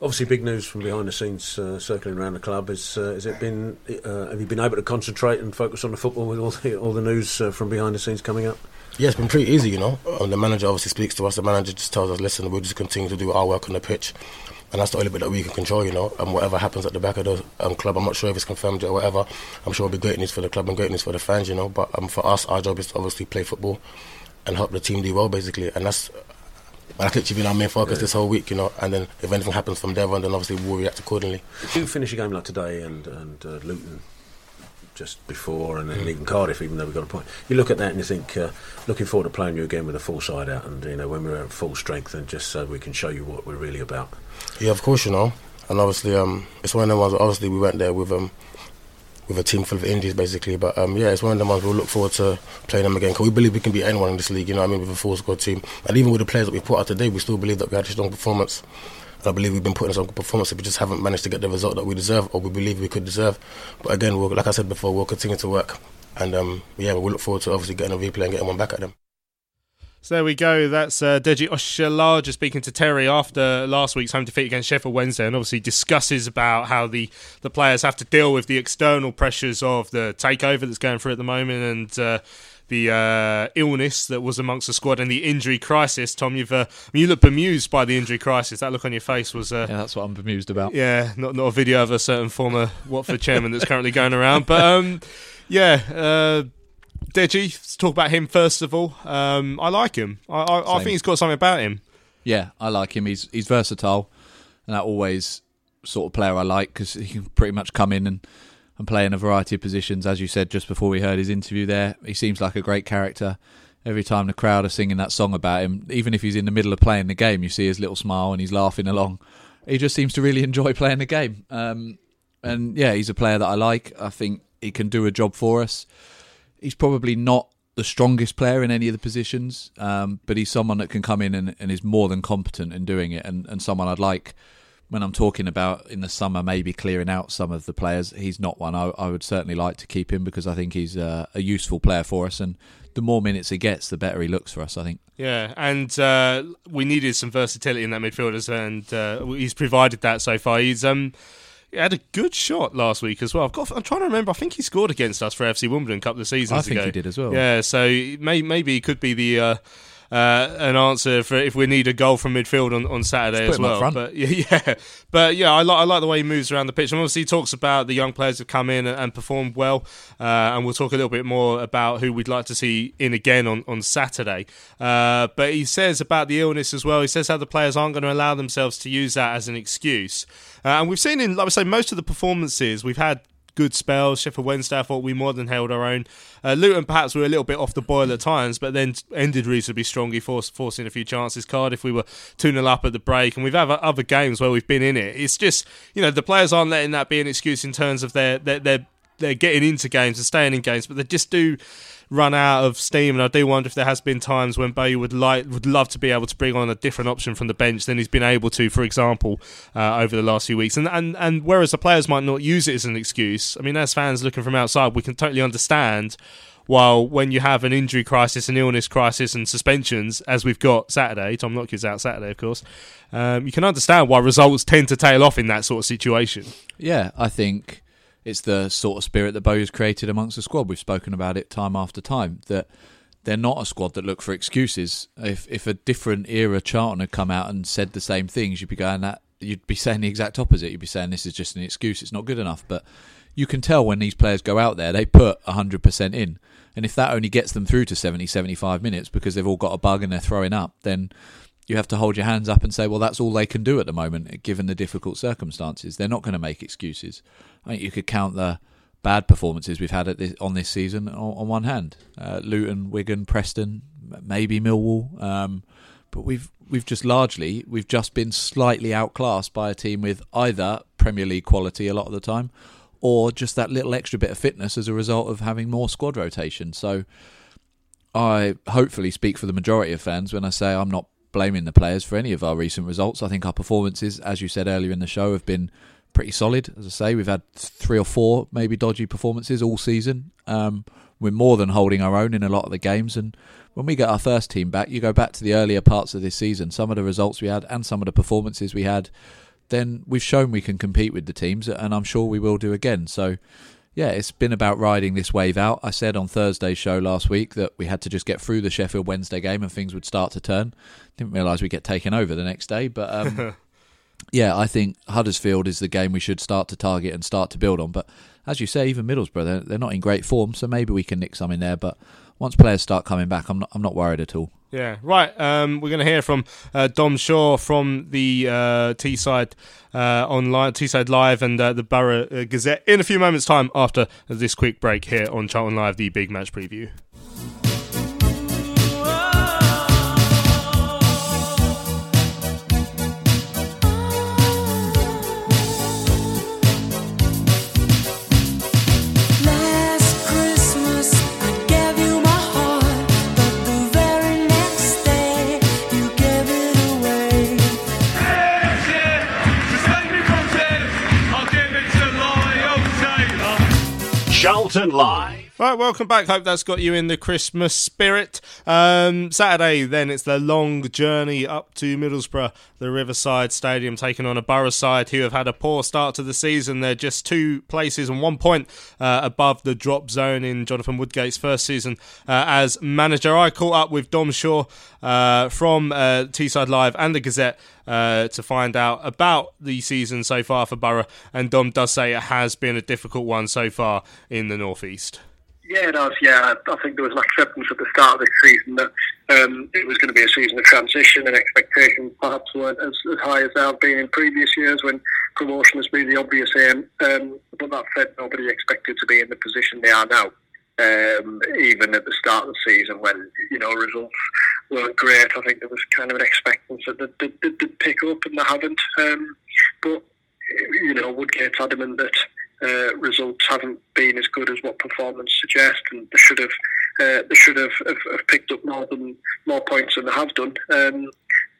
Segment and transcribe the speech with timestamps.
[0.00, 2.68] Obviously, big news from behind the scenes uh, circling around the club.
[2.70, 3.76] Is uh, has it been?
[4.04, 6.76] Uh, have you been able to concentrate and focus on the football with all the
[6.76, 8.58] all the news uh, from behind the scenes coming up?
[8.98, 9.98] Yeah, it's been pretty easy, you know.
[10.20, 11.36] Um, the manager obviously speaks to us.
[11.36, 13.80] The manager just tells us, "Listen, we'll just continue to do our work on the
[13.80, 14.12] pitch."
[14.72, 16.12] and that's the only bit that we can control, you know.
[16.18, 18.46] And whatever happens at the back of the um, club, I'm not sure if it's
[18.46, 19.26] confirmed or whatever.
[19.66, 21.50] I'm sure it'll be great news for the club and great news for the fans,
[21.50, 21.68] you know.
[21.68, 23.78] But um, for us, our job is to obviously play football
[24.46, 25.70] and help the team do well, basically.
[25.74, 26.10] And that's
[26.98, 28.02] that's literally been our main focus yeah.
[28.02, 28.72] this whole week, you know.
[28.80, 31.42] And then if anything happens from there on, then obviously we'll react accordingly.
[31.62, 34.00] If you finish a game like today and and uh, Luton
[34.94, 36.08] just before, and then mm.
[36.08, 37.26] even Cardiff, even though we got a point.
[37.48, 38.50] You look at that and you think, uh,
[38.86, 41.24] looking forward to playing you again with a full side out, and you know when
[41.24, 44.10] we're at full strength, and just so we can show you what we're really about.
[44.60, 45.32] Yeah, of course, you know.
[45.68, 47.14] And obviously, um, it's one of the ones.
[47.14, 48.30] Obviously, we went there with um,
[49.32, 50.56] with a team full of indies basically.
[50.56, 53.10] But um, yeah, it's one of the ones we'll look forward to playing them again
[53.10, 54.48] because we believe we can beat anyone in this league.
[54.48, 54.80] You know I mean?
[54.80, 57.08] With a full squad team, and even with the players that we put out today,
[57.08, 58.62] we still believe that we had a strong performance.
[59.18, 60.56] And I believe we've been putting in some good performances.
[60.56, 62.88] We just haven't managed to get the result that we deserve or we believe we
[62.88, 63.38] could deserve.
[63.82, 65.78] But again, we'll, like I said before, we'll continue to work.
[66.16, 68.72] And um, yeah, we'll look forward to obviously getting a replay and getting one back
[68.72, 68.94] at them.
[70.04, 70.68] So there we go.
[70.68, 75.28] That's uh, Deji Oshilaja speaking to Terry after last week's home defeat against Sheffield Wednesday,
[75.28, 77.08] and obviously discusses about how the,
[77.42, 81.12] the players have to deal with the external pressures of the takeover that's going through
[81.12, 82.18] at the moment, and uh,
[82.66, 86.16] the uh, illness that was amongst the squad and the injury crisis.
[86.16, 88.58] Tom, you've uh, I mean, you look bemused by the injury crisis.
[88.58, 90.74] That look on your face was uh, yeah, that's what I'm bemused about.
[90.74, 94.46] Yeah, not not a video of a certain former Watford chairman that's currently going around,
[94.46, 95.00] but um,
[95.46, 96.42] yeah uh,
[97.12, 98.94] Deji, let's talk about him first of all.
[99.04, 100.20] Um, I like him.
[100.28, 101.80] I, I, I, think he's got something about him.
[102.24, 103.06] Yeah, I like him.
[103.06, 104.10] He's he's versatile,
[104.66, 105.42] and that always
[105.84, 108.26] sort of player I like because he can pretty much come in and,
[108.78, 110.06] and play in a variety of positions.
[110.06, 112.86] As you said just before we heard his interview there, he seems like a great
[112.86, 113.38] character.
[113.84, 116.52] Every time the crowd are singing that song about him, even if he's in the
[116.52, 119.18] middle of playing the game, you see his little smile and he's laughing along.
[119.66, 121.44] He just seems to really enjoy playing the game.
[121.50, 121.98] Um,
[122.44, 123.92] and yeah, he's a player that I like.
[124.00, 125.86] I think he can do a job for us
[126.62, 130.78] he's probably not the strongest player in any of the positions, um, but he's someone
[130.78, 133.62] that can come in and, and, is more than competent in doing it, and, and
[133.62, 134.34] someone I'd like
[134.88, 138.10] when I'm talking about in the summer maybe clearing out some of the players.
[138.10, 140.96] He's not one I, I would certainly like to keep him because I think he's
[140.96, 142.58] a, a, useful player for us, and
[142.92, 144.76] the more minutes he gets, the better he looks for us.
[144.76, 145.00] I think.
[145.16, 150.20] Yeah, and uh, we needed some versatility in that midfielders, and uh, he's provided that
[150.20, 150.58] so far.
[150.58, 151.14] He's um
[151.72, 153.44] he had a good shot last week as well.
[153.44, 153.72] I've got.
[153.72, 154.30] I'm trying to remember.
[154.30, 156.58] I think he scored against us for FC Wimbledon a couple of seasons ago.
[156.58, 156.84] I think ago.
[156.84, 157.32] he did as well.
[157.32, 157.88] Yeah, so
[158.20, 159.40] may, maybe he could be the.
[159.40, 159.54] Uh,
[160.12, 163.58] uh, an answer for if we need a goal from midfield on, on Saturday as
[163.58, 163.90] well.
[163.90, 164.74] But yeah, yeah,
[165.10, 166.92] but yeah, I like I like the way he moves around the pitch.
[166.92, 169.86] And obviously, he talks about the young players have come in and, and performed well.
[170.20, 173.14] Uh, and we'll talk a little bit more about who we'd like to see in
[173.14, 174.44] again on on Saturday.
[174.78, 177.00] Uh, but he says about the illness as well.
[177.00, 179.56] He says how the players aren't going to allow themselves to use that as an
[179.56, 180.26] excuse.
[180.62, 183.22] Uh, and we've seen in, like I say, most of the performances we've had
[183.54, 184.20] good spells.
[184.20, 186.06] Sheffield Wednesday, I thought we more than held our own.
[186.42, 189.46] Uh, Luton perhaps were a little bit off the boil at times, but then ended
[189.46, 191.44] reasonably strongly, force, forcing a few chances.
[191.44, 192.04] Cardiff, we were
[192.38, 194.96] 2 0 up at the break, and we've had other games where we've been in
[194.96, 195.16] it.
[195.16, 198.12] It's just, you know, the players aren't letting that be an excuse in terms of
[198.12, 198.86] their, their, their
[199.18, 201.56] they're getting into games and staying in games, but they just do
[202.12, 203.16] run out of steam.
[203.16, 205.88] And I do wonder if there has been times when Bowyer would like would love
[205.88, 208.22] to be able to bring on a different option from the bench than he's been
[208.22, 209.40] able to, for example,
[209.74, 210.76] uh, over the last few weeks.
[210.76, 213.76] And and and whereas the players might not use it as an excuse, I mean,
[213.76, 216.16] as fans looking from outside, we can totally understand.
[216.66, 220.92] While when you have an injury crisis, an illness crisis, and suspensions, as we've got
[220.92, 222.62] Saturday, Tom Lockyer's out Saturday, of course,
[223.12, 226.44] um, you can understand why results tend to tail off in that sort of situation.
[226.78, 227.81] Yeah, I think
[228.24, 230.68] it's the sort of spirit that Bowyer's created amongst the squad.
[230.68, 232.68] We've spoken about it time after time that
[233.24, 235.08] they're not a squad that look for excuses.
[235.16, 238.70] If if a different era Charlton had come out and said the same things, you'd
[238.70, 240.70] be going that you'd be saying the exact opposite.
[240.70, 242.02] You'd be saying this is just an excuse.
[242.02, 242.64] It's not good enough.
[242.68, 242.84] But
[243.34, 246.38] you can tell when these players go out there, they put 100% in.
[246.74, 249.74] And if that only gets them through to 70, 75 minutes because they've all got
[249.74, 251.10] a bug and they're throwing up, then
[251.72, 253.80] you have to hold your hands up and say, well, that's all they can do
[253.80, 255.96] at the moment, given the difficult circumstances.
[255.96, 257.22] They're not going to make excuses.
[257.64, 258.60] I think you could count the
[259.02, 261.96] bad performances we've had this, on this season on, on one hand.
[262.18, 263.80] Uh, Luton, Wigan, Preston,
[264.22, 265.20] maybe Millwall.
[265.20, 265.62] Um,
[266.10, 270.80] but we've we've just largely we've just been slightly outclassed by a team with either
[270.98, 272.50] Premier League quality a lot of the time,
[273.00, 276.16] or just that little extra bit of fitness as a result of having more squad
[276.16, 276.72] rotation.
[276.72, 277.04] So.
[278.14, 281.72] I hopefully speak for the majority of fans when I say I'm not blaming the
[281.72, 283.22] players for any of our recent results.
[283.22, 285.70] I think our performances, as you said earlier in the show, have been
[286.12, 286.72] pretty solid.
[286.78, 290.30] As I say, we've had three or four maybe dodgy performances all season.
[290.46, 290.84] Um,
[291.18, 293.16] we're more than holding our own in a lot of the games.
[293.16, 293.36] And
[293.74, 296.22] when we get our first team back, you go back to the earlier parts of
[296.22, 299.08] this season, some of the results we had and some of the performances we had,
[299.68, 302.72] then we've shown we can compete with the teams, and I'm sure we will do
[302.72, 303.06] again.
[303.06, 303.38] So
[303.94, 305.80] yeah, it's been about riding this wave out.
[305.82, 308.70] I said on Thursday's show last week that we had to just get through the
[308.70, 310.72] Sheffield Wednesday game and things would start to turn.
[311.18, 313.54] Didn't realise we'd get taken over the next day, but um,
[314.32, 317.58] yeah, I think Huddersfield is the game we should start to target and start to
[317.58, 317.92] build on.
[317.92, 318.08] But
[318.46, 321.20] as you say, even Middlesbrough, they're, they're not in great form, so maybe we can
[321.20, 321.76] nick some in there.
[321.76, 321.98] But
[322.38, 324.50] once players start coming back, I'm not, I'm not worried at all.
[324.72, 325.38] Yeah, right.
[325.38, 328.52] Um, we're going to hear from uh, Dom Shaw from the uh,
[328.94, 329.52] Teesside
[329.92, 333.70] uh, online, Teesside Live, and uh, the Boro uh, Gazette in a few moments' time
[333.74, 336.90] after this quick break here on Charlton Live, the big match preview.
[364.72, 365.41] Charlton Live.
[365.62, 366.26] Right, welcome back.
[366.26, 368.40] Hope that's got you in the Christmas spirit.
[368.66, 372.50] Um, Saturday, then it's the long journey up to Middlesbrough,
[372.80, 376.24] the Riverside Stadium, taking on a Boro side who have had a poor start to
[376.24, 376.80] the season.
[376.80, 381.36] They're just two places and one point uh, above the drop zone in Jonathan Woodgate's
[381.36, 381.96] first season
[382.26, 383.38] uh, as manager.
[383.38, 384.64] I caught up with Dom Shaw
[385.00, 387.56] uh, from uh, Teesside Live and the Gazette
[387.86, 392.14] uh, to find out about the season so far for Boro, and Dom does say
[392.14, 395.20] it has been a difficult one so far in the northeast.
[395.72, 396.12] Yeah, it has.
[396.20, 398.92] Yeah, I think there was an acceptance at the start of the season that
[399.30, 402.92] um, it was going to be a season of transition, and expectations perhaps weren't as,
[403.10, 405.00] as high as they have been in previous years when
[405.34, 406.84] promotion has been the obvious aim.
[407.02, 410.26] Um, but that said, nobody expected to be in the position they are now.
[410.78, 414.14] Um, even at the start of the season, when you know results
[414.70, 418.18] weren't great, I think there was kind of an expectancy that they'd, they'd pick up,
[418.26, 418.80] and they haven't.
[418.98, 419.36] Um,
[419.80, 420.02] but
[420.82, 422.12] you know, Woodgate's adamant that
[422.62, 426.50] uh, results haven't been as good as what performance suggests, and they should have
[427.00, 430.34] uh, they should have, have, have, picked up more than more points than they have
[430.34, 430.54] done.
[430.72, 431.10] Um,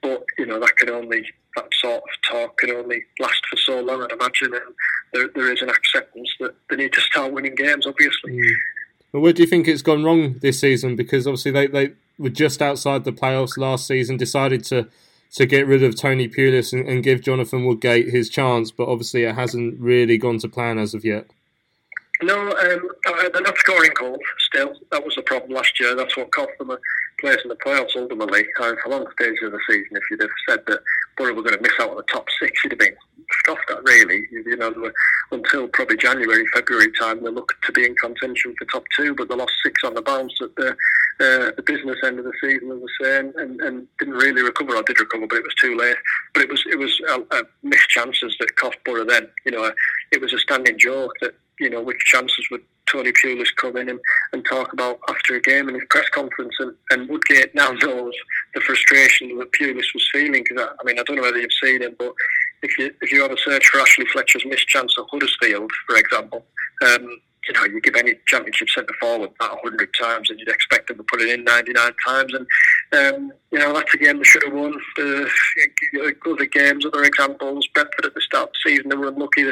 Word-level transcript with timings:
but 0.02 0.24
you 0.38 0.46
know 0.46 0.60
that 0.60 0.76
can 0.76 0.90
only 0.90 1.26
that 1.56 1.68
sort 1.74 2.02
of 2.02 2.30
talk 2.30 2.58
can 2.58 2.70
only 2.70 3.04
last 3.20 3.42
for 3.48 3.56
so 3.56 3.80
long, 3.80 4.02
I'd 4.02 4.12
imagine. 4.12 4.54
And 4.54 4.74
there, 5.12 5.28
there 5.34 5.52
is 5.52 5.62
an 5.62 5.68
acceptance 5.68 6.30
that 6.40 6.54
they 6.70 6.76
need 6.76 6.92
to 6.94 7.00
start 7.00 7.32
winning 7.32 7.54
games, 7.54 7.86
obviously. 7.86 8.32
Mm. 8.32 8.54
Well, 9.12 9.22
where 9.22 9.32
do 9.32 9.42
you 9.42 9.48
think 9.48 9.68
it's 9.68 9.82
gone 9.82 10.04
wrong 10.04 10.38
this 10.38 10.60
season? 10.60 10.96
Because 10.96 11.26
obviously 11.26 11.50
they, 11.50 11.66
they 11.66 11.92
were 12.18 12.30
just 12.30 12.62
outside 12.62 13.04
the 13.04 13.12
playoffs 13.12 13.58
last 13.58 13.86
season, 13.86 14.16
decided 14.16 14.64
to 14.64 14.88
to 15.32 15.46
get 15.46 15.66
rid 15.66 15.82
of 15.82 15.96
Tony 15.96 16.28
Pulis 16.28 16.72
and, 16.72 16.88
and 16.88 17.02
give 17.02 17.22
Jonathan 17.22 17.64
Woodgate 17.64 18.10
his 18.10 18.28
chance, 18.28 18.70
but 18.70 18.88
obviously 18.88 19.24
it 19.24 19.34
hasn't 19.34 19.80
really 19.80 20.18
gone 20.18 20.38
to 20.38 20.48
plan 20.48 20.78
as 20.78 20.94
of 20.94 21.04
yet. 21.04 21.30
No, 22.22 22.50
um, 22.50 22.88
they're 23.32 23.42
not 23.42 23.58
scoring 23.58 23.90
goals 23.98 24.18
still. 24.38 24.74
That 24.90 25.04
was 25.04 25.14
the 25.16 25.22
problem 25.22 25.52
last 25.52 25.78
year. 25.80 25.94
That's 25.94 26.16
what 26.16 26.30
cost 26.32 26.50
them 26.58 26.70
a 26.70 26.78
place 27.20 27.38
in 27.42 27.48
the 27.48 27.56
playoffs 27.56 27.96
ultimately. 27.96 28.44
Uh, 28.60 28.74
for 28.82 28.90
long 28.90 29.06
stage 29.12 29.38
of 29.42 29.52
the 29.52 29.58
season, 29.68 29.96
if 29.96 30.02
you'd 30.10 30.20
have 30.20 30.30
said 30.48 30.60
that 30.66 30.80
Boro 31.16 31.34
were 31.34 31.42
going 31.42 31.56
to 31.56 31.62
miss 31.62 31.72
out 31.80 31.90
on 31.90 31.96
the 31.96 32.02
top 32.04 32.26
six, 32.38 32.62
you'd 32.62 32.72
have 32.72 32.78
been 32.78 32.94
scoffed 33.40 33.70
at, 33.70 33.82
really. 33.84 34.26
You 34.30 34.56
know, 34.56 34.90
until 35.30 35.68
probably 35.68 35.96
January, 35.96 36.44
February 36.52 36.92
time, 36.98 37.22
they 37.22 37.30
looked 37.30 37.54
to 37.64 37.72
be 37.72 37.84
in 37.84 37.94
contention 37.96 38.54
for 38.58 38.64
top 38.66 38.84
two, 38.96 39.14
but 39.14 39.28
they 39.28 39.34
lost 39.34 39.52
six 39.64 39.82
on 39.84 39.94
the 39.94 40.02
bounce 40.02 40.34
at 40.40 40.54
the, 40.56 40.70
uh, 40.70 41.50
the 41.56 41.62
business 41.66 41.98
end 42.04 42.18
of 42.18 42.24
the 42.24 42.32
season, 42.40 42.70
as 42.70 42.78
I 42.82 43.04
say, 43.04 43.18
and, 43.18 43.60
and 43.60 43.86
didn't 43.98 44.14
really 44.14 44.42
recover. 44.42 44.76
I 44.76 44.82
did 44.86 45.00
recover, 45.00 45.26
but 45.26 45.38
it 45.38 45.44
was 45.44 45.54
too 45.60 45.76
late. 45.76 45.96
But 46.34 46.42
it 46.44 46.50
was 46.50 46.62
it 46.66 46.78
was 46.78 47.00
a, 47.08 47.38
a 47.38 47.42
missed 47.62 47.88
chances 47.88 48.36
that 48.40 48.56
cost 48.56 48.78
Boro 48.84 49.04
then. 49.04 49.28
You 49.44 49.52
know, 49.52 49.72
it 50.12 50.20
was 50.20 50.32
a 50.32 50.38
standing 50.38 50.78
joke 50.78 51.12
that 51.20 51.34
you 51.62 51.70
know, 51.70 51.80
which 51.80 51.98
chances 52.00 52.46
would 52.50 52.62
Tony 52.86 53.12
Pulis 53.12 53.48
come 53.56 53.76
in 53.76 53.88
and, 53.88 54.00
and 54.32 54.44
talk 54.44 54.72
about 54.72 54.98
after 55.08 55.36
a 55.36 55.40
game 55.40 55.68
in 55.68 55.76
his 55.76 55.84
press 55.88 56.08
conference. 56.10 56.54
And, 56.58 56.74
and 56.90 57.08
Woodgate 57.08 57.54
now 57.54 57.70
knows 57.82 58.14
the 58.54 58.60
frustration 58.60 59.38
that 59.38 59.52
Pulis 59.52 59.94
was 59.94 60.08
feeling. 60.12 60.44
Because 60.44 60.66
I, 60.68 60.74
I, 60.80 60.84
mean, 60.84 60.98
I 60.98 61.02
don't 61.02 61.16
know 61.16 61.22
whether 61.22 61.38
you've 61.38 61.52
seen 61.62 61.82
him, 61.82 61.94
but 61.98 62.12
if 62.62 62.78
you 62.78 62.92
if 63.00 63.12
you 63.12 63.22
have 63.22 63.32
a 63.32 63.38
search 63.38 63.66
for 63.68 63.80
Ashley 63.80 64.06
Fletcher's 64.06 64.44
missed 64.44 64.68
chance 64.68 64.94
at 64.98 65.04
Huddersfield, 65.10 65.70
for 65.86 65.96
example, 65.96 66.44
um, 66.86 67.20
you 67.48 67.54
know, 67.54 67.64
you 67.64 67.80
give 67.80 67.96
any 67.96 68.14
championship 68.26 68.68
centre 68.68 68.94
forward 69.00 69.30
that 69.40 69.50
100 69.50 69.92
times 70.00 70.30
and 70.30 70.38
you'd 70.38 70.48
expect 70.48 70.88
them 70.88 70.96
to 70.96 71.02
put 71.04 71.20
it 71.20 71.28
in 71.28 71.44
99 71.44 71.92
times. 72.06 72.32
And, 72.34 72.46
um, 72.92 73.32
you 73.50 73.58
know, 73.58 73.72
that's 73.72 73.92
a 73.94 73.96
game 73.96 74.18
they 74.18 74.24
should 74.24 74.44
have 74.44 74.52
won. 74.52 74.80
The, 74.96 75.28
other 76.24 76.46
games, 76.46 76.86
other 76.86 77.02
examples, 77.02 77.66
Brentford 77.74 78.06
at 78.06 78.14
the 78.14 78.20
start 78.20 78.48
of 78.48 78.52
the 78.52 78.70
season, 78.70 78.88
they 78.88 78.96
were 78.96 79.08
unlucky 79.08 79.42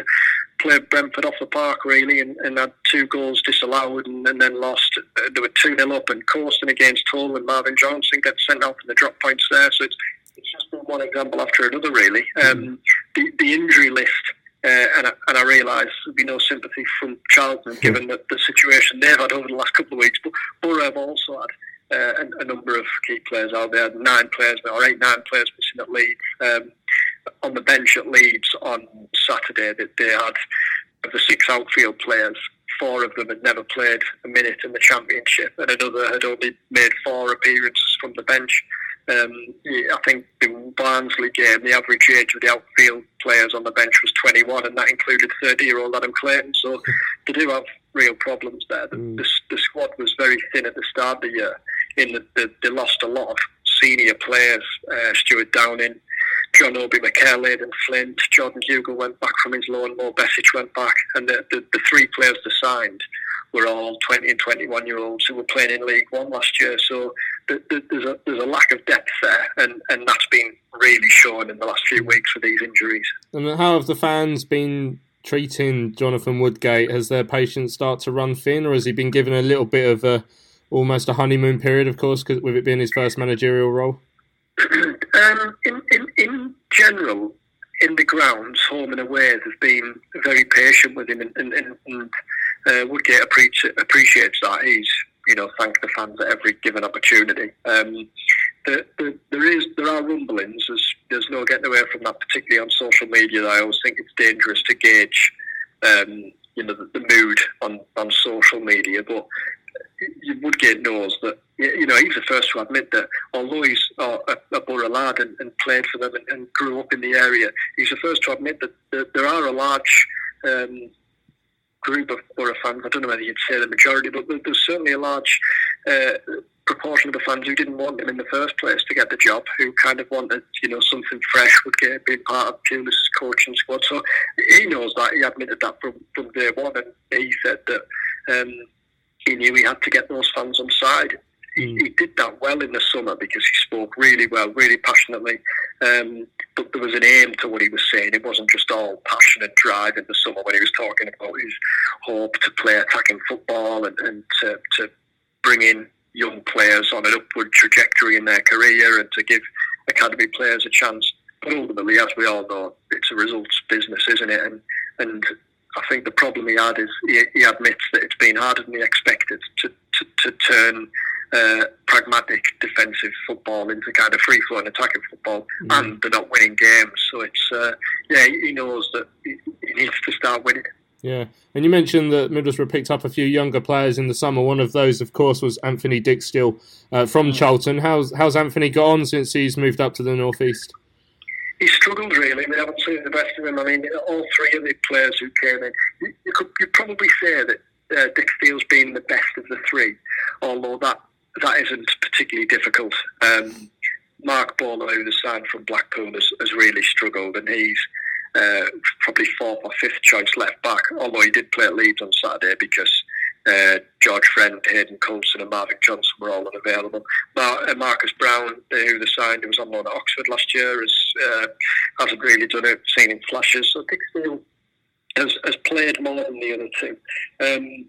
play 0.60 0.78
Brentford 0.78 1.24
off 1.24 1.34
the 1.40 1.46
park, 1.46 1.84
really, 1.84 2.20
and, 2.20 2.36
and 2.38 2.58
had 2.58 2.72
two 2.90 3.06
goals 3.06 3.42
disallowed 3.42 4.06
and, 4.06 4.26
and 4.26 4.40
then 4.40 4.60
lost. 4.60 4.98
They 5.34 5.40
were 5.40 5.48
2 5.48 5.76
0 5.76 5.92
up 5.92 6.08
and 6.08 6.26
Corston 6.26 6.68
against 6.68 7.04
Hull 7.10 7.36
and 7.36 7.46
Marvin 7.46 7.74
Johnson 7.76 8.20
gets 8.22 8.46
sent 8.46 8.64
out 8.64 8.76
from 8.80 8.88
the 8.88 8.94
drop 8.94 9.20
points 9.20 9.46
there. 9.50 9.70
So 9.72 9.84
it's, 9.84 9.96
it's 10.36 10.52
just 10.52 10.70
been 10.70 10.80
one 10.80 11.02
example 11.02 11.40
after 11.40 11.66
another, 11.66 11.90
really. 11.92 12.26
Um, 12.44 12.78
the, 13.14 13.32
the 13.38 13.52
injury 13.52 13.90
list 13.90 14.32
uh, 14.62 14.86
and, 14.98 15.06
I, 15.06 15.12
and 15.28 15.38
I 15.38 15.42
realise 15.44 15.88
there'd 16.04 16.16
be 16.16 16.24
no 16.24 16.38
sympathy 16.38 16.84
from 16.98 17.18
Charlton 17.30 17.78
given 17.80 18.06
the, 18.08 18.20
the 18.28 18.38
situation 18.38 19.00
they've 19.00 19.18
had 19.18 19.32
over 19.32 19.48
the 19.48 19.54
last 19.54 19.72
couple 19.74 19.94
of 19.94 20.00
weeks. 20.00 20.18
But 20.22 20.34
Boro 20.60 20.84
have 20.84 20.98
also 20.98 21.40
had 21.40 21.96
uh, 21.96 22.12
a, 22.18 22.42
a, 22.42 22.44
number 22.44 22.78
of 22.78 22.84
key 23.06 23.20
players 23.26 23.52
out 23.54 23.72
there, 23.72 23.90
nine 23.94 24.28
players 24.36 24.60
now, 24.66 24.74
or 24.74 24.84
eight, 24.84 24.98
nine 24.98 25.22
players 25.28 25.50
missing 25.56 25.80
at 25.80 25.90
Leeds. 25.90 26.20
Um, 26.42 26.72
on 27.42 27.54
the 27.54 27.60
bench 27.60 27.96
at 27.96 28.08
Leeds 28.08 28.54
on 28.62 28.86
Saturday, 29.14 29.72
that 29.78 29.96
they 29.98 30.10
had 30.10 30.34
of 31.04 31.12
the 31.12 31.18
six 31.18 31.48
outfield 31.48 31.98
players, 31.98 32.36
four 32.78 33.04
of 33.04 33.14
them 33.14 33.28
had 33.28 33.42
never 33.42 33.64
played 33.64 34.00
a 34.24 34.28
minute 34.28 34.58
in 34.64 34.72
the 34.72 34.78
Championship, 34.78 35.52
and 35.58 35.70
another 35.70 36.12
had 36.12 36.24
only 36.24 36.56
made 36.70 36.92
four 37.04 37.32
appearances 37.32 37.96
from 38.00 38.12
the 38.16 38.22
bench. 38.22 38.64
Um, 39.08 39.32
I 39.66 39.98
think 40.04 40.26
the 40.40 40.72
Barnsley 40.76 41.30
game, 41.30 41.64
the 41.64 41.72
average 41.72 42.08
age 42.10 42.34
of 42.34 42.42
the 42.42 42.50
outfield 42.50 43.02
players 43.20 43.54
on 43.54 43.64
the 43.64 43.72
bench 43.72 43.94
was 44.02 44.12
21, 44.24 44.66
and 44.66 44.76
that 44.78 44.90
included 44.90 45.30
30-year-old 45.42 45.96
Adam 45.96 46.12
Clayton. 46.12 46.52
So 46.54 46.80
they 47.26 47.32
do 47.32 47.48
have 47.50 47.64
real 47.92 48.14
problems 48.14 48.64
there. 48.68 48.86
The, 48.86 48.96
mm. 48.96 49.16
the, 49.16 49.26
the, 49.50 49.58
squad 49.58 49.90
was 49.98 50.14
very 50.18 50.36
thin 50.52 50.66
at 50.66 50.74
the 50.74 50.84
start 50.90 51.16
of 51.16 51.22
the 51.22 51.36
year. 51.36 51.60
In 51.96 52.12
that 52.12 52.34
the, 52.34 52.52
they 52.62 52.68
lost 52.68 53.02
a 53.02 53.08
lot 53.08 53.30
of 53.30 53.36
senior 53.80 54.14
players. 54.14 54.64
Uh, 54.90 55.12
Stuart 55.14 55.52
Downing, 55.52 55.96
John 56.54 56.76
Obi 56.76 57.00
Mikel, 57.00 57.46
Aden 57.46 57.70
Flint, 57.86 58.20
Jordan 58.30 58.60
Hugill 58.68 58.96
went 58.96 59.18
back 59.20 59.32
from 59.42 59.52
his 59.52 59.66
loan. 59.68 59.96
Mo 59.96 60.12
Besic 60.12 60.54
went 60.54 60.72
back, 60.74 60.94
and 61.14 61.28
the, 61.28 61.44
the, 61.50 61.64
the 61.72 61.80
three 61.88 62.06
players 62.14 62.38
they 62.44 62.50
signed 62.62 63.00
were 63.52 63.66
all 63.66 63.98
20 64.06 64.30
and 64.30 64.38
21 64.38 64.86
year 64.86 64.98
olds 64.98 65.26
who 65.26 65.34
were 65.34 65.44
playing 65.44 65.70
in 65.70 65.86
League 65.86 66.06
One 66.10 66.30
last 66.30 66.60
year. 66.60 66.76
So 66.78 67.14
there's 67.48 68.04
a 68.04 68.18
there's 68.26 68.42
a 68.42 68.46
lack 68.46 68.70
of 68.72 68.84
depth 68.86 69.10
there, 69.22 69.48
and, 69.56 69.80
and 69.88 70.06
that's 70.06 70.26
been 70.30 70.52
really 70.80 71.08
shown 71.08 71.50
in 71.50 71.58
the 71.58 71.66
last 71.66 71.82
few 71.88 72.04
weeks 72.04 72.34
with 72.34 72.44
these 72.44 72.60
injuries. 72.62 73.06
And 73.32 73.58
how 73.58 73.74
have 73.74 73.86
the 73.86 73.96
fans 73.96 74.44
been 74.44 75.00
treating 75.22 75.94
Jonathan 75.94 76.40
Woodgate? 76.40 76.90
Has 76.90 77.08
their 77.08 77.24
patience 77.24 77.74
started 77.74 78.04
to 78.04 78.12
run 78.12 78.34
thin, 78.34 78.66
or 78.66 78.72
has 78.72 78.84
he 78.84 78.92
been 78.92 79.10
given 79.10 79.32
a 79.32 79.42
little 79.42 79.64
bit 79.64 79.90
of 79.90 80.04
a 80.04 80.24
almost 80.70 81.08
a 81.08 81.14
honeymoon 81.14 81.60
period? 81.60 81.88
Of 81.88 81.96
course, 81.96 82.22
cause, 82.22 82.40
with 82.40 82.56
it 82.56 82.64
being 82.64 82.80
his 82.80 82.92
first 82.92 83.18
managerial 83.18 83.70
role. 83.70 84.00
Um, 85.14 85.56
in, 85.64 85.82
in 85.90 86.06
in 86.18 86.54
general, 86.72 87.34
in 87.80 87.96
the 87.96 88.04
grounds, 88.04 88.60
home 88.68 88.92
and 88.92 89.00
away, 89.00 89.30
have 89.30 89.60
been 89.60 89.94
very 90.24 90.44
patient 90.44 90.94
with 90.96 91.08
him, 91.08 91.20
and, 91.20 91.32
and, 91.36 91.76
and 91.86 92.10
uh, 92.66 92.86
Woodgate 92.88 93.22
appreciates, 93.22 93.80
appreciates 93.80 94.38
that. 94.42 94.62
He's 94.62 94.88
you 95.26 95.34
know 95.34 95.50
thanked 95.58 95.80
the 95.82 95.88
fans 95.88 96.20
at 96.20 96.28
every 96.28 96.54
given 96.62 96.84
opportunity. 96.84 97.50
Um, 97.64 98.08
the, 98.66 98.84
the, 98.98 99.18
there 99.30 99.46
is 99.46 99.66
there 99.76 99.88
are 99.88 100.02
rumblings. 100.02 100.64
There's, 100.68 100.94
there's 101.10 101.28
no 101.30 101.44
getting 101.44 101.66
away 101.66 101.82
from 101.90 102.02
that, 102.04 102.20
particularly 102.20 102.62
on 102.62 102.70
social 102.70 103.06
media. 103.06 103.46
I 103.46 103.60
always 103.60 103.78
think 103.82 103.98
it's 103.98 104.12
dangerous 104.16 104.62
to 104.64 104.74
gauge 104.74 105.32
um, 105.82 106.32
you 106.54 106.64
know 106.64 106.74
the, 106.74 106.90
the, 106.92 107.06
mood 107.08 107.38
on, 107.62 107.80
on 107.96 108.10
social 108.10 108.60
media, 108.60 109.02
but 109.02 109.26
Woodgate 110.42 110.82
knows 110.82 111.16
that 111.22 111.38
you 111.58 111.86
know 111.86 111.96
he's 111.96 112.14
the 112.14 112.22
first 112.22 112.50
to 112.52 112.60
admit 112.60 112.90
that 112.92 113.08
although 113.34 113.62
he's 113.62 113.82
a, 113.98 114.18
a 114.52 114.60
Boro 114.60 114.88
lad 114.88 115.18
and, 115.18 115.36
and, 115.40 115.56
played 115.58 115.84
for 115.86 115.98
them 115.98 116.14
and, 116.14 116.24
and, 116.30 116.52
grew 116.54 116.80
up 116.80 116.92
in 116.92 117.00
the 117.00 117.12
area, 117.12 117.50
he's 117.76 117.90
the 117.90 117.96
first 117.96 118.22
to 118.22 118.32
admit 118.32 118.58
that, 118.60 118.72
that 118.92 119.12
there 119.12 119.26
are 119.26 119.46
a 119.46 119.52
large 119.52 120.06
um, 120.48 120.90
group 121.82 122.10
of 122.10 122.18
Boro 122.36 122.54
fans. 122.62 122.82
I 122.84 122.88
don't 122.88 123.02
know 123.02 123.08
whether 123.08 123.20
you'd 123.20 123.36
say 123.48 123.60
the 123.60 123.66
majority, 123.66 124.08
but 124.08 124.26
there's 124.28 124.64
certainly 124.66 124.92
a 124.92 124.98
large 124.98 125.38
uh, 125.86 126.12
proportion 126.66 127.08
of 127.08 127.14
the 127.14 127.20
fans 127.20 127.46
who 127.46 127.54
didn't 127.54 127.76
want 127.76 128.00
him 128.00 128.08
in 128.08 128.16
the 128.16 128.24
first 128.30 128.56
place 128.58 128.82
to 128.88 128.94
get 128.94 129.10
the 129.10 129.16
job, 129.16 129.42
who 129.58 129.72
kind 129.72 130.00
of 130.00 130.10
wanted, 130.10 130.42
you 130.62 130.68
know, 130.68 130.80
something 130.80 131.20
fresh 131.32 131.54
would 131.64 131.76
get 131.78 132.04
being 132.06 132.22
part 132.24 132.48
of 132.48 132.62
Pulis's 132.64 133.10
coaching 133.18 133.54
squad. 133.56 133.84
So 133.84 134.02
he 134.56 134.66
knows 134.66 134.92
that. 134.96 135.12
He 135.12 135.22
admitted 135.22 135.58
that 135.60 135.80
from, 135.80 135.94
from 136.14 136.30
day 136.32 136.50
one, 136.54 136.72
and 136.76 136.86
he 137.10 137.32
said 137.44 137.58
that 137.66 137.82
um, 138.30 138.52
he 139.26 139.36
knew 139.36 139.54
he 139.54 139.62
had 139.62 139.82
to 139.82 139.90
get 139.90 140.08
those 140.08 140.30
fans 140.34 140.60
on 140.60 140.70
side. 140.70 141.18
He, 141.56 141.66
mm. 141.66 141.82
he, 141.82 141.88
did 141.90 142.16
that 142.16 142.40
well 142.40 142.62
in 142.62 142.72
the 142.72 142.80
summer 142.80 143.16
because 143.16 143.44
he 143.44 143.66
spoke 143.66 143.96
really 143.96 144.26
well, 144.28 144.48
really 144.50 144.76
passionately. 144.78 145.38
Um, 145.82 146.26
but 146.56 146.72
there 146.72 146.82
was 146.82 146.94
an 146.94 147.04
aim 147.04 147.34
to 147.40 147.48
what 147.48 147.62
he 147.62 147.68
was 147.68 147.84
saying. 147.92 148.10
It 148.12 148.24
wasn't 148.24 148.50
just 148.50 148.70
all 148.70 149.02
passion 149.04 149.42
and 149.42 149.54
drive 149.56 149.96
in 149.96 150.04
the 150.06 150.14
summer 150.14 150.42
when 150.44 150.54
he 150.54 150.60
was 150.60 150.72
talking 150.72 151.08
about 151.08 151.40
his 151.40 151.54
hope 152.04 152.34
to 152.40 152.50
play 152.52 152.76
attacking 152.76 153.18
football 153.28 153.84
and, 153.84 153.98
and 154.00 154.22
to, 154.40 154.58
to 154.78 154.90
bring 155.42 155.62
in 155.62 155.86
young 156.14 156.40
players 156.42 156.92
on 156.92 157.06
an 157.06 157.14
upward 157.14 157.52
trajectory 157.52 158.16
in 158.16 158.24
their 158.24 158.40
career 158.40 159.00
and 159.00 159.10
to 159.12 159.22
give 159.24 159.42
academy 159.88 160.26
players 160.28 160.64
a 160.66 160.70
chance. 160.70 161.12
But 161.42 161.54
ultimately, 161.54 161.98
as 161.98 162.08
we 162.16 162.26
all 162.26 162.46
know, 162.46 162.74
it's 162.90 163.10
a 163.10 163.14
results 163.14 163.60
business, 163.68 164.06
isn't 164.08 164.30
it? 164.30 164.40
And 164.40 164.60
and 164.98 165.24
I 165.76 165.82
think 165.88 166.04
the 166.04 166.10
problem 166.10 166.48
he 166.48 166.56
had 166.56 166.78
is 166.78 166.90
he, 167.06 167.24
he 167.34 167.42
admits 167.44 167.84
that 167.92 168.02
it's 168.02 168.16
been 168.16 168.36
harder 168.36 168.62
than 168.62 168.74
he 168.74 168.82
expected 168.82 169.40
to, 169.58 169.68
to, 169.68 170.06
to 170.24 170.32
turn 170.32 170.88
uh, 171.32 171.64
pragmatic 171.86 172.44
defensive 172.60 173.12
football 173.26 173.70
into 173.70 173.92
kind 173.92 174.12
of 174.12 174.20
free 174.20 174.40
flowing 174.48 174.66
attacking 174.66 175.02
football, 175.08 175.46
mm. 175.62 175.78
and 175.78 176.02
they're 176.02 176.10
not 176.10 176.30
winning 176.30 176.56
games. 176.56 176.92
So 177.10 177.20
it's 177.20 177.50
uh, 177.52 177.72
yeah, 178.08 178.26
he 178.26 178.52
knows 178.52 178.88
that 178.94 179.06
he, 179.24 179.36
he 179.66 179.74
needs 179.74 180.00
to 180.00 180.12
start 180.12 180.44
winning. 180.44 180.64
Yeah, 181.02 181.26
and 181.54 181.64
you 181.64 181.70
mentioned 181.70 182.12
that 182.12 182.30
Middlesbrough 182.30 182.70
picked 182.70 182.90
up 182.90 183.04
a 183.04 183.08
few 183.08 183.24
younger 183.24 183.60
players 183.60 183.96
in 183.96 184.08
the 184.08 184.14
summer. 184.14 184.42
One 184.42 184.60
of 184.60 184.72
those, 184.72 185.00
of 185.00 185.12
course, 185.12 185.40
was 185.40 185.56
Anthony 185.58 186.00
Dijksteel 186.00 186.60
uh, 186.92 187.06
from 187.06 187.28
mm. 187.28 187.34
Charlton. 187.34 187.78
How's 187.78 188.12
how's 188.14 188.36
Anthony 188.36 188.68
got 188.68 188.90
on 188.90 189.06
since 189.06 189.32
he's 189.32 189.56
moved 189.56 189.80
up 189.80 189.94
to 189.94 190.02
the 190.02 190.14
northeast? 190.14 190.72
He 191.60 191.66
struggled 191.68 192.16
really. 192.16 192.46
We 192.48 192.56
haven't 192.56 192.80
seen 192.80 193.04
the 193.04 193.10
best 193.10 193.38
of 193.38 193.44
him. 193.44 193.58
I 193.58 193.64
mean, 193.64 193.84
all 194.08 194.24
three 194.34 194.58
of 194.58 194.64
the 194.64 194.74
players 194.88 195.16
who 195.18 195.30
came 195.42 195.62
in, 195.62 195.72
you, 196.00 196.32
could 196.32 196.48
you 196.58 196.66
probably 196.68 197.08
say 197.22 197.44
that 197.44 197.58
uh, 197.92 198.08
Dijksteel's 198.14 198.64
been 198.64 198.94
the 198.94 199.02
best 199.02 199.28
of 199.36 199.44
the 199.48 199.58
three, 199.68 199.96
although 200.42 200.78
that 200.78 201.00
that 201.42 201.60
isn't 201.60 201.88
particularly 202.00 202.46
difficult. 202.46 202.94
Um, 203.22 203.70
Marc 204.24 204.58
Bola, 204.58 204.92
who 204.92 205.04
was 205.04 205.20
signed 205.22 205.46
from 205.46 205.64
Blackpool, 205.64 206.12
has, 206.12 206.28
has 206.40 206.52
really 206.52 206.82
struggled, 206.82 207.36
and 207.36 207.48
he's 207.48 207.78
uh, 208.34 208.66
probably 209.00 209.26
fourth 209.38 209.58
or 209.64 209.70
fifth 209.80 210.00
choice 210.02 210.30
left 210.36 210.62
back. 210.62 210.82
Although 210.98 211.20
he 211.22 211.30
did 211.30 211.52
play 211.52 211.66
at 211.66 211.74
Leeds 211.74 212.02
on 212.02 212.10
Saturday 212.12 212.54
because 212.58 212.92
uh, 213.46 213.78
George 214.02 214.26
Friend, 214.26 214.60
Hayden 214.68 214.98
Coulson, 214.98 215.40
and 215.40 215.50
Marvin 215.50 215.76
Johnson 215.82 216.12
were 216.20 216.30
all 216.30 216.46
unavailable. 216.46 217.02
Mar- 217.36 217.68
uh, 217.68 217.74
Marcus 217.74 218.12
Browne, 218.18 218.54
uh, 218.72 218.76
who 218.76 218.98
they 218.98 219.06
signed, 219.06 219.42
who 219.42 219.48
was 219.48 219.58
on 219.58 219.70
loan 219.70 219.86
at 219.86 219.92
Oxford 219.92 220.28
last 220.28 220.54
year, 220.54 220.80
has, 220.80 220.94
uh, 221.24 221.46
hasn't 221.98 222.20
really 222.20 222.46
done 222.46 222.66
it, 222.66 222.80
seen 222.96 223.10
in 223.10 223.20
flashes. 223.28 223.72
So 223.72 223.84
Dick 223.88 224.00
Steele 224.10 224.40
has, 225.16 225.36
has 225.44 225.56
played 225.64 226.00
more 226.00 226.16
than 226.16 226.38
the 226.38 226.54
other 226.54 226.68
two. 226.78 226.96
Um, 227.40 227.86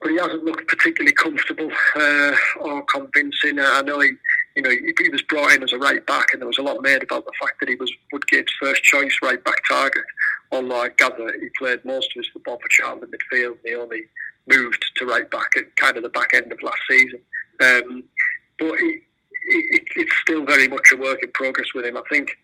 but 0.00 0.10
he 0.10 0.18
hasn't 0.18 0.44
looked 0.44 0.66
particularly 0.66 1.12
comfortable 1.12 1.70
uh, 1.94 2.32
or 2.60 2.82
convincing. 2.86 3.60
I 3.60 3.82
know 3.82 4.00
he, 4.00 4.10
you 4.56 4.62
know, 4.62 4.70
he, 4.70 5.08
was 5.10 5.22
brought 5.22 5.52
in 5.52 5.62
as 5.62 5.72
a 5.72 5.78
right 5.78 6.04
back, 6.06 6.32
and 6.32 6.42
there 6.42 6.48
was 6.48 6.58
a 6.58 6.62
lot 6.62 6.82
made 6.82 7.04
about 7.04 7.24
the 7.24 7.32
fact 7.40 7.60
that 7.60 7.68
he 7.68 7.76
was 7.76 7.92
Woodgate's 8.12 8.52
first 8.60 8.82
choice 8.82 9.16
right 9.22 9.42
back 9.44 9.64
target. 9.66 10.02
Although 10.50 10.82
I 10.82 10.88
gather 10.88 11.32
he 11.40 11.48
played 11.56 11.84
most 11.84 12.10
of 12.14 12.20
his 12.20 12.28
football 12.32 12.58
for 12.60 12.68
Charlton 12.68 13.10
midfield, 13.10 13.52
and 13.52 13.58
he 13.64 13.74
only 13.74 14.02
moved 14.46 14.84
to 14.96 15.06
right 15.06 15.30
back 15.30 15.56
at 15.56 15.74
kind 15.76 15.96
of 15.96 16.02
the 16.02 16.08
back 16.08 16.34
end 16.34 16.52
of 16.52 16.62
last 16.62 16.80
season. 16.88 17.20
Um, 17.60 18.04
but 18.58 18.76
he, 18.78 19.00
he, 19.50 19.80
it's 19.96 20.16
still 20.22 20.44
very 20.44 20.68
much 20.68 20.92
a 20.92 20.96
work 20.96 21.22
in 21.22 21.30
progress 21.32 21.68
with 21.74 21.84
him. 21.84 21.96
I 21.96 22.02
think 22.10 22.36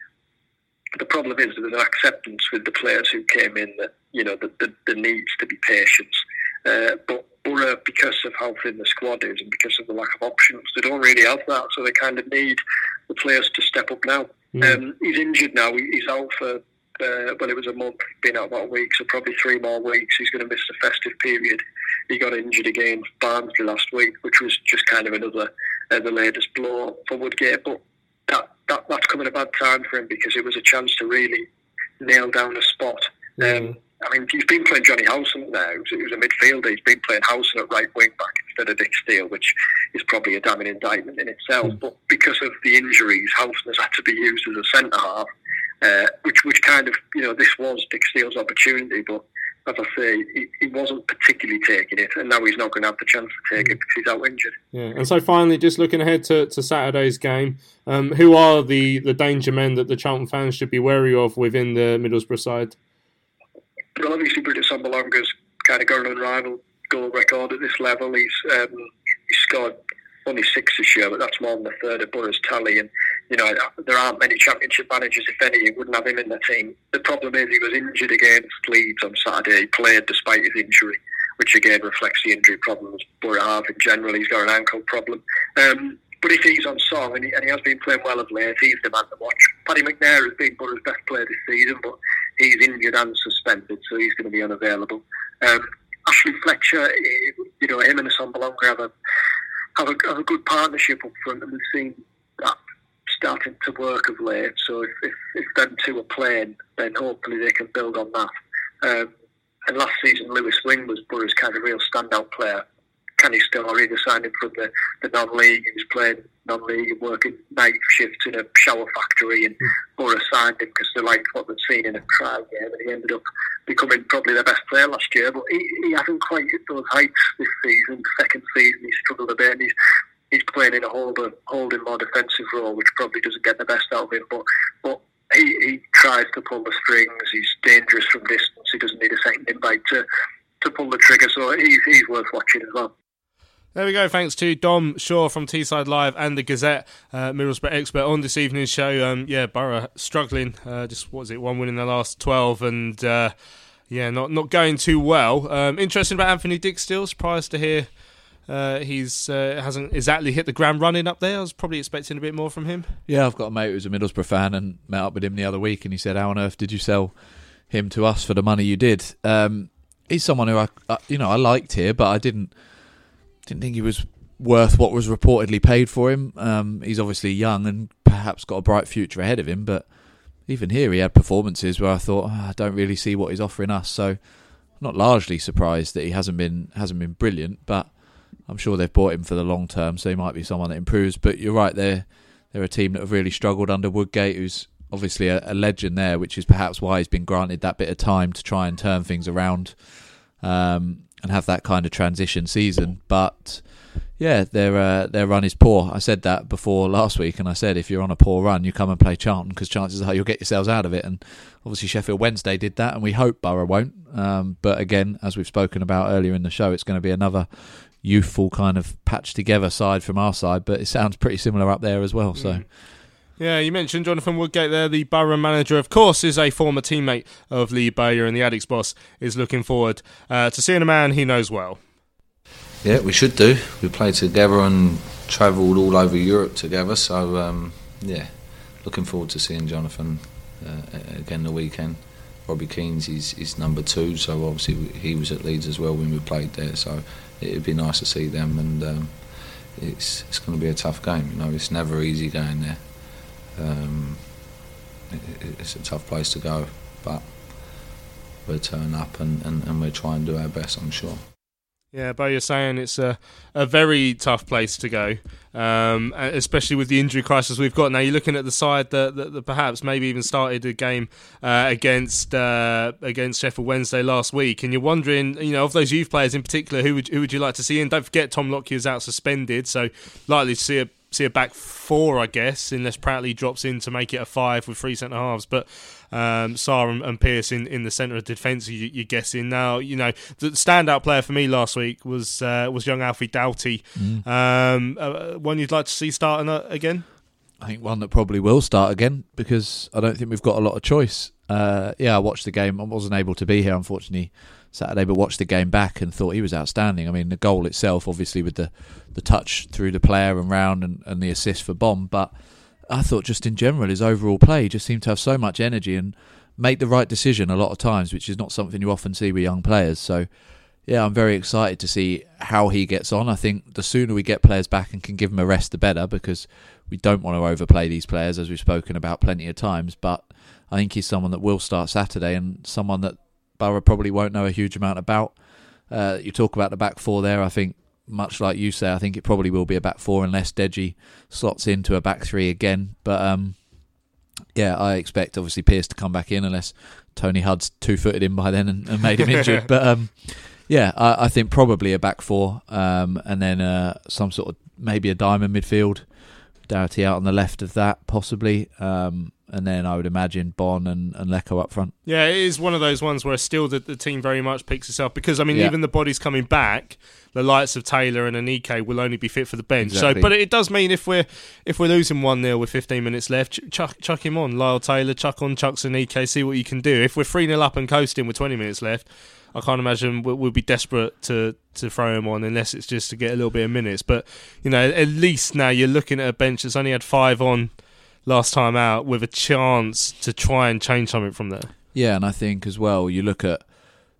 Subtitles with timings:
[0.98, 4.36] the problem is there's an acceptance with the players who came in that you know
[4.36, 6.16] that there needs to be patience.
[6.64, 10.14] Uh, but Boro, because of how thin the squad is and because of the lack
[10.14, 11.64] of options, they don't really have that.
[11.72, 12.58] So they kind of need
[13.08, 14.26] the players to step up now.
[14.54, 14.74] Mm.
[14.74, 15.72] Um, he's injured now.
[15.72, 16.60] He's out for
[17.00, 19.80] uh, well, it was a month, been out about a week, so probably three more
[19.80, 20.16] weeks.
[20.16, 21.60] He's going to miss the festive period.
[22.08, 25.52] He got injured again Barnsley last week, which was just kind of another,
[25.90, 27.64] uh, the latest blow for Woodgate.
[27.64, 27.80] But
[28.28, 31.06] that, that that's coming a bad time for him because it was a chance to
[31.06, 31.48] really
[32.00, 33.00] nail down a spot.
[33.38, 33.70] Mm.
[33.70, 35.70] Um, I mean, he's been playing Jonny Howson now.
[35.90, 36.70] He was a midfielder.
[36.70, 39.52] He's been playing Howson at right wing back instead of Dick Steele, which
[39.94, 41.66] is probably a damning indictment in itself.
[41.66, 41.80] Mm.
[41.80, 45.26] But because of the injuries, Howson has had to be used as a centre half,
[45.82, 49.24] uh, which which kind of you know this was Dijksteel's opportunity, but
[49.68, 52.88] as I say, he, he, wasn't particularly taking it, and now he's not going to
[52.88, 54.54] have the chance to take it because he's out injured.
[54.72, 58.98] Yeah, and so finally, just looking ahead to, to Saturday's game, um, who are the,
[59.00, 62.76] the danger men that the Charlton fans should be wary of within the Middlesbrough side?
[64.00, 65.32] Well, obviously, Britt Assombalonga's
[65.64, 68.14] kind of going unrivaled goal record at this level.
[68.14, 68.68] He's um,
[69.28, 69.74] he's scored
[70.28, 72.78] only six this year, but that's more than a third of Boro's tally.
[72.78, 72.88] And
[73.30, 73.52] you know,
[73.86, 76.74] there aren't many championship managers, if any, who wouldn't have him in the team.
[76.92, 79.60] The problem is he was injured against Leeds on Saturday.
[79.60, 80.96] He played despite his injury,
[81.36, 84.14] which again reflects the injury problems Boro have in general.
[84.14, 85.22] He's got an ankle problem.
[85.56, 88.30] Um, but if he's on song and he, and he has been playing well of
[88.30, 89.48] late, he's the man to watch.
[89.66, 91.94] Paddy McNair has been Boro's best player this season, but
[92.38, 95.00] he's injured and suspended, so he's going to be unavailable.
[95.46, 95.60] Um,
[96.08, 96.90] Ashley Fletcher,
[97.60, 98.90] you know, him and Assombalonga have a,
[99.78, 101.94] have a have a good partnership up front, and we've seen
[102.40, 102.56] that
[103.16, 104.52] starting to work of late.
[104.66, 108.28] So if, if, if them two are playing, then hopefully they can build on that.
[108.82, 109.14] Um,
[109.66, 112.64] and last season, Lewis Wing was Boro's kind of real standout player.
[113.18, 114.70] Kenny Story, they signed him from the,
[115.02, 115.62] the non-league.
[115.64, 119.66] He was playing non-league and working night shifts in a shower factory, and hmm.
[119.96, 122.92] Boro signed him because they liked what they'd seen in a trial game, and he
[122.92, 123.22] ended up
[123.66, 125.30] becoming probably their best player last year.
[125.30, 128.02] But he, he hasn't quite hit those heights this season.
[128.20, 129.74] Second season, he struggled a bit, and he's
[130.30, 133.86] he's playing in a holder, holding more defensive role, which probably doesn't get the best
[133.92, 134.24] out of him.
[134.30, 134.42] But
[134.82, 135.00] but
[135.34, 137.12] he, he tries to pull the strings.
[137.32, 138.68] He's dangerous from distance.
[138.72, 140.06] He doesn't need a second invite to
[140.62, 141.28] to pull the trigger.
[141.28, 142.94] So he's he's worth watching as well.
[143.74, 144.08] There we go.
[144.08, 148.36] Thanks to Dom Shaw from Teesside Live and the Gazette, uh, Middlesbrough expert on this
[148.36, 149.06] evening's show.
[149.06, 150.54] Um, yeah, Boro struggling.
[150.64, 151.40] Uh, just what was it?
[151.40, 153.30] One win in the last twelve, and uh,
[153.88, 155.52] yeah, not not going too well.
[155.52, 156.78] Um, interesting about Anthony Dick.
[156.78, 157.88] Still surprised to hear
[158.48, 161.36] uh, he's uh, hasn't exactly hit the ground running up there.
[161.36, 162.84] I was probably expecting a bit more from him.
[163.06, 165.44] Yeah, I've got a mate who's a Middlesbrough fan and met up with him the
[165.44, 167.14] other week, and he said, "How on earth did you sell
[167.68, 169.68] him to us for the money you did?" Um,
[170.08, 170.68] he's someone who I,
[171.08, 172.54] you know, I liked here, but I didn't
[173.48, 174.06] didn't think he was
[174.38, 176.32] worth what was reportedly paid for him.
[176.36, 179.88] Um, he's obviously young and perhaps got a bright future ahead of him, but
[180.46, 183.40] even here he had performances where I thought oh, I don't really see what he's
[183.40, 183.90] offering us.
[183.90, 184.18] So I'm
[184.80, 187.88] not largely surprised that he hasn't been hasn't been brilliant, but
[188.48, 190.76] I'm sure they've bought him for the long term, so he might be someone that
[190.76, 191.16] improves.
[191.16, 192.06] But you're right, they're
[192.52, 196.18] they're a team that have really struggled under Woodgate, who's obviously a, a legend there,
[196.18, 199.04] which is perhaps why he's been granted that bit of time to try and turn
[199.04, 199.74] things around
[200.42, 203.00] um, and have that kind of transition season.
[203.08, 203.60] But
[204.18, 205.90] yeah, their uh, their run is poor.
[205.92, 208.64] I said that before last week, and I said if you're on a poor run,
[208.64, 211.04] you come and play Charlton because chances are you'll get yourselves out of it.
[211.04, 211.24] And
[211.64, 213.94] obviously Sheffield Wednesday did that, and we hope Boro won't.
[214.12, 217.10] Um, but again, as we've spoken about earlier in the show, it's going to be
[217.10, 217.46] another
[218.02, 221.80] youthful kind of patched together side from our side, but it sounds pretty similar up
[221.80, 222.34] there as well.
[222.34, 222.54] So.
[222.54, 222.64] Mm.
[223.38, 225.78] Yeah, you mentioned Jonathan Woodgate there, the Boro manager.
[225.78, 229.62] Of course, is a former teammate of Lee Bowyer, and the Addicks boss is looking
[229.62, 231.78] forward uh, to seeing a man he knows well.
[232.82, 233.56] Yeah, we should do.
[233.80, 238.26] We played together and travelled all over Europe together, so um, yeah,
[238.84, 240.18] looking forward to seeing Jonathan
[240.66, 240.82] uh,
[241.16, 241.96] again the weekend.
[242.48, 246.18] Robbie Keane's is number two, so obviously he was at Leeds as well when we
[246.18, 246.74] played there.
[246.74, 247.02] So
[247.40, 249.08] it'd be nice to see them, and um,
[249.82, 251.30] it's it's going to be a tough game.
[251.32, 252.78] You know, it's never easy going there.
[253.60, 254.16] Um,
[255.10, 255.20] it,
[255.58, 256.66] it's a tough place to go,
[257.04, 257.22] but
[258.46, 260.78] we'll turn up and, and, and we'll try and do our best.
[260.78, 261.18] I'm sure.
[261.90, 263.18] Yeah, but you're saying it's a,
[263.54, 265.16] a very tough place to go,
[265.54, 267.98] um, especially with the injury crisis we've got now.
[268.00, 271.08] You're looking at the side that, that, that perhaps maybe even started a game
[271.42, 275.90] uh, against uh, against Sheffield Wednesday last week, and you're wondering, you know, of those
[275.90, 277.80] youth players in particular, who would who would you like to see?
[277.80, 279.88] And don't forget, Tom Lockyer is out suspended, so
[280.26, 283.90] likely to see a see a back four, I guess, unless Pratley drops in to
[283.90, 285.46] make it a five with three centre halves.
[285.46, 285.66] But
[286.12, 289.48] um, Sarr and, and Pearce in, in the centre of defence, you, are guessing.
[289.48, 293.26] Now, you know, the standout player for me last week was uh, was young Alfie
[293.26, 293.82] Doughty.
[293.98, 294.26] Mm.
[294.26, 297.04] Um, uh, one you'd like to see starting uh, again?
[297.60, 300.60] I think one that probably will start again because I don't think we've got a
[300.60, 301.32] lot of choice.
[301.48, 302.80] Uh, yeah, I watched the game.
[302.80, 304.30] I wasn't able to be here, unfortunately,
[304.70, 307.08] Saturday, but watched the game back and thought he was outstanding.
[307.08, 308.70] I mean, the goal itself, obviously, with the,
[309.12, 312.32] the touch through the player and round and, and the assist for Bonne, but
[312.90, 315.96] I thought just in general his overall play just seemed to have so much energy
[315.96, 316.16] and
[316.56, 319.30] make the right decision a lot of times, which is not something you often see
[319.30, 319.98] with young players.
[319.98, 320.26] So,
[320.86, 323.28] yeah, I'm very excited to see how he gets on.
[323.28, 325.78] I think the sooner we get players back and can give them a rest, the
[325.78, 326.48] better, because
[326.90, 329.94] we don't want to overplay these players, as we've spoken about plenty of times.
[329.94, 330.24] But
[330.70, 333.18] I think he's someone that will start Saturday and someone that
[333.58, 335.34] Boro probably won't know a huge amount about.
[335.90, 337.42] Uh, you talk about the back four there.
[337.42, 340.24] I think much like you say, I think it probably will be a back four
[340.24, 340.94] unless Deji
[341.28, 342.94] slots into a back three again.
[343.04, 343.54] But um,
[344.54, 346.72] yeah, I expect obviously Pearce to come back in unless
[347.14, 349.64] Tony Hudd's two footed in by then and, and made him injured.
[349.68, 350.10] But um,
[350.68, 354.56] yeah, I, I, think probably a back four um, and then uh, some sort of
[354.76, 356.02] maybe a diamond midfield.
[356.68, 358.68] Doughty out on the left of that, possibly.
[358.78, 361.94] Um, and then I would imagine Bonne and, and Leko up front.
[362.04, 364.88] Yeah, it is one of those ones where still the, the team very much picks
[364.88, 365.66] itself because I mean yeah.
[365.66, 366.98] even the bodies coming back,
[367.32, 369.92] the likes of Taylor and Aneke will only be fit for the bench.
[369.92, 370.20] Exactly.
[370.20, 371.26] So, but it does mean if we're
[371.64, 375.14] if we're losing one 0 with 15 minutes left, chuck chuck him on, Lyle Taylor,
[375.14, 377.02] chuck on Chuks Aneke, see what you can do.
[377.02, 379.08] If we're three 0 up and coasting with 20 minutes left.
[379.54, 383.08] I can't imagine we'll, we'll be desperate to, to throw him on unless it's just
[383.10, 384.02] to get a little bit of minutes.
[384.02, 384.26] But
[384.62, 387.70] you know, at least now you're looking at a bench that's only had five on
[388.28, 391.62] last time out with a chance to try and change something from there.
[391.94, 393.62] Yeah, and I think as well, you look at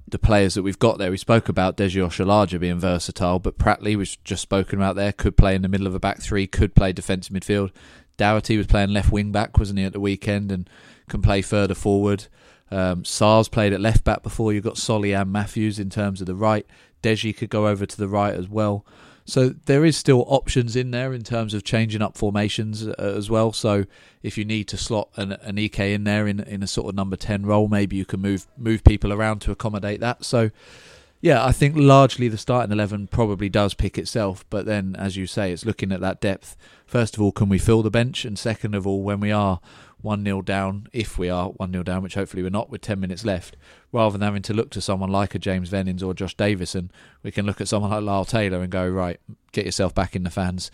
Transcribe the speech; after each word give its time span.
the 0.09 0.19
players 0.19 0.55
that 0.55 0.63
we've 0.63 0.79
got 0.79 0.97
there. 0.97 1.11
We 1.11 1.19
spoke 1.19 1.51
about 1.51 1.77
Deji 1.77 2.03
Oshilaja 2.03 2.59
being 2.59 2.81
versatile, 2.81 3.39
but 3.39 3.59
Pratley 3.59 3.95
was 3.95 4.17
just 4.17 4.41
spoken 4.41 4.79
about 4.79 4.97
there. 4.97 5.13
Could 5.13 5.37
play 5.37 5.55
in 5.55 5.61
the 5.61 5.69
middle 5.69 5.87
of 5.87 5.95
a 5.95 6.01
back 6.01 6.21
three, 6.21 6.47
could 6.47 6.75
play 6.75 6.93
defensive 6.93 7.35
midfield. 7.35 7.71
Doughty 8.17 8.57
was 8.57 8.67
playing 8.67 8.89
left 8.89 9.13
wing 9.13 9.31
back, 9.31 9.59
wasn't 9.59 9.79
he, 9.79 9.85
at 9.85 9.93
the 9.93 10.01
weekend, 10.01 10.51
and 10.51 10.69
can 11.09 11.21
play 11.21 11.43
further 11.43 11.75
forward. 11.75 12.27
Um, 12.71 13.05
Sarr's 13.05 13.49
played 13.49 13.73
at 13.75 13.81
left 13.81 14.05
back 14.05 14.23
before. 14.23 14.53
You've 14.53 14.65
got 14.65 14.79
Solly 14.79 15.13
and 15.13 15.31
Matthews 15.31 15.79
in 15.79 15.91
terms 15.91 16.21
of 16.21 16.27
the 16.27 16.35
right. 16.35 16.67
Deji 17.03 17.37
could 17.37 17.51
go 17.51 17.69
over 17.69 17.85
to 17.87 17.97
the 17.97 18.09
right 18.09 18.35
as 18.35 18.49
well. 18.49 18.85
So 19.29 19.51
there 19.67 19.85
is 19.85 19.95
still 19.95 20.25
options 20.27 20.75
in 20.75 20.91
there 20.91 21.13
in 21.13 21.23
terms 21.23 21.53
of 21.53 21.63
changing 21.63 22.01
up 22.01 22.17
formations 22.17 22.89
uh, 22.89 22.95
as 22.99 23.29
well. 23.29 23.53
So 23.53 23.85
if 24.23 24.39
you 24.39 24.47
need 24.47 24.69
to 24.69 24.79
slot 24.79 25.11
an, 25.17 25.33
an 25.33 25.59
EK 25.59 25.93
in 25.93 26.05
there 26.05 26.27
in 26.27 26.41
in 26.41 26.63
a 26.63 26.67
sort 26.67 26.89
of 26.89 26.95
number 26.95 27.17
ten 27.17 27.45
role, 27.45 27.69
maybe 27.69 27.95
you 27.95 28.07
can 28.07 28.21
move 28.21 28.47
move 28.57 28.83
people 28.85 29.13
around 29.13 29.41
to 29.43 29.53
accommodate 29.53 30.01
that. 30.01 30.25
So 30.25 30.51
yeah, 31.21 31.45
I 31.45 31.53
think 31.53 31.77
largely 31.77 32.29
the 32.29 32.39
starting 32.39 32.73
eleven 32.73 33.07
probably 33.07 33.51
does 33.51 33.75
pick 33.75 33.99
itself. 33.99 34.47
But 34.49 34.65
then, 34.65 34.97
as 34.97 35.19
you 35.19 35.27
say, 35.27 35.53
it's 35.53 35.67
looking 35.67 35.93
at 35.93 36.01
that 36.01 36.23
depth. 36.23 36.57
First 36.87 37.15
of 37.15 37.21
all, 37.21 37.33
can 37.33 37.51
we 37.51 37.59
fill 37.59 37.83
the 37.83 37.91
bench? 37.91 38.25
And 38.25 38.39
second 38.39 38.75
of 38.75 38.87
all, 38.87 39.03
when 39.03 39.21
we 39.21 39.31
are 39.31 39.61
1 40.03 40.25
0 40.25 40.43
down, 40.43 40.89
if 40.93 41.19
we 41.19 41.29
are 41.29 41.49
1 41.49 41.73
0 41.73 41.83
down, 41.83 42.03
which 42.03 42.15
hopefully 42.15 42.43
we're 42.43 42.51
not 42.51 42.71
with 42.71 42.81
10 42.81 43.01
minutes 43.01 43.25
left, 43.25 43.57
rather 43.93 44.13
than 44.13 44.21
having 44.21 44.43
to 44.43 44.55
look 44.55 44.71
to 44.71 44.81
someone 44.81 45.11
like 45.11 45.35
a 45.35 45.39
James 45.39 45.71
Vennings 45.71 46.03
or 46.03 46.15
Josh 46.15 46.35
Davison, 46.35 46.91
we 47.23 47.31
can 47.31 47.47
look 47.47 47.61
at 47.61 47.69
someone 47.69 47.91
like 47.91 48.03
Lyle 48.03 48.25
Taylor 48.25 48.61
and 48.61 48.71
go, 48.71 48.89
right, 48.89 49.21
get 49.53 49.65
yourself 49.65 49.95
back 49.95 50.15
in 50.15 50.23
the 50.23 50.31
fans' 50.31 50.71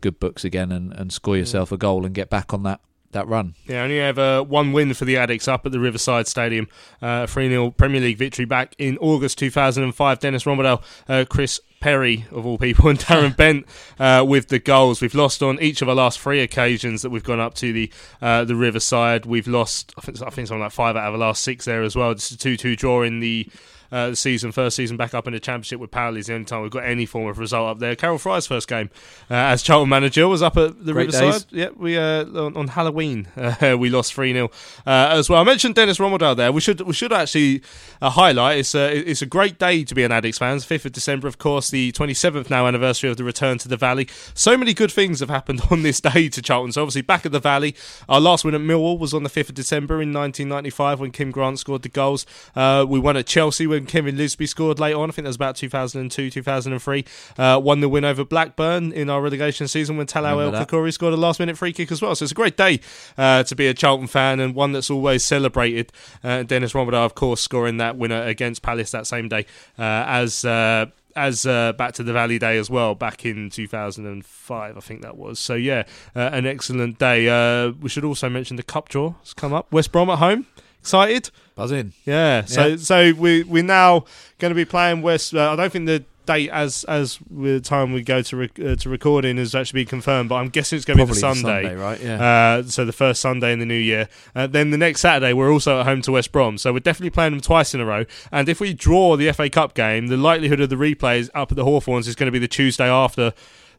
good 0.00 0.20
books 0.20 0.44
again 0.44 0.70
and, 0.70 0.92
and 0.92 1.12
score 1.12 1.36
yourself 1.36 1.72
a 1.72 1.76
goal 1.76 2.06
and 2.06 2.14
get 2.14 2.30
back 2.30 2.54
on 2.54 2.62
that 2.62 2.80
that 3.12 3.26
run. 3.26 3.54
Yeah, 3.66 3.84
only 3.84 3.98
have 3.98 4.18
uh, 4.18 4.42
one 4.44 4.72
win 4.72 4.92
for 4.94 5.04
the 5.06 5.14
Addicks 5.14 5.48
up 5.48 5.64
at 5.64 5.72
the 5.72 5.80
Riverside 5.80 6.26
Stadium. 6.26 6.68
Uh, 7.00 7.26
3 7.26 7.46
uh, 7.46 7.48
0 7.48 7.70
Premier 7.70 8.00
League 8.00 8.18
victory 8.18 8.44
back 8.44 8.74
in 8.78 8.98
August 8.98 9.38
2005. 9.38 10.18
Dennis 10.18 10.44
Rommedahl, 10.44 10.82
uh, 11.08 11.24
Chris 11.28 11.60
Perry, 11.80 12.26
of 12.30 12.46
all 12.46 12.58
people, 12.58 12.88
and 12.90 12.98
Darren 12.98 13.36
Bent 13.36 13.66
uh, 13.98 14.24
with 14.26 14.48
the 14.48 14.58
goals. 14.58 15.00
We've 15.00 15.14
lost 15.14 15.42
on 15.42 15.60
each 15.60 15.82
of 15.82 15.88
our 15.88 15.94
last 15.94 16.20
three 16.20 16.40
occasions 16.40 17.02
that 17.02 17.10
we've 17.10 17.24
gone 17.24 17.40
up 17.40 17.54
to 17.54 17.72
the 17.72 17.90
uh, 18.20 18.44
the 18.44 18.56
Riverside. 18.56 19.26
We've 19.26 19.48
lost, 19.48 19.92
I 19.96 20.02
think, 20.02 20.22
I 20.22 20.30
think 20.30 20.48
something 20.48 20.62
like 20.62 20.72
five 20.72 20.96
out 20.96 21.06
of 21.06 21.12
the 21.12 21.18
last 21.18 21.42
six 21.42 21.64
there 21.64 21.82
as 21.82 21.96
well. 21.96 22.14
Just 22.14 22.32
a 22.32 22.38
2 22.38 22.56
2 22.56 22.76
draw 22.76 23.02
in 23.02 23.20
the 23.20 23.48
uh, 23.90 24.10
the 24.10 24.16
season, 24.16 24.52
first 24.52 24.76
season 24.76 24.96
back 24.96 25.14
up 25.14 25.26
in 25.26 25.32
the 25.32 25.40
Championship 25.40 25.80
with 25.80 25.90
Powell 25.90 26.16
is 26.16 26.26
the 26.26 26.34
only 26.34 26.44
time 26.44 26.62
we've 26.62 26.70
got 26.70 26.84
any 26.84 27.06
form 27.06 27.28
of 27.28 27.38
result 27.38 27.68
up 27.68 27.78
there. 27.78 27.96
Karel 27.96 28.18
Fraeye's 28.18 28.46
first 28.46 28.68
game 28.68 28.90
uh, 29.30 29.34
as 29.34 29.62
Charlton 29.62 29.88
manager 29.88 30.28
was 30.28 30.42
up 30.42 30.56
at 30.56 30.84
the 30.84 30.92
Great 30.92 31.12
Riverside. 31.12 31.44
Yeah, 31.50 31.68
we 31.76 31.96
uh, 31.96 32.24
on, 32.24 32.56
on, 32.56 32.68
Halloween 32.68 33.28
uh, 33.36 33.76
we 33.78 33.88
lost 33.90 34.14
three 34.14 34.32
0 34.32 34.50
uh, 34.86 35.08
as 35.12 35.30
well. 35.30 35.40
I 35.40 35.44
mentioned 35.44 35.74
Dennis 35.74 35.98
Rommedahl 35.98 36.36
there. 36.36 36.52
We 36.52 36.60
should 36.60 36.80
we 36.82 36.92
should 36.92 37.12
actually 37.12 37.62
uh, 38.02 38.10
highlight 38.10 38.58
it's 38.58 38.74
a, 38.74 38.96
it's 38.96 39.22
a 39.22 39.26
great 39.26 39.58
day 39.58 39.84
to 39.84 39.94
be 39.94 40.04
an 40.04 40.10
Addicks 40.10 40.38
fan. 40.38 40.58
Fifth 40.60 40.86
of 40.86 40.92
December, 40.92 41.28
of 41.28 41.38
course, 41.38 41.70
the 41.70 41.92
twenty 41.92 42.14
seventh 42.14 42.50
now 42.50 42.66
anniversary 42.66 43.10
of 43.10 43.16
the 43.16 43.24
return 43.24 43.58
to 43.58 43.68
the 43.68 43.76
Valley. 43.76 44.08
So 44.34 44.56
many 44.56 44.74
good 44.74 44.90
things 44.90 45.20
have 45.20 45.30
happened 45.30 45.62
on 45.70 45.82
this 45.82 46.00
day 46.00 46.28
to 46.28 46.42
Charlton. 46.42 46.72
So 46.72 46.82
obviously 46.82 47.02
back 47.02 47.24
at 47.24 47.32
the 47.32 47.40
Valley, 47.40 47.74
our 48.08 48.20
last 48.20 48.44
win 48.44 48.54
at 48.54 48.60
Millwall 48.60 48.98
was 48.98 49.14
on 49.14 49.22
the 49.22 49.28
fifth 49.28 49.48
of 49.48 49.54
December 49.54 50.02
in 50.02 50.12
nineteen 50.12 50.48
ninety 50.48 50.70
five 50.70 51.00
when 51.00 51.10
Kim 51.10 51.30
Grant 51.30 51.58
scored 51.58 51.82
the 51.82 51.88
goals. 51.88 52.26
we 52.54 52.98
won 52.98 53.16
at 53.16 53.26
Chelsea 53.26 53.66
when 53.78 53.86
Kevin 53.86 54.16
Lisbie 54.16 54.46
scored 54.46 54.80
late 54.80 54.94
on. 54.94 55.08
I 55.08 55.12
think 55.12 55.24
that 55.24 55.28
was 55.28 55.36
about 55.36 55.56
2002, 55.56 56.30
2003. 56.30 57.04
Uh, 57.38 57.60
won 57.62 57.80
the 57.80 57.88
win 57.88 58.04
over 58.04 58.24
Blackburn 58.24 58.92
in 58.92 59.08
our 59.08 59.22
relegation 59.22 59.68
season 59.68 59.96
when 59.96 60.06
Talal 60.06 60.42
El 60.42 60.52
Karkouri 60.52 60.92
scored 60.92 61.14
a 61.14 61.16
last 61.16 61.38
minute 61.38 61.56
free 61.56 61.72
kick 61.72 61.92
as 61.92 62.02
well. 62.02 62.14
So 62.14 62.24
it's 62.24 62.32
a 62.32 62.34
great 62.34 62.56
day 62.56 62.80
uh, 63.16 63.44
to 63.44 63.54
be 63.54 63.68
a 63.68 63.74
Charlton 63.74 64.08
fan 64.08 64.40
and 64.40 64.54
one 64.54 64.72
that's 64.72 64.90
always 64.90 65.24
celebrated. 65.24 65.92
Uh, 66.24 66.42
Dennis 66.42 66.72
Rommedahl, 66.72 67.04
of 67.04 67.14
course, 67.14 67.40
scoring 67.40 67.76
that 67.76 67.96
winner 67.96 68.22
against 68.22 68.62
Palace 68.62 68.90
that 68.90 69.06
same 69.06 69.28
day 69.28 69.46
uh, 69.78 70.04
as 70.06 70.44
uh, 70.44 70.86
as 71.16 71.46
uh, 71.46 71.72
back 71.72 71.94
to 71.94 72.02
the 72.02 72.12
Valley 72.12 72.38
Day 72.38 72.58
as 72.58 72.70
well, 72.70 72.94
back 72.94 73.24
in 73.24 73.50
2005, 73.50 74.76
I 74.76 74.80
think 74.80 75.02
that 75.02 75.16
was. 75.16 75.38
So 75.38 75.54
yeah, 75.54 75.84
uh, 76.14 76.30
an 76.32 76.46
excellent 76.46 76.98
day. 76.98 77.28
Uh, 77.28 77.72
we 77.72 77.88
should 77.88 78.04
also 78.04 78.28
mention 78.28 78.56
the 78.56 78.62
cup 78.62 78.88
draw 78.88 79.14
has 79.20 79.34
come 79.34 79.52
up. 79.52 79.70
West 79.72 79.92
Brom 79.92 80.10
at 80.10 80.18
home. 80.18 80.46
Excited? 80.80 81.30
Buzzing. 81.54 81.92
Yeah. 82.04 82.44
So 82.44 82.66
yeah. 82.66 82.76
so 82.76 83.12
we 83.12 83.42
we're 83.42 83.62
now 83.62 84.04
going 84.38 84.50
to 84.50 84.54
be 84.54 84.64
playing 84.64 85.02
West. 85.02 85.34
Uh, 85.34 85.52
I 85.52 85.56
don't 85.56 85.72
think 85.72 85.86
the 85.86 86.04
date 86.28 86.50
as 86.50 86.84
as 86.84 87.18
the 87.30 87.58
time 87.58 87.92
we 87.92 88.02
go 88.02 88.20
to 88.22 88.36
rec- 88.36 88.60
uh, 88.60 88.76
to 88.76 88.88
recording 88.88 89.38
has 89.38 89.54
actually 89.54 89.80
been 89.80 89.88
confirmed, 89.88 90.28
but 90.28 90.36
I'm 90.36 90.50
guessing 90.50 90.76
it's 90.76 90.84
going 90.84 90.98
to 90.98 91.04
be 91.04 91.08
the 91.08 91.18
Sunday, 91.18 91.64
Sunday, 91.64 91.74
right? 91.74 92.00
Yeah. 92.00 92.22
Uh, 92.22 92.62
so 92.62 92.84
the 92.84 92.92
first 92.92 93.20
Sunday 93.20 93.52
in 93.52 93.58
the 93.58 93.66
new 93.66 93.74
year. 93.74 94.08
Uh, 94.36 94.46
then 94.46 94.70
the 94.70 94.78
next 94.78 95.00
Saturday 95.00 95.32
we're 95.32 95.50
also 95.50 95.80
at 95.80 95.86
home 95.86 96.02
to 96.02 96.12
West 96.12 96.30
Brom, 96.30 96.58
so 96.58 96.72
we're 96.72 96.80
definitely 96.80 97.10
playing 97.10 97.32
them 97.32 97.40
twice 97.40 97.74
in 97.74 97.80
a 97.80 97.84
row. 97.84 98.04
And 98.30 98.48
if 98.48 98.60
we 98.60 98.74
draw 98.74 99.16
the 99.16 99.32
FA 99.32 99.48
Cup 99.50 99.74
game, 99.74 100.08
the 100.08 100.16
likelihood 100.16 100.60
of 100.60 100.68
the 100.68 100.76
replays 100.76 101.30
up 101.34 101.50
at 101.50 101.56
the 101.56 101.64
Hawthorns 101.64 102.06
is 102.06 102.14
going 102.14 102.28
to 102.28 102.32
be 102.32 102.38
the 102.38 102.46
Tuesday 102.48 102.88
after 102.88 103.32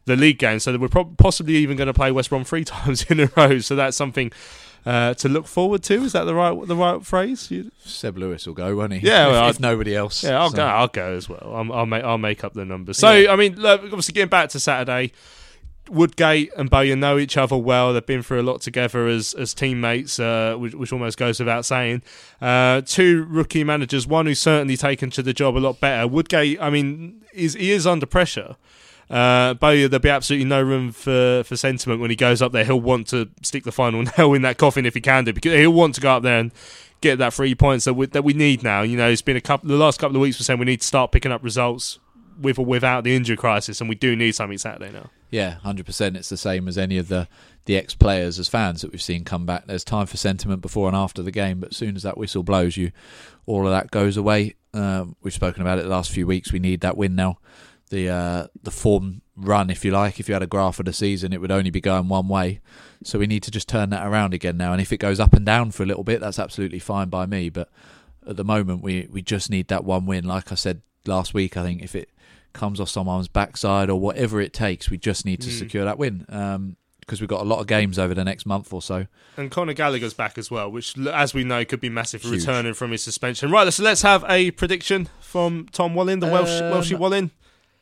the 0.06 0.16
league 0.16 0.38
game. 0.38 0.58
So 0.58 0.76
we're 0.76 0.88
pro- 0.88 1.04
possibly 1.04 1.54
even 1.56 1.76
going 1.76 1.86
to 1.86 1.94
play 1.94 2.10
West 2.10 2.30
Brom 2.30 2.44
three 2.44 2.64
times 2.76 3.04
in 3.04 3.20
a 3.20 3.30
row. 3.36 3.60
So 3.60 3.76
that's 3.76 3.96
something 3.96 4.32
uh, 4.86 5.14
to 5.14 5.28
look 5.28 5.46
forward 5.46 5.82
to. 5.84 6.02
Is 6.02 6.12
that 6.12 6.24
the 6.24 6.34
right 6.34 6.66
the 6.66 6.76
right 6.76 7.04
phrase? 7.04 7.50
You... 7.50 7.70
Seb 7.84 8.18
Lewis 8.18 8.46
will 8.46 8.54
go, 8.54 8.76
won't 8.76 8.92
he? 8.92 9.00
Yeah, 9.00 9.26
if, 9.26 9.32
well, 9.32 9.48
if 9.48 9.60
nobody 9.60 9.94
else. 9.94 10.24
Yeah, 10.24 10.40
I'll 10.40 10.50
so. 10.50 10.56
go. 10.56 10.64
I'll 10.64 10.88
go 10.88 11.16
as 11.16 11.28
well. 11.28 11.52
I'll, 11.54 11.72
I'll 11.72 11.86
make 11.86 12.04
I'll 12.04 12.18
make 12.18 12.44
up 12.44 12.54
the 12.54 12.64
numbers. 12.64 12.98
So 12.98 13.12
Yeah. 13.12 13.32
I 13.32 13.36
mean, 13.36 13.56
look, 13.56 13.82
obviously 13.82 14.12
getting 14.12 14.30
back 14.30 14.50
to 14.50 14.60
Saturday. 14.60 15.12
Woodgate 15.88 16.52
and 16.56 16.70
Bowyer 16.70 16.94
know 16.94 17.18
each 17.18 17.36
other 17.36 17.56
well. 17.56 17.92
They've 17.92 18.04
been 18.06 18.22
through 18.22 18.40
a 18.40 18.42
lot 18.42 18.60
together 18.60 19.08
as 19.08 19.34
as 19.34 19.52
teammates, 19.54 20.20
uh, 20.20 20.54
which, 20.56 20.74
which 20.74 20.92
almost 20.92 21.18
goes 21.18 21.40
without 21.40 21.64
saying. 21.64 22.02
Uh, 22.40 22.82
two 22.82 23.24
rookie 23.28 23.64
managers, 23.64 24.06
one 24.06 24.26
who's 24.26 24.38
certainly 24.40 24.76
taken 24.76 25.10
to 25.10 25.22
the 25.22 25.32
job 25.32 25.56
a 25.56 25.58
lot 25.58 25.80
better. 25.80 26.06
Woodgate, 26.06 26.60
I 26.60 26.70
mean, 26.70 27.22
is 27.32 27.54
he 27.54 27.72
is 27.72 27.86
under 27.86 28.06
pressure. 28.06 28.56
Uh, 29.10 29.54
Bowyer, 29.54 29.88
there'll 29.88 30.00
be 30.00 30.08
absolutely 30.08 30.46
no 30.46 30.62
room 30.62 30.92
for, 30.92 31.42
for 31.44 31.56
sentiment 31.56 32.00
when 32.00 32.10
he 32.10 32.16
goes 32.16 32.40
up 32.40 32.52
there. 32.52 32.64
He'll 32.64 32.80
want 32.80 33.08
to 33.08 33.28
stick 33.42 33.64
the 33.64 33.72
final 33.72 34.02
nail 34.18 34.34
in 34.34 34.42
that 34.42 34.56
coffin 34.56 34.86
if 34.86 34.94
he 34.94 35.00
can 35.00 35.24
do, 35.24 35.32
because 35.32 35.52
he'll 35.52 35.72
want 35.72 35.96
to 35.96 36.00
go 36.00 36.16
up 36.16 36.22
there 36.22 36.38
and 36.38 36.52
get 37.00 37.18
that 37.18 37.34
three 37.34 37.54
points 37.54 37.86
that 37.86 37.94
we, 37.94 38.06
that 38.06 38.22
we 38.22 38.34
need 38.34 38.62
now. 38.62 38.82
You 38.82 38.96
know, 38.96 39.08
it's 39.08 39.22
been 39.22 39.36
a 39.36 39.40
couple. 39.40 39.68
The 39.68 39.76
last 39.76 39.98
couple 39.98 40.16
of 40.16 40.22
weeks 40.22 40.38
we're 40.38 40.44
saying 40.44 40.60
we 40.60 40.66
need 40.66 40.80
to 40.80 40.86
start 40.86 41.10
picking 41.10 41.32
up 41.32 41.42
results 41.42 41.98
with 42.40 42.58
or 42.58 42.64
without 42.64 43.04
the 43.04 43.16
injury 43.16 43.36
crisis, 43.36 43.80
and 43.80 43.88
we 43.88 43.96
do 43.96 44.14
need 44.14 44.32
something 44.32 44.58
Saturday 44.58 44.92
now. 44.92 45.10
Yeah, 45.30 45.54
hundred 45.54 45.86
percent. 45.86 46.16
It's 46.16 46.28
the 46.28 46.36
same 46.36 46.68
as 46.68 46.78
any 46.78 46.96
of 46.96 47.08
the 47.08 47.28
the 47.64 47.76
ex 47.76 47.94
players 47.94 48.38
as 48.38 48.48
fans 48.48 48.82
that 48.82 48.92
we've 48.92 49.02
seen 49.02 49.24
come 49.24 49.44
back. 49.44 49.66
There's 49.66 49.84
time 49.84 50.06
for 50.06 50.16
sentiment 50.16 50.62
before 50.62 50.88
and 50.88 50.96
after 50.96 51.22
the 51.22 51.30
game, 51.30 51.60
but 51.60 51.70
as 51.70 51.76
soon 51.76 51.96
as 51.96 52.02
that 52.04 52.16
whistle 52.16 52.42
blows, 52.42 52.76
you 52.76 52.92
all 53.46 53.66
of 53.66 53.72
that 53.72 53.90
goes 53.90 54.16
away. 54.16 54.54
Um, 54.72 55.16
we've 55.22 55.34
spoken 55.34 55.62
about 55.62 55.78
it 55.78 55.82
the 55.82 55.88
last 55.88 56.10
few 56.10 56.26
weeks. 56.26 56.52
We 56.52 56.60
need 56.60 56.80
that 56.80 56.96
win 56.96 57.16
now. 57.16 57.38
The 57.90 58.08
uh, 58.08 58.46
the 58.62 58.70
form 58.70 59.22
run, 59.36 59.68
if 59.70 59.84
you 59.84 59.90
like, 59.90 60.18
if 60.20 60.28
you 60.28 60.34
had 60.34 60.42
a 60.42 60.46
graph 60.46 60.78
of 60.78 60.86
the 60.86 60.92
season, 60.92 61.32
it 61.32 61.40
would 61.40 61.50
only 61.50 61.70
be 61.70 61.80
going 61.80 62.08
one 62.08 62.28
way. 62.28 62.60
So 63.02 63.18
we 63.18 63.26
need 63.26 63.42
to 63.44 63.50
just 63.50 63.68
turn 63.68 63.90
that 63.90 64.06
around 64.06 64.32
again 64.34 64.56
now. 64.56 64.72
And 64.72 64.80
if 64.80 64.92
it 64.92 64.98
goes 64.98 65.18
up 65.20 65.32
and 65.32 65.44
down 65.44 65.70
for 65.72 65.82
a 65.82 65.86
little 65.86 66.04
bit, 66.04 66.20
that's 66.20 66.38
absolutely 66.38 66.78
fine 66.78 67.08
by 67.08 67.26
me. 67.26 67.48
But 67.50 67.68
at 68.26 68.36
the 68.36 68.44
moment, 68.44 68.82
we 68.82 69.08
we 69.10 69.22
just 69.22 69.50
need 69.50 69.68
that 69.68 69.84
one 69.84 70.06
win. 70.06 70.24
Like 70.24 70.52
I 70.52 70.54
said 70.54 70.82
last 71.06 71.34
week, 71.34 71.56
I 71.56 71.62
think 71.64 71.82
if 71.82 71.94
it 71.94 72.10
comes 72.52 72.80
off 72.80 72.88
someone's 72.88 73.28
backside 73.28 73.90
or 73.90 73.98
whatever 74.00 74.40
it 74.40 74.52
takes, 74.52 74.88
we 74.90 74.98
just 74.98 75.24
need 75.24 75.40
to 75.40 75.48
Mm. 75.50 75.58
secure 75.58 75.84
that 75.84 75.98
win. 75.98 76.26
Um, 76.28 76.76
because 77.00 77.20
we've 77.20 77.28
got 77.28 77.40
a 77.40 77.44
lot 77.44 77.58
of 77.58 77.66
games 77.66 77.98
over 77.98 78.14
the 78.14 78.22
next 78.22 78.46
month 78.46 78.72
or 78.72 78.80
so. 78.80 79.06
And 79.36 79.50
Conor 79.50 79.72
Gallagher's 79.72 80.14
back 80.14 80.38
as 80.38 80.48
well, 80.48 80.70
which, 80.70 80.96
as 80.96 81.34
we 81.34 81.42
know, 81.42 81.64
could 81.64 81.80
be 81.80 81.88
massive 81.88 82.22
Huge. 82.22 82.34
returning 82.40 82.72
from 82.72 82.92
his 82.92 83.02
suspension. 83.02 83.50
Right, 83.50 83.72
so 83.72 83.82
let's 83.82 84.02
have 84.02 84.24
a 84.28 84.52
prediction 84.52 85.08
from 85.20 85.66
Tom 85.72 85.94
Wallin, 85.96 86.20
the 86.20 86.28
Welsh 86.28 86.60
Um, 86.62 86.72
Welshie 86.72 86.96
Wallin. 86.96 87.32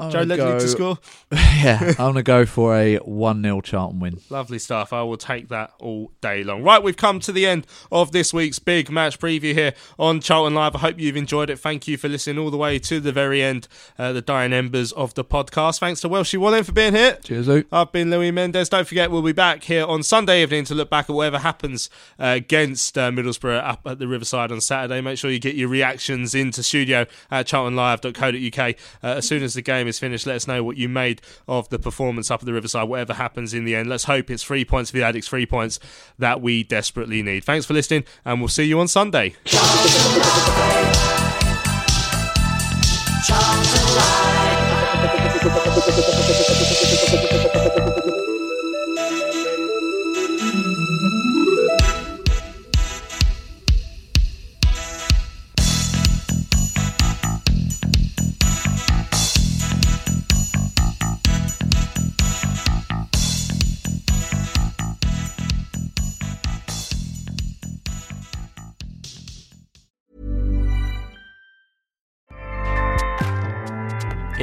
I'm 0.00 0.12
Joe 0.12 0.20
Ledley 0.20 0.36
go- 0.36 0.58
to 0.60 0.68
score. 0.68 0.98
yeah, 1.32 1.78
I'm 1.90 1.96
going 1.96 2.14
to 2.14 2.22
go 2.22 2.46
for 2.46 2.76
a 2.76 2.98
1 2.98 3.42
0 3.42 3.60
Charlton 3.62 3.98
win. 3.98 4.20
Lovely 4.30 4.60
stuff. 4.60 4.92
I 4.92 5.02
will 5.02 5.16
take 5.16 5.48
that 5.48 5.72
all 5.80 6.12
day 6.20 6.44
long. 6.44 6.62
Right, 6.62 6.80
we've 6.80 6.96
come 6.96 7.18
to 7.18 7.32
the 7.32 7.46
end 7.46 7.66
of 7.90 8.12
this 8.12 8.32
week's 8.32 8.60
big 8.60 8.92
match 8.92 9.18
preview 9.18 9.54
here 9.54 9.74
on 9.98 10.20
Charlton 10.20 10.54
Live. 10.54 10.76
I 10.76 10.78
hope 10.78 11.00
you've 11.00 11.16
enjoyed 11.16 11.50
it. 11.50 11.58
Thank 11.58 11.88
you 11.88 11.96
for 11.96 12.08
listening 12.08 12.38
all 12.38 12.52
the 12.52 12.56
way 12.56 12.78
to 12.78 13.00
the 13.00 13.10
very 13.10 13.42
end, 13.42 13.66
uh, 13.98 14.12
the 14.12 14.22
dying 14.22 14.52
embers 14.52 14.92
of 14.92 15.14
the 15.14 15.24
podcast. 15.24 15.80
Thanks 15.80 16.00
to 16.02 16.08
Welshy 16.08 16.38
Wallen 16.38 16.62
for 16.62 16.70
being 16.70 16.94
here. 16.94 17.18
Cheers, 17.24 17.48
Luke. 17.48 17.66
I've 17.72 17.90
been 17.90 18.08
Louis 18.08 18.30
Mendes. 18.30 18.68
Don't 18.68 18.86
forget, 18.86 19.10
we'll 19.10 19.22
be 19.22 19.32
back 19.32 19.64
here 19.64 19.84
on 19.84 20.04
Sunday 20.04 20.42
evening 20.42 20.64
to 20.66 20.76
look 20.76 20.90
back 20.90 21.10
at 21.10 21.16
whatever 21.16 21.40
happens 21.40 21.90
uh, 22.20 22.34
against 22.36 22.96
uh, 22.96 23.10
Middlesbrough 23.10 23.64
up 23.64 23.80
at 23.84 23.98
the 23.98 24.06
Riverside 24.06 24.52
on 24.52 24.60
Saturday. 24.60 25.00
Make 25.00 25.18
sure 25.18 25.28
you 25.28 25.40
get 25.40 25.56
your 25.56 25.68
reactions 25.68 26.36
into 26.36 26.62
studio 26.62 27.04
at 27.32 27.48
charltonlive.co.uk. 27.48 28.76
Uh, 29.02 29.06
as 29.18 29.26
soon 29.26 29.42
as 29.42 29.54
the 29.54 29.62
game 29.62 29.87
is 29.88 29.98
finished, 29.98 30.26
let 30.26 30.36
us 30.36 30.46
know 30.46 30.62
what 30.62 30.76
you 30.76 30.88
made 30.88 31.20
of 31.46 31.68
the 31.70 31.78
performance 31.78 32.30
up 32.30 32.40
at 32.42 32.46
the 32.46 32.52
Riverside, 32.52 32.88
whatever 32.88 33.14
happens 33.14 33.54
in 33.54 33.64
the 33.64 33.74
end. 33.74 33.88
Let's 33.88 34.04
hope 34.04 34.30
it's 34.30 34.42
three 34.44 34.64
points 34.64 34.90
for 34.90 34.98
the 34.98 35.02
Addicks, 35.02 35.28
three 35.28 35.46
points 35.46 35.80
that 36.18 36.40
we 36.40 36.62
desperately 36.62 37.22
need. 37.22 37.44
Thanks 37.44 37.66
for 37.66 37.74
listening, 37.74 38.04
and 38.24 38.40
we'll 38.40 38.48
see 38.48 38.64
you 38.64 38.78
on 38.80 38.88
Sunday. 38.88 39.34